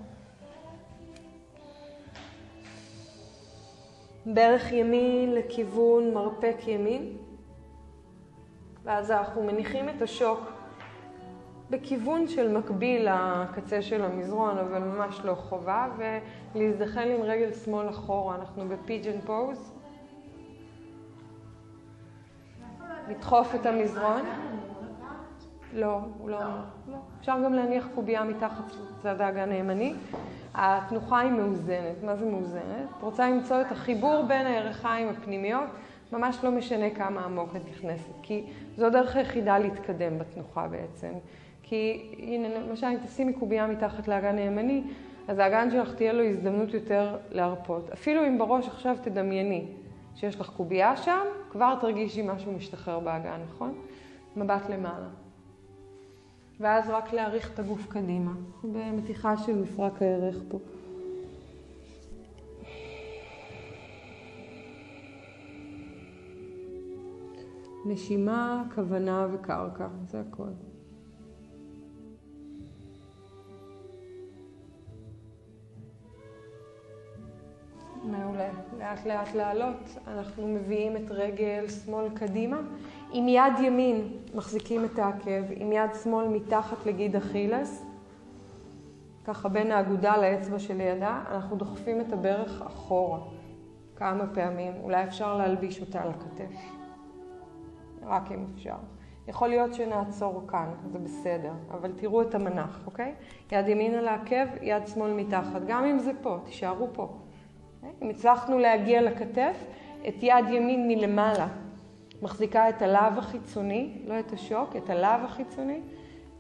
ברך 4.34 4.72
ימין 4.72 5.34
לכיוון 5.34 6.14
מרפק 6.14 6.58
ימין, 6.68 7.18
ואז 8.84 9.12
אנחנו 9.12 9.44
מניחים 9.44 9.90
את 9.90 10.02
השוק 10.02 10.40
בכיוון 11.70 12.28
של 12.28 12.58
מקביל 12.58 13.08
לקצה 13.10 13.82
של 13.82 14.04
המזרון, 14.04 14.58
אבל 14.58 14.80
ממש 14.80 15.22
לא 15.24 15.36
חובה, 15.36 15.88
ולהזדחל 16.56 17.12
עם 17.12 17.22
רגל 17.22 17.54
שמאל 17.54 17.90
אחורה, 17.90 18.36
אנחנו 18.36 18.68
בפיג'ן 18.70 19.22
פוז. 19.26 19.74
לדחוף 23.10 23.56
את 23.56 23.66
המזרון. 23.66 24.22
לא, 25.74 26.00
הוא 26.18 26.30
לא, 26.30 26.40
לא. 26.88 26.98
אפשר 27.20 27.36
גם 27.46 27.54
להניח 27.54 27.88
קובייה 27.96 28.24
מתחת 28.24 28.64
לצד 29.00 29.22
האגן 29.22 29.52
הימני. 29.52 29.94
התנוחה 30.54 31.20
היא 31.20 31.32
מאוזנת. 31.32 32.04
מה 32.04 32.16
זה 32.16 32.26
מאוזנת? 32.26 32.88
את 32.98 33.04
רוצה 33.04 33.30
למצוא 33.30 33.62
את 33.62 33.72
החיבור 33.72 34.26
בין 34.28 34.46
הירכיים 34.46 35.10
הפנימיות, 35.10 35.70
ממש 36.12 36.44
לא 36.44 36.52
משנה 36.52 36.90
כמה 36.90 37.26
עמוק 37.26 37.56
את 37.56 37.62
נכנסת, 37.72 38.14
כי 38.22 38.44
זו 38.78 38.86
הדרך 38.86 39.16
היחידה 39.16 39.60
להתקדם 39.60 40.20
בתנוחה 40.20 40.68
בעצם. 40.68 41.12
כי 41.64 42.12
הנה, 42.18 42.48
למשל, 42.60 42.88
אם 42.88 42.98
תשימי 43.06 43.34
קובייה 43.34 43.68
מתחת 43.68 44.08
לאגן 44.08 44.38
הימני, 44.38 44.84
אז 45.28 45.40
האגן 45.40 45.72
שלך 45.72 45.96
תהיה 45.96 46.14
לו 46.14 46.24
הזדמנות 46.24 46.74
יותר 46.74 47.18
להרפות. 47.32 47.90
אפילו 47.94 48.28
אם 48.28 48.38
בראש 48.38 48.68
עכשיו 48.68 48.96
תדמייני 49.02 49.66
שיש 50.16 50.40
לך 50.40 50.50
קובייה 50.50 50.98
שם, 50.98 51.26
כבר 51.52 51.76
תרגישי 51.82 52.22
משהו 52.22 52.52
משתחרר 52.52 53.00
באגן, 53.00 53.40
נכון? 53.50 53.74
מבט 54.36 54.70
למעלה. 54.70 55.27
ואז 56.60 56.90
רק 56.90 57.14
להריך 57.14 57.54
את 57.54 57.60
הגוף 57.60 57.88
קדימה, 57.88 58.34
במתיחה 58.64 59.38
של 59.38 59.62
מפרק 59.62 60.02
הירך 60.02 60.44
פה. 60.50 60.60
נשימה, 67.86 68.64
כוונה 68.76 69.28
וקרקע, 69.34 69.88
זה 70.08 70.20
הכל. 70.20 70.50
מעולה. 78.04 78.50
לאט 78.80 79.06
לאט 79.06 79.36
לעלות. 79.36 79.98
אנחנו 80.08 80.48
מביאים 80.48 80.98
את 80.98 81.12
רגל 81.12 81.66
שמאל 81.70 82.10
קדימה. 82.16 82.62
עם 83.12 83.28
יד 83.28 83.60
ימין 83.60 84.08
מחזיקים 84.36 84.86
את 84.86 85.00
העקב, 85.00 85.44
עם 85.56 85.72
יד 85.72 85.90
שמאל 86.04 86.28
מתחת 86.28 86.86
לגיד 86.86 87.16
אכילס, 87.16 87.86
ככה 89.26 89.50
בין 89.50 89.72
האגודה 89.72 90.18
לאצבע 90.18 90.60
שלידה, 90.60 91.22
אנחנו 91.32 91.56
דוחפים 91.56 92.02
את 92.02 92.14
הברך 92.14 92.62
אחורה 92.62 93.20
כמה 93.96 94.24
פעמים. 94.34 94.74
אולי 94.84 95.04
אפשר 95.04 95.38
להלביש 95.38 95.82
אותה 95.82 96.02
על 96.02 96.10
הכתף. 96.10 96.56
רק 98.04 98.32
אם 98.32 98.46
אפשר. 98.56 98.76
יכול 99.28 99.48
להיות 99.48 99.74
שנעצור 99.74 100.44
כאן, 100.48 100.70
זה 100.92 101.00
בסדר, 101.00 101.54
אבל 101.72 101.92
תראו 101.96 102.22
את 102.22 102.36
המנח, 102.36 102.84
אוקיי? 102.86 103.14
יד 103.52 103.68
ימין 103.68 103.96
על 103.96 104.08
העקב, 104.08 104.46
יד 104.62 104.88
שמאל 104.88 105.14
מתחת. 105.14 105.62
גם 105.68 105.86
אם 105.86 106.00
זה 106.00 106.12
פה, 106.22 106.38
תישארו 106.44 106.88
פה. 106.94 107.18
אם 108.02 108.10
הצלחנו 108.10 108.60
להגיע 108.60 109.02
לכתף, 109.02 109.66
את 110.08 110.16
יד 110.22 110.50
ימין 110.50 110.88
מלמעלה 110.88 111.48
מחזיקה 112.22 112.70
את 112.70 112.82
הלאו 112.82 113.18
החיצוני, 113.18 114.02
לא 114.08 114.20
את 114.20 114.34
השוק, 114.34 114.76
את 114.76 114.90
הלאו 114.90 115.26
החיצוני, 115.26 115.82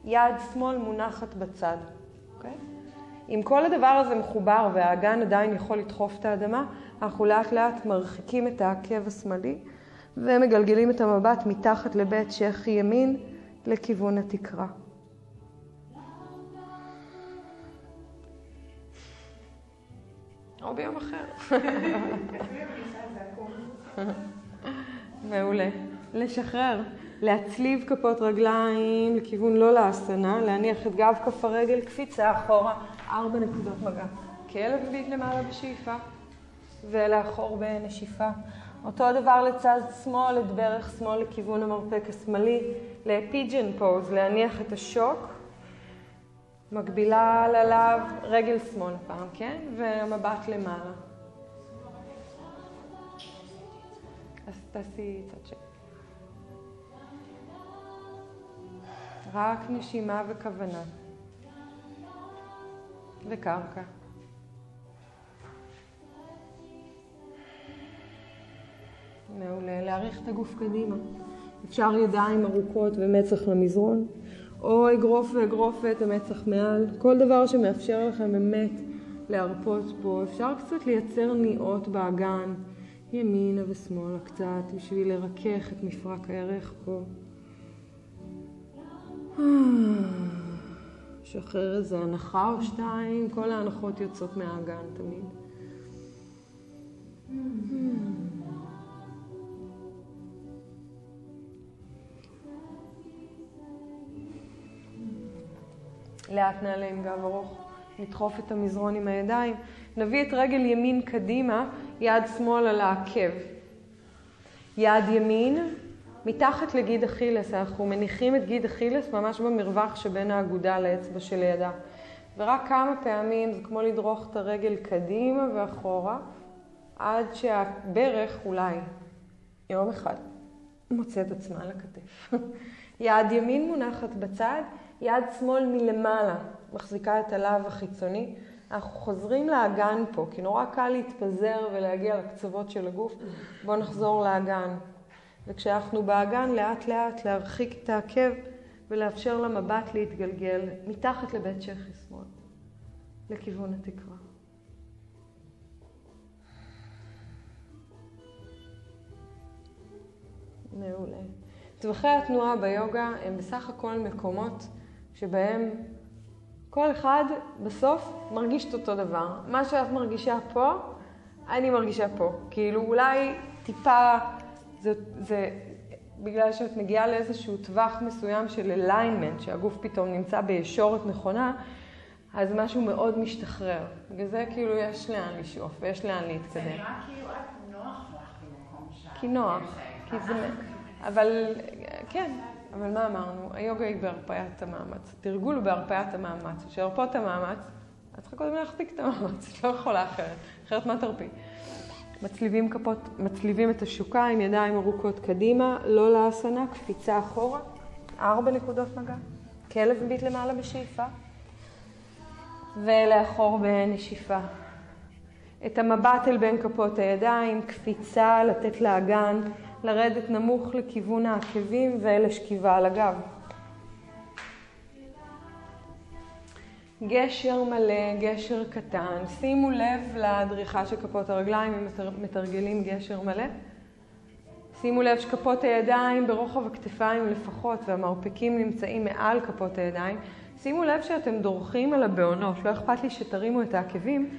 יד 0.05 0.35
שמאל 0.53 0.77
מונחת 0.77 1.33
בצד, 1.33 1.77
אוקיי? 2.35 2.53
אם 3.29 3.41
כל 3.43 3.65
הדבר 3.65 3.87
הזה 3.87 4.15
מחובר 4.15 4.69
והאגן 4.73 5.21
עדיין 5.21 5.55
יכול 5.55 5.77
לדחוף 5.77 6.19
את 6.19 6.25
האדמה, 6.25 6.65
אנחנו 7.01 7.25
לאט 7.25 7.51
לאט 7.51 7.85
מרחיקים 7.85 8.47
את 8.47 8.61
העקב 8.61 9.07
השמאלי 9.07 9.57
ומגלגלים 10.17 10.89
את 10.89 11.01
המבט 11.01 11.45
מתחת 11.45 11.95
לבית 11.95 12.31
שכי 12.31 12.71
ימין 12.71 13.17
לכיוון 13.65 14.17
התקרה. 14.17 14.67
או 20.61 20.75
ביום 20.75 20.97
אחר. 20.97 21.25
מעולה. 25.23 25.69
לשחרר, 26.13 26.81
להצליב 27.21 27.83
כפות 27.87 28.21
רגליים 28.21 29.15
לכיוון 29.15 29.57
לא 29.57 29.73
לאסנה, 29.73 30.41
להניח 30.41 30.87
את 30.87 30.95
גב 30.95 31.15
כף 31.25 31.45
הרגל, 31.45 31.79
קפיצה 31.81 32.31
אחורה, 32.31 32.73
ארבע 33.09 33.39
נקודות 33.39 33.81
מגע. 33.83 34.05
כלב 34.51 34.79
ביט 34.91 35.09
למעלה 35.09 35.43
בשאיפה, 35.43 35.95
ולאחור 36.89 37.57
בנשיפה. 37.57 38.29
אותו 38.85 39.05
דבר 39.21 39.43
לצד 39.43 39.81
שמאל, 40.03 40.39
את 40.39 40.45
ברך 40.45 40.95
שמאל 40.99 41.19
לכיוון 41.19 41.63
המרפק 41.63 42.03
השמאלי, 42.09 42.61
לפיג'ן 43.05 43.71
פוז, 43.77 44.11
להניח 44.11 44.61
את 44.61 44.71
השוק, 44.71 45.27
מקבילה 46.71 47.47
ללאו, 47.47 48.07
רגל 48.23 48.57
שמאל 48.73 48.93
פעם, 49.07 49.27
כן? 49.33 49.57
והמבט 49.77 50.47
למעלה. 50.47 51.06
תעשי 54.77 55.21
צד 55.31 55.45
שני. 55.45 55.57
רק 59.33 59.59
נשימה 59.69 60.23
וכוונה. 60.29 60.83
וקרקע. 63.29 63.81
מעולה. 69.39 69.81
להריח 69.81 70.21
את 70.23 70.27
הגוף 70.27 70.55
קדימה. 70.59 70.95
אפשר 71.65 71.91
ידיים 72.03 72.45
ארוכות 72.45 72.93
ומצח 72.97 73.47
למזרון. 73.47 74.07
או 74.61 74.93
אגרוף 74.93 75.31
ואגרוף 75.35 75.79
ואת 75.83 76.01
המצח 76.01 76.47
מעל, 76.47 76.87
כל 76.97 77.17
דבר 77.17 77.45
שמאפשר 77.45 78.07
לכם 78.07 78.31
באמת 78.31 78.71
להרפות 79.29 79.83
פה. 80.01 80.23
אפשר 80.23 80.53
קצת 80.57 80.85
לייצר 80.85 81.33
ניעות 81.33 81.87
באגן, 81.87 82.53
ימינה 83.13 83.61
ושמאלה 83.67 84.19
קצת, 84.19 84.63
בשביל 84.75 85.13
לרכך 85.13 85.71
את 85.71 85.83
מפרק 85.83 86.29
הערך 86.29 86.73
פה. 86.85 87.01
שחרר 91.23 91.77
איזה 91.77 91.99
הנחה 91.99 92.51
או 92.51 92.61
שתיים, 92.61 93.29
כל 93.29 93.51
ההנחות 93.51 94.01
יוצאות 94.01 94.37
מהאגן 94.37 94.85
תמיד. 94.93 95.25
לאט 106.31 106.63
נעלה 106.63 106.89
עם 106.89 107.03
גב 107.03 107.19
ארוך, 107.23 107.57
נדחוף 107.99 108.39
את 108.39 108.51
המזרון 108.51 108.95
עם 108.95 109.07
הידיים. 109.07 109.55
נביא 109.97 110.21
את 110.21 110.33
רגל 110.33 110.65
ימין 110.65 111.01
קדימה, 111.01 111.69
יד 111.99 112.23
שמאל 112.37 112.67
על 112.67 112.81
העקב. 112.81 113.31
יד 114.77 115.09
ימין 115.09 115.75
מתחת 116.25 116.75
לגיד 116.75 117.03
אכילס, 117.03 117.53
אנחנו 117.53 117.85
מניחים 117.85 118.35
את 118.35 118.45
גיד 118.45 118.65
אכילס 118.65 119.13
ממש 119.13 119.41
במרווח 119.41 119.95
שבין 119.95 120.31
האגודה 120.31 120.79
לאצבע 120.79 121.19
שלידה. 121.19 121.71
ורק 122.37 122.67
כמה 122.67 122.93
פעמים 123.03 123.51
זה 123.51 123.63
כמו 123.63 123.81
לדרוך 123.81 124.27
את 124.31 124.35
הרגל 124.35 124.75
קדימה 124.75 125.47
ואחורה, 125.55 126.19
עד 126.99 127.25
שהברך 127.33 128.39
אולי 128.45 128.75
יום 129.69 129.89
אחד 129.89 130.15
מוצאת 130.91 131.31
עצמה 131.31 131.61
על 131.61 131.71
הכתף. 131.71 132.33
יד 132.99 133.31
ימין 133.31 133.67
מונחת 133.67 134.09
בצד, 134.09 134.61
יד 135.01 135.23
שמאל 135.39 135.65
מלמעלה 135.65 136.35
מחזיקה 136.73 137.19
את 137.19 137.33
הלאו 137.33 137.67
החיצוני. 137.67 138.35
אנחנו 138.71 138.99
חוזרים 138.99 139.49
לאגן 139.49 140.03
פה, 140.13 140.27
כי 140.31 140.41
נורא 140.41 140.65
קל 140.65 140.89
להתפזר 140.89 141.67
ולהגיע 141.73 142.19
לקצוות 142.19 142.71
של 142.71 142.87
הגוף. 142.87 143.13
בואו 143.65 143.77
נחזור 143.77 144.23
לאגן. 144.23 144.77
וכשאנחנו 145.47 146.03
באגן, 146.03 146.49
לאט 146.51 146.87
לאט 146.87 147.25
להרחיק 147.25 147.83
את 147.83 147.89
העקב 147.89 148.31
ולאפשר 148.87 149.41
למבט 149.41 149.93
להתגלגל 149.93 150.69
מתחת 150.87 151.33
לבית 151.33 151.61
שכי 151.61 151.93
שמאל, 152.07 152.25
לכיוון 153.29 153.73
התקרה. 153.73 154.15
מעולה. 160.73 161.17
טווחי 161.79 162.07
התנועה 162.07 162.55
ביוגה 162.55 163.11
הם 163.23 163.37
בסך 163.37 163.69
הכל 163.69 163.99
מקומות 163.99 164.67
שבהם 165.13 165.69
כל 166.77 166.91
אחד 166.91 167.25
בסוף 167.63 168.13
מרגיש 168.31 168.65
את 168.65 168.73
אותו 168.73 168.95
דבר. 168.95 169.39
מה 169.47 169.65
שאת 169.65 169.91
מרגישה 169.91 170.37
פה, 170.53 170.73
אני 171.49 171.69
מרגישה 171.69 172.07
פה. 172.17 172.31
כאילו 172.51 172.81
אולי 172.81 173.35
טיפה, 173.63 174.17
זה, 174.79 174.93
זה 175.19 175.49
בגלל 176.19 176.51
שאת 176.51 176.77
מגיעה 176.77 177.07
לאיזשהו 177.07 177.57
טווח 177.57 178.01
מסוים 178.01 178.49
של 178.49 178.71
alignment, 178.71 179.41
שהגוף 179.41 179.77
פתאום 179.81 180.07
נמצא 180.07 180.41
בישורת 180.41 181.05
נכונה, 181.05 181.53
אז 182.33 182.53
משהו 182.55 182.81
מאוד 182.81 183.19
משתחרר. 183.19 183.85
בגלל 184.11 184.27
זה 184.27 184.45
כאילו 184.53 184.77
יש 184.77 185.09
לאן 185.09 185.39
לשאוף 185.39 185.71
ויש 185.79 186.05
לאן 186.05 186.23
להתקדם. 186.23 186.63
זה 186.63 186.69
נראה 186.69 187.01
כאילו 187.05 187.27
את 187.31 187.71
מאוד 187.71 187.87
כי 189.19 189.27
נוח. 189.27 189.77
כי 190.09 190.19
זה... 190.19 190.49
אבל, 191.07 191.55
כן, 192.09 192.31
אבל 192.77 192.91
מה 192.91 193.07
אמרנו? 193.07 193.49
היוגה 193.53 193.85
היא 193.85 194.01
בהרפאית 194.01 194.61
המאמץ. 194.61 195.13
התרגול 195.19 195.55
הוא 195.55 195.63
בהרפאית 195.63 196.13
המאמץ. 196.13 196.65
בשביל 196.67 196.85
להרפות 196.85 197.09
את 197.09 197.15
המאמץ, 197.15 197.57
את 198.13 198.19
צריכה 198.19 198.35
קודם 198.35 198.53
להחזיק 198.53 198.91
את 198.93 198.99
המאמץ, 198.99 199.53
את 199.53 199.63
לא 199.63 199.69
יכולה 199.69 200.03
אחרת. 200.03 200.35
אחרת 200.65 200.85
מה 200.85 200.97
תרפי? 200.97 201.27
מצליבים 202.21 202.69
כפות, 202.69 202.97
מצליבים 203.19 203.69
את 203.69 203.81
השוקיים, 203.81 204.41
ידיים 204.41 204.75
ארוכות 204.75 205.19
קדימה, 205.19 205.77
לא 205.85 206.13
לאסנה, 206.13 206.65
קפיצה 206.73 207.19
אחורה, 207.19 207.59
ארבע 208.19 208.51
נקודות 208.51 208.97
מגע, 208.97 209.15
כלב 209.71 210.03
מביט 210.03 210.23
למעלה 210.23 210.53
בשאיפה, 210.53 211.03
ולאחור 212.83 213.59
בנשיפה. 213.59 214.39
את 215.65 215.77
המבט 215.77 216.27
אל 216.27 216.37
בין 216.37 216.61
כפות 216.61 216.99
הידיים, 216.99 217.61
קפיצה, 217.61 218.43
לתת 218.43 218.81
לאגן, 218.81 219.41
לרדת 219.83 220.29
נמוך 220.29 220.75
לכיוון 220.75 221.25
העקבים 221.25 221.97
ולשכיבה 222.01 222.75
על 222.75 222.85
הגב. 222.85 223.13
גשר 227.07 227.63
מלא, 227.63 228.15
גשר 228.19 228.63
קטן. 228.69 229.25
שימו 229.39 229.71
לב 229.71 230.15
לדריכה 230.15 230.85
של 230.85 230.95
כפות 230.95 231.29
הרגליים 231.29 231.73
אם 231.73 231.87
מתרגלים 232.21 232.83
גשר 232.83 233.21
מלא. 233.21 233.43
שימו 234.81 235.01
לב 235.01 235.19
שכפות 235.19 235.63
הידיים 235.63 236.27
ברוחב 236.27 236.65
הכתפיים 236.65 237.27
לפחות 237.27 237.79
והמרפקים 237.85 238.57
נמצאים 238.57 239.03
מעל 239.03 239.39
כפות 239.41 239.77
הידיים. 239.77 240.17
שימו 240.57 240.83
לב 240.83 241.01
שאתם 241.01 241.37
דורכים 241.37 241.93
על 241.93 242.03
הבעונות, 242.03 242.55
לא 242.65 242.71
אכפת 242.71 243.03
לי 243.03 243.09
שתרימו 243.09 243.61
את 243.61 243.73
העקבים, 243.73 244.29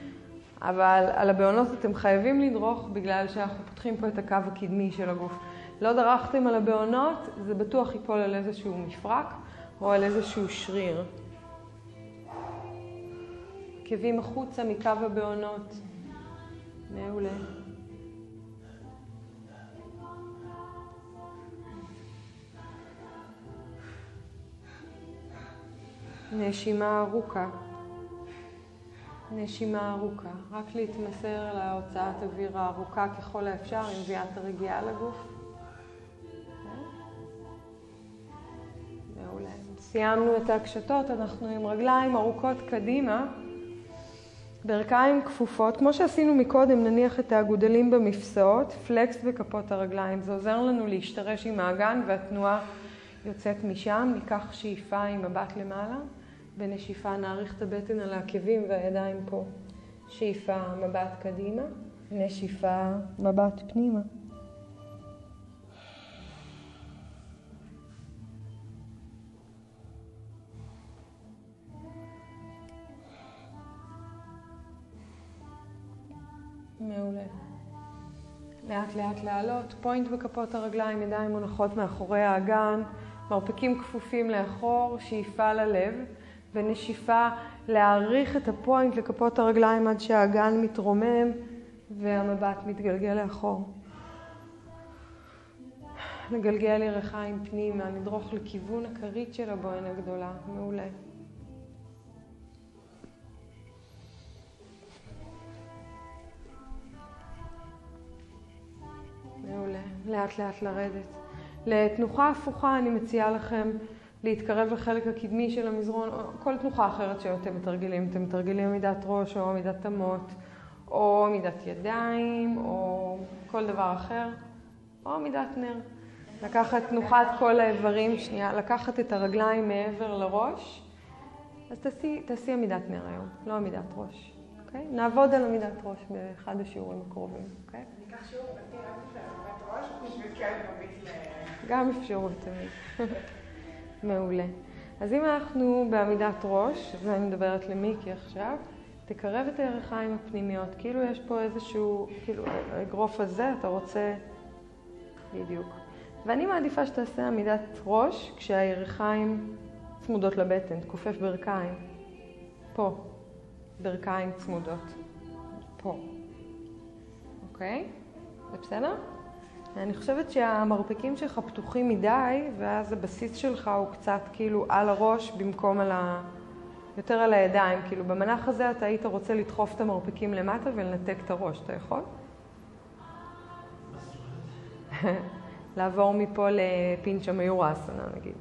אבל 0.62 1.06
על 1.14 1.30
הבעונות 1.30 1.68
אתם 1.78 1.94
חייבים 1.94 2.40
לדרוך 2.40 2.88
בגלל 2.92 3.28
שאנחנו 3.28 3.64
פותחים 3.66 3.96
פה 3.96 4.08
את 4.08 4.18
הקו 4.18 4.34
הקדמי 4.34 4.90
של 4.90 5.10
הגוף. 5.10 5.32
לא 5.80 5.92
דרכתם 5.92 6.46
על 6.46 6.54
הבעונות, 6.54 7.28
זה 7.46 7.54
בטוח 7.54 7.94
ייפול 7.94 8.18
על 8.18 8.34
איזשהו 8.34 8.78
מפרק 8.78 9.34
או 9.80 9.92
על 9.92 10.04
איזשהו 10.04 10.48
שריר. 10.48 11.04
עקבים 13.82 14.18
החוצה 14.18 14.64
מקו 14.64 14.88
הבעונות. 14.88 15.74
מעולה. 16.90 17.28
נשימה 26.32 27.00
ארוכה. 27.00 27.67
נשימה 29.32 29.92
ארוכה. 29.92 30.28
רק 30.52 30.64
להתמסר 30.74 31.54
להוצאת 31.54 32.22
אוויר 32.22 32.58
הארוכה 32.58 33.06
ככל 33.18 33.46
האפשר 33.46 33.80
עם 33.80 34.00
מביאת 34.02 34.36
הרגיעה 34.36 34.82
לגוף. 34.82 35.28
מעולה. 39.16 39.50
סיימנו 39.78 40.36
את 40.36 40.50
הקשתות, 40.50 41.10
אנחנו 41.10 41.46
עם 41.46 41.66
רגליים 41.66 42.16
ארוכות 42.16 42.56
קדימה. 42.70 43.26
ברכיים 44.64 45.22
כפופות, 45.22 45.76
כמו 45.76 45.92
שעשינו 45.92 46.34
מקודם, 46.34 46.84
נניח 46.84 47.20
את 47.20 47.32
האגודלים 47.32 47.90
במפסעות, 47.90 48.72
פלקס 48.72 49.24
בכפות 49.24 49.72
הרגליים. 49.72 50.22
זה 50.22 50.32
עוזר 50.32 50.62
לנו 50.62 50.86
להשתרש 50.86 51.46
עם 51.46 51.60
האגן 51.60 52.02
והתנועה 52.06 52.60
יוצאת 53.24 53.64
משם. 53.64 54.12
ניקח 54.14 54.52
שאיפה 54.52 55.02
עם 55.02 55.22
מבט 55.22 55.56
למעלה. 55.56 55.96
בנשיפה 56.58 57.16
נאריך 57.16 57.56
את 57.56 57.62
הבטן 57.62 58.00
על 58.00 58.12
העקבים 58.12 58.64
והידיים 58.68 59.16
פה. 59.26 59.44
שאיפה 60.08 60.74
מבט 60.74 61.10
קדימה, 61.22 61.62
נשיפה 62.10 62.92
מבט 63.18 63.62
פנימה. 63.72 64.00
מעולה. 76.80 77.22
לאט 78.68 78.94
לאט 78.94 79.24
לעלות, 79.24 79.74
פוינט 79.80 80.08
בכפות 80.08 80.54
הרגליים, 80.54 81.02
ידיים 81.02 81.30
מונחות 81.30 81.76
מאחורי 81.76 82.22
האגן, 82.22 82.82
מרפקים 83.30 83.78
כפופים 83.78 84.30
לאחור, 84.30 84.98
שאיפה 84.98 85.52
ללב, 85.52 85.94
ונשיפה 86.54 87.28
להעריך 87.68 88.36
את 88.36 88.48
הפוינט 88.48 88.96
לכפות 88.96 89.38
הרגליים 89.38 89.86
עד 89.86 90.00
שהאגן 90.00 90.60
מתרומם 90.62 91.30
והמבט 91.90 92.56
מתגלגל 92.66 93.14
לאחור. 93.14 93.68
נגלגל 96.30 96.82
ירחיים 96.82 97.44
פנימה, 97.50 97.90
נדרוך 97.90 98.32
לכיוון 98.32 98.84
הכרית 98.86 99.34
של 99.34 99.50
הבוהן 99.50 99.84
הגדולה, 99.84 100.32
מעולה. 100.46 100.86
מעולה. 109.48 109.82
לאט 110.06 110.38
לאט 110.38 110.62
לרדת. 110.62 111.16
לתנוחה 111.66 112.30
הפוכה 112.30 112.78
אני 112.78 112.90
מציעה 112.90 113.30
לכם 113.30 113.70
להתקרב 114.24 114.72
לחלק 114.72 115.06
הקדמי 115.06 115.50
של 115.50 115.68
המזרון, 115.68 116.08
או 116.08 116.18
כל 116.42 116.56
תנוחה 116.56 116.86
אחרת 116.86 117.20
שאתם 117.20 117.56
מתרגלים. 117.56 118.08
אתם 118.10 118.22
מתרגלים 118.22 118.68
עמידת 118.68 119.04
ראש 119.06 119.36
או 119.36 119.50
עמידת 119.50 119.86
אמות, 119.86 120.30
או 120.90 121.26
עמידת 121.26 121.66
ידיים, 121.66 122.58
או 122.58 123.18
כל 123.46 123.66
דבר 123.66 123.92
אחר, 123.96 124.28
או 125.06 125.14
עמידת 125.14 125.48
נר. 125.56 125.76
לקחת 126.42 126.82
תנוחת 126.88 127.26
כל 127.38 127.60
האיברים, 127.60 128.18
שנייה, 128.18 128.52
לקחת 128.52 129.00
את 129.00 129.12
הרגליים 129.12 129.68
מעבר 129.68 130.18
לראש, 130.18 130.82
אז 131.70 131.78
תעשי, 131.78 132.22
תעשי 132.26 132.52
עמידת 132.52 132.82
נר 132.88 133.06
היום, 133.06 133.28
לא 133.46 133.52
עמידת 133.52 133.84
ראש. 133.96 134.32
אוקיי? 134.66 134.84
נעבוד 134.90 135.34
על 135.34 135.44
עמידת 135.44 135.72
ראש 135.84 135.98
באחד 136.10 136.60
השיעורים 136.60 136.98
הקרובים, 137.08 137.48
אוקיי? 137.66 137.80
אני 137.80 138.16
אקח 138.16 138.30
שיעור 138.30 138.46
גם 141.68 141.90
אפשרות 141.90 142.32
תמיד. 142.44 143.08
מעולה. 144.02 144.46
אז 145.00 145.12
אם 145.12 145.24
אנחנו 145.24 145.86
בעמידת 145.90 146.44
ראש, 146.44 146.96
ואני 147.04 147.26
מדברת 147.26 147.68
למיקי 147.68 148.12
עכשיו, 148.12 148.56
תקרב 149.04 149.46
את 149.54 149.58
הירכיים 149.58 150.14
הפנימיות, 150.14 150.68
כאילו 150.78 151.02
יש 151.02 151.20
פה 151.28 151.42
איזשהו, 151.42 152.08
כאילו 152.24 152.44
האגרוף 152.72 153.20
הזה, 153.20 153.52
אתה 153.58 153.68
רוצה... 153.68 154.14
בדיוק. 155.34 155.66
ואני 156.26 156.46
מעדיפה 156.46 156.86
שתעשה 156.86 157.26
עמידת 157.26 157.80
ראש 157.86 158.32
כשהירכיים 158.36 159.56
צמודות 160.00 160.36
לבטן, 160.36 160.80
תכופף 160.80 161.16
ברכיים. 161.20 161.74
פה. 162.74 162.96
ברכיים 163.82 164.32
צמודות. 164.36 164.94
פה. 165.76 165.98
אוקיי? 167.52 167.84
זה 168.52 168.58
בסדר? 168.58 168.94
אני 169.76 169.94
חושבת 169.94 170.30
שהמרפקים 170.30 171.16
שלך 171.16 171.40
פתוחים 171.46 171.88
מדי, 171.88 172.48
ואז 172.58 172.92
הבסיס 172.92 173.36
שלך 173.36 173.70
הוא 173.78 173.86
קצת 173.92 174.20
כאילו 174.32 174.66
על 174.68 174.88
הראש 174.88 175.30
במקום 175.30 175.80
על 175.80 175.90
ה... 175.90 176.22
יותר 176.96 177.14
על 177.14 177.34
הידיים. 177.34 177.78
כאילו 177.88 178.04
במנח 178.04 178.48
הזה 178.48 178.70
אתה 178.70 178.86
היית 178.86 179.06
רוצה 179.06 179.34
לדחוף 179.34 179.74
את 179.74 179.80
המרפקים 179.80 180.34
למטה 180.34 180.70
ולנתק 180.74 181.16
את 181.24 181.30
הראש. 181.30 181.60
אתה 181.64 181.72
יכול? 181.72 182.00
לעבור 185.76 186.14
מפה 186.14 186.48
לפינצ'ה 186.50 187.32
מיורסנה 187.32 188.02
נגיד. 188.16 188.34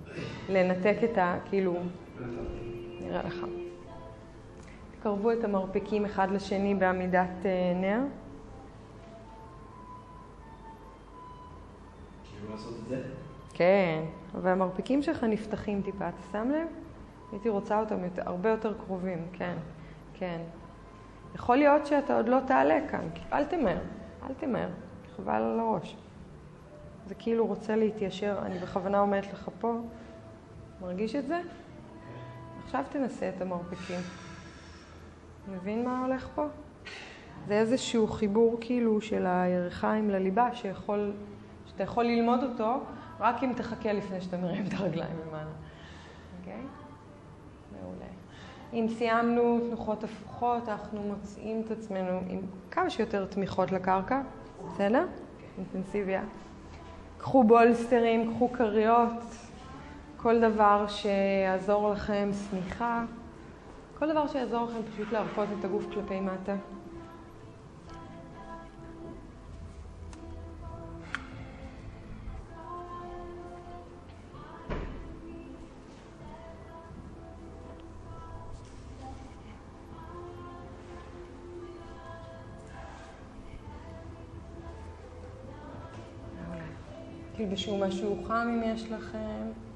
לנתק 0.50 0.98
את 1.04 1.18
ה... 1.18 1.38
כאילו... 1.50 1.76
נראה 3.02 3.24
לך. 3.24 3.46
תקרבו 5.00 5.32
את 5.32 5.44
המרפקים 5.44 6.06
אחד 6.06 6.32
לשני 6.32 6.76
בעמידת 6.76 7.46
אה, 7.46 7.74
נר. 7.76 8.00
לעשות 12.58 12.74
את 12.84 12.88
זה? 12.88 13.02
כן, 13.54 14.04
והמרפקים 14.42 15.02
שלך 15.02 15.24
נפתחים 15.24 15.82
טיפה, 15.82 16.10
אתה 16.10 16.22
שם 16.32 16.50
לב? 16.52 16.68
הייתי 17.32 17.50
רוצה 17.50 17.80
אותם 17.80 18.04
יותר, 18.04 18.22
הרבה 18.26 18.50
יותר 18.50 18.74
קרובים, 18.74 19.28
כן, 19.34 19.58
כן. 20.14 20.42
יכול 21.36 21.58
להיות 21.58 21.86
שאתה 21.86 22.18
עוד 22.18 22.28
לא 22.28 22.40
תעלה 22.48 22.80
כאן, 22.92 23.08
אל 23.34 23.46
תמהר, 23.46 23.80
אל 24.24 24.34
תמהר, 24.34 24.70
חבל 25.16 25.34
על 25.34 25.60
הראש. 25.60 25.96
זה 27.08 27.16
כאילו 27.16 27.48
רוצה 27.48 27.76
להתיישר, 27.76 28.40
אני 28.46 28.60
בכוונה 28.60 29.00
אומרת 29.00 29.34
לך 29.34 29.50
פה, 29.60 29.76
מרגיש 30.82 31.16
את 31.16 31.28
זה? 31.28 31.42
עכשיו 32.66 32.84
תנסה 32.90 33.30
את 33.30 33.42
המרפקים. 33.42 34.00
מבין 35.52 35.86
מה 35.86 36.06
הולך 36.06 36.28
פה? 36.36 36.46
זה 37.48 37.54
איזשהו 37.54 38.08
חיבור 38.08 38.58
כאילו 38.62 39.02
של 39.02 39.26
הירכיים 39.26 40.10
לליבה 40.10 40.56
שיכול 40.56 41.14
אתה 41.78 41.84
יכול 41.84 42.04
ללמוד 42.04 42.44
אותו 42.44 42.80
רק 43.20 43.44
אם 43.44 43.54
תחכה 43.56 43.94
לפני 43.94 44.22
שאתה 44.22 44.38
מרים 44.38 44.66
את 44.68 44.74
הרגליים 44.74 45.16
למעלה. 45.28 45.50
אוקיי? 46.40 46.62
מעולה. 47.72 48.06
אם 48.74 48.86
סיימנו 48.90 49.60
תנוחות 49.68 50.04
הפוכות, 50.04 50.70
אנחנו 50.70 51.02
מוצאים 51.02 51.62
את 51.66 51.72
עצמנו 51.72 52.20
עם 52.30 52.40
כמה 52.72 52.90
שיותר 52.90 53.26
תמיכות 53.26 53.72
לקרקע, 53.72 54.22
בסדר? 54.66 55.06
אינטנסיביה. 55.58 56.24
קחו 57.18 57.44
בולסטרים, 57.44 58.34
קחו 58.34 58.52
כריות, 58.52 59.24
כל 60.18 60.42
דבר 60.42 60.86
שיעזור 60.88 61.92
לכם, 61.92 62.30
שמיכה, 62.50 63.04
כל 64.00 64.12
דבר 64.12 64.28
שיעזור 64.28 64.66
לכם 64.66 64.80
פשוט 64.94 65.12
להרפות 65.12 65.48
את 65.60 65.66
הגוף 65.66 65.86
כלפי 65.94 66.20
מטה. 66.20 66.56
תלבשו 87.38 87.78
משהו 87.78 88.24
חם 88.28 88.48
אם 88.54 88.74
יש 88.74 88.92
לכם. 88.92 89.67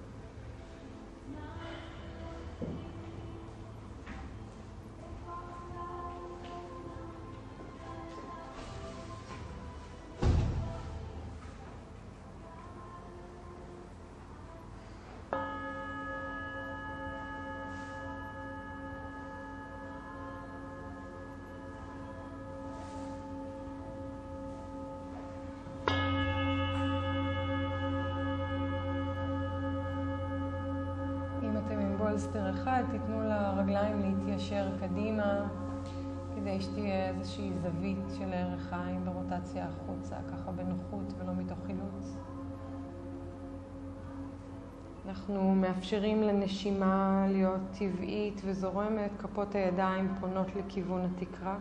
בולסטר 32.11 32.49
אחד, 32.49 32.83
תיתנו 32.91 33.21
לרגליים 33.21 34.01
להתיישר 34.01 34.67
קדימה, 34.79 35.47
כדי 36.35 36.61
שתהיה 36.61 37.09
איזושהי 37.09 37.51
זווית 37.61 38.05
של 38.17 38.33
ערך 38.33 38.73
עין 38.73 39.05
ברוטציה 39.05 39.67
החוצה, 39.67 40.15
ככה 40.31 40.51
בנוחות 40.51 41.13
ולא 41.17 41.33
מתוך 41.33 41.57
חילוץ. 41.65 42.17
אנחנו 45.07 45.55
מאפשרים 45.55 46.21
לנשימה 46.23 47.25
להיות 47.29 47.61
טבעית 47.79 48.41
וזורמת, 48.45 49.11
כפות 49.19 49.55
הידיים 49.55 50.15
פונות 50.19 50.47
לכיוון 50.55 51.01
התקרה. 51.01 51.57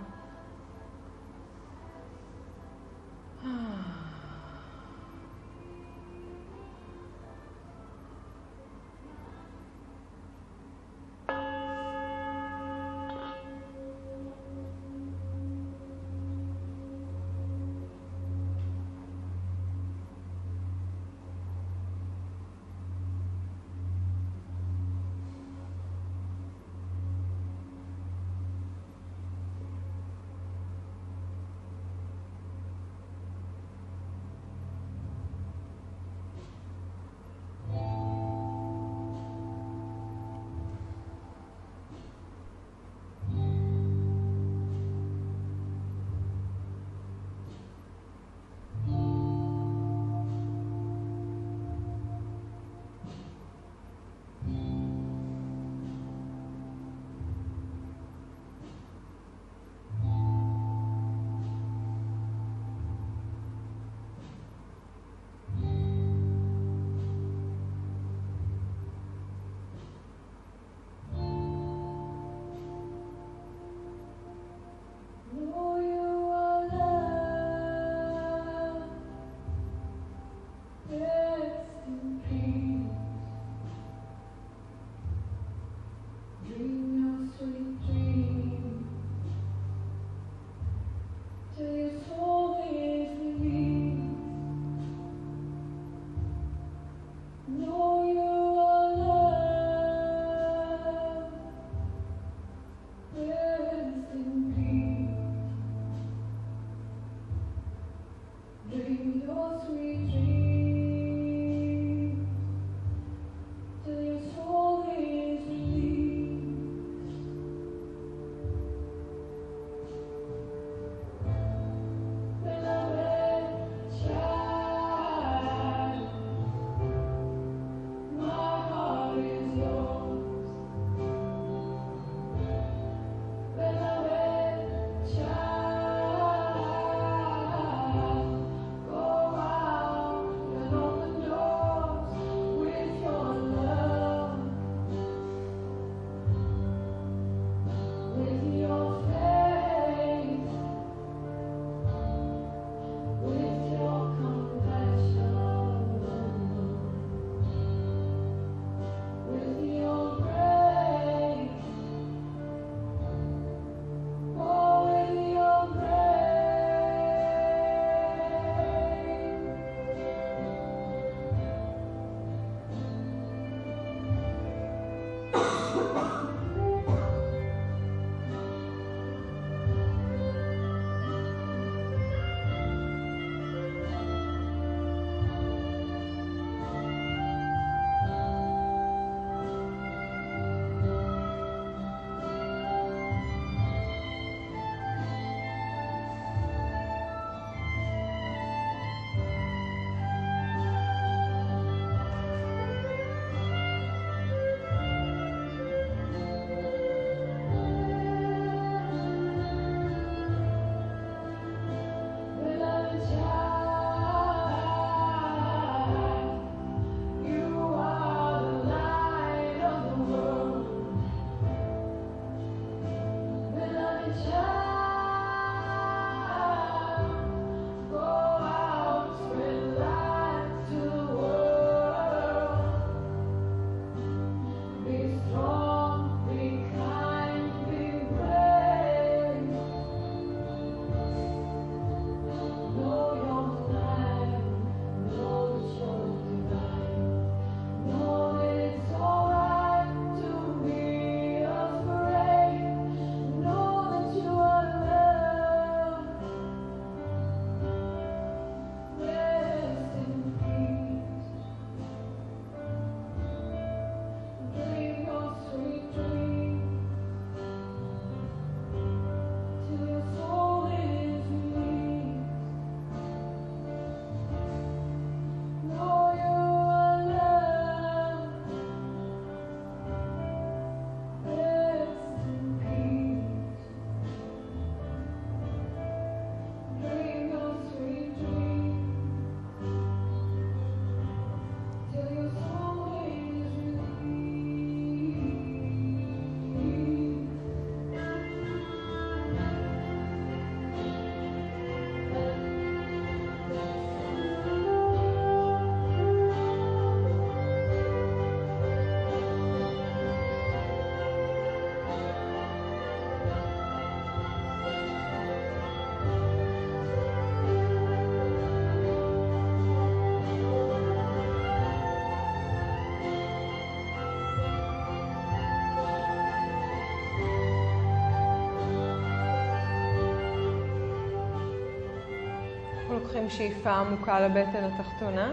שאיפה 333.30 333.70
עמוקה 333.70 334.20
לבטן 334.20 334.64
התחתונה. 334.64 335.32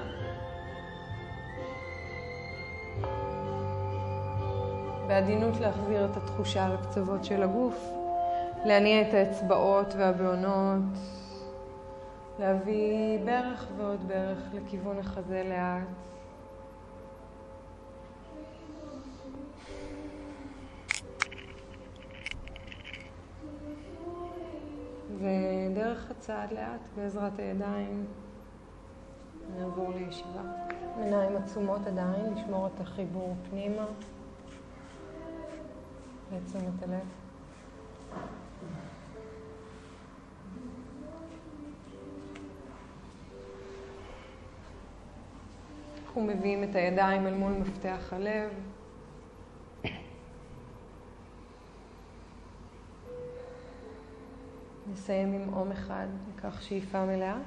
בעדינות 5.07 5.59
להחזיר 5.59 6.05
את 6.05 6.17
התחושה 6.17 6.67
לקצוות 6.69 7.25
של 7.25 7.43
הגוף, 7.43 7.89
להניע 8.65 9.01
את 9.01 9.13
האצבעות 9.13 9.93
והבעונות, 9.97 10.97
להביא 12.39 13.19
ברך 13.25 13.67
ועוד 13.77 14.07
ברך 14.07 14.39
לכיוון 14.53 14.99
החזה 14.99 15.43
לאט. 15.49 16.16
הצעד 26.27 26.53
לאט 26.53 26.81
בעזרת 26.95 27.39
הידיים 27.39 28.05
נעבור 29.57 29.93
לישיבה. 29.93 30.41
עיניים 30.97 31.37
עצומות 31.37 31.87
עדיין, 31.87 32.33
לשמור 32.33 32.67
את 32.67 32.81
החיבור 32.81 33.35
פנימה 33.49 33.85
לתשומת 36.33 36.83
הלב. 36.83 37.07
אנחנו 46.05 46.21
מביאים 46.21 46.63
את 46.63 46.75
הידיים 46.75 47.27
אל 47.27 47.33
מול 47.33 47.51
מפתח 47.51 48.13
הלב. 48.13 48.49
נסיים 54.91 55.33
עם 55.33 55.53
אום 55.53 55.71
אחד, 55.71 56.07
ניקח 56.27 56.61
שאיפה 56.61 57.05
מלאה. 57.05 57.37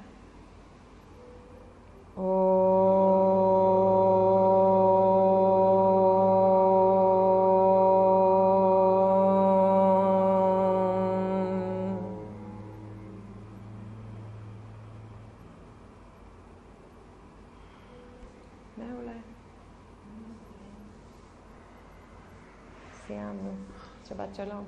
מעולה. 18.76 19.12
סיימנו. 22.92 23.54
שבת 24.08 24.34
שלום. 24.34 24.64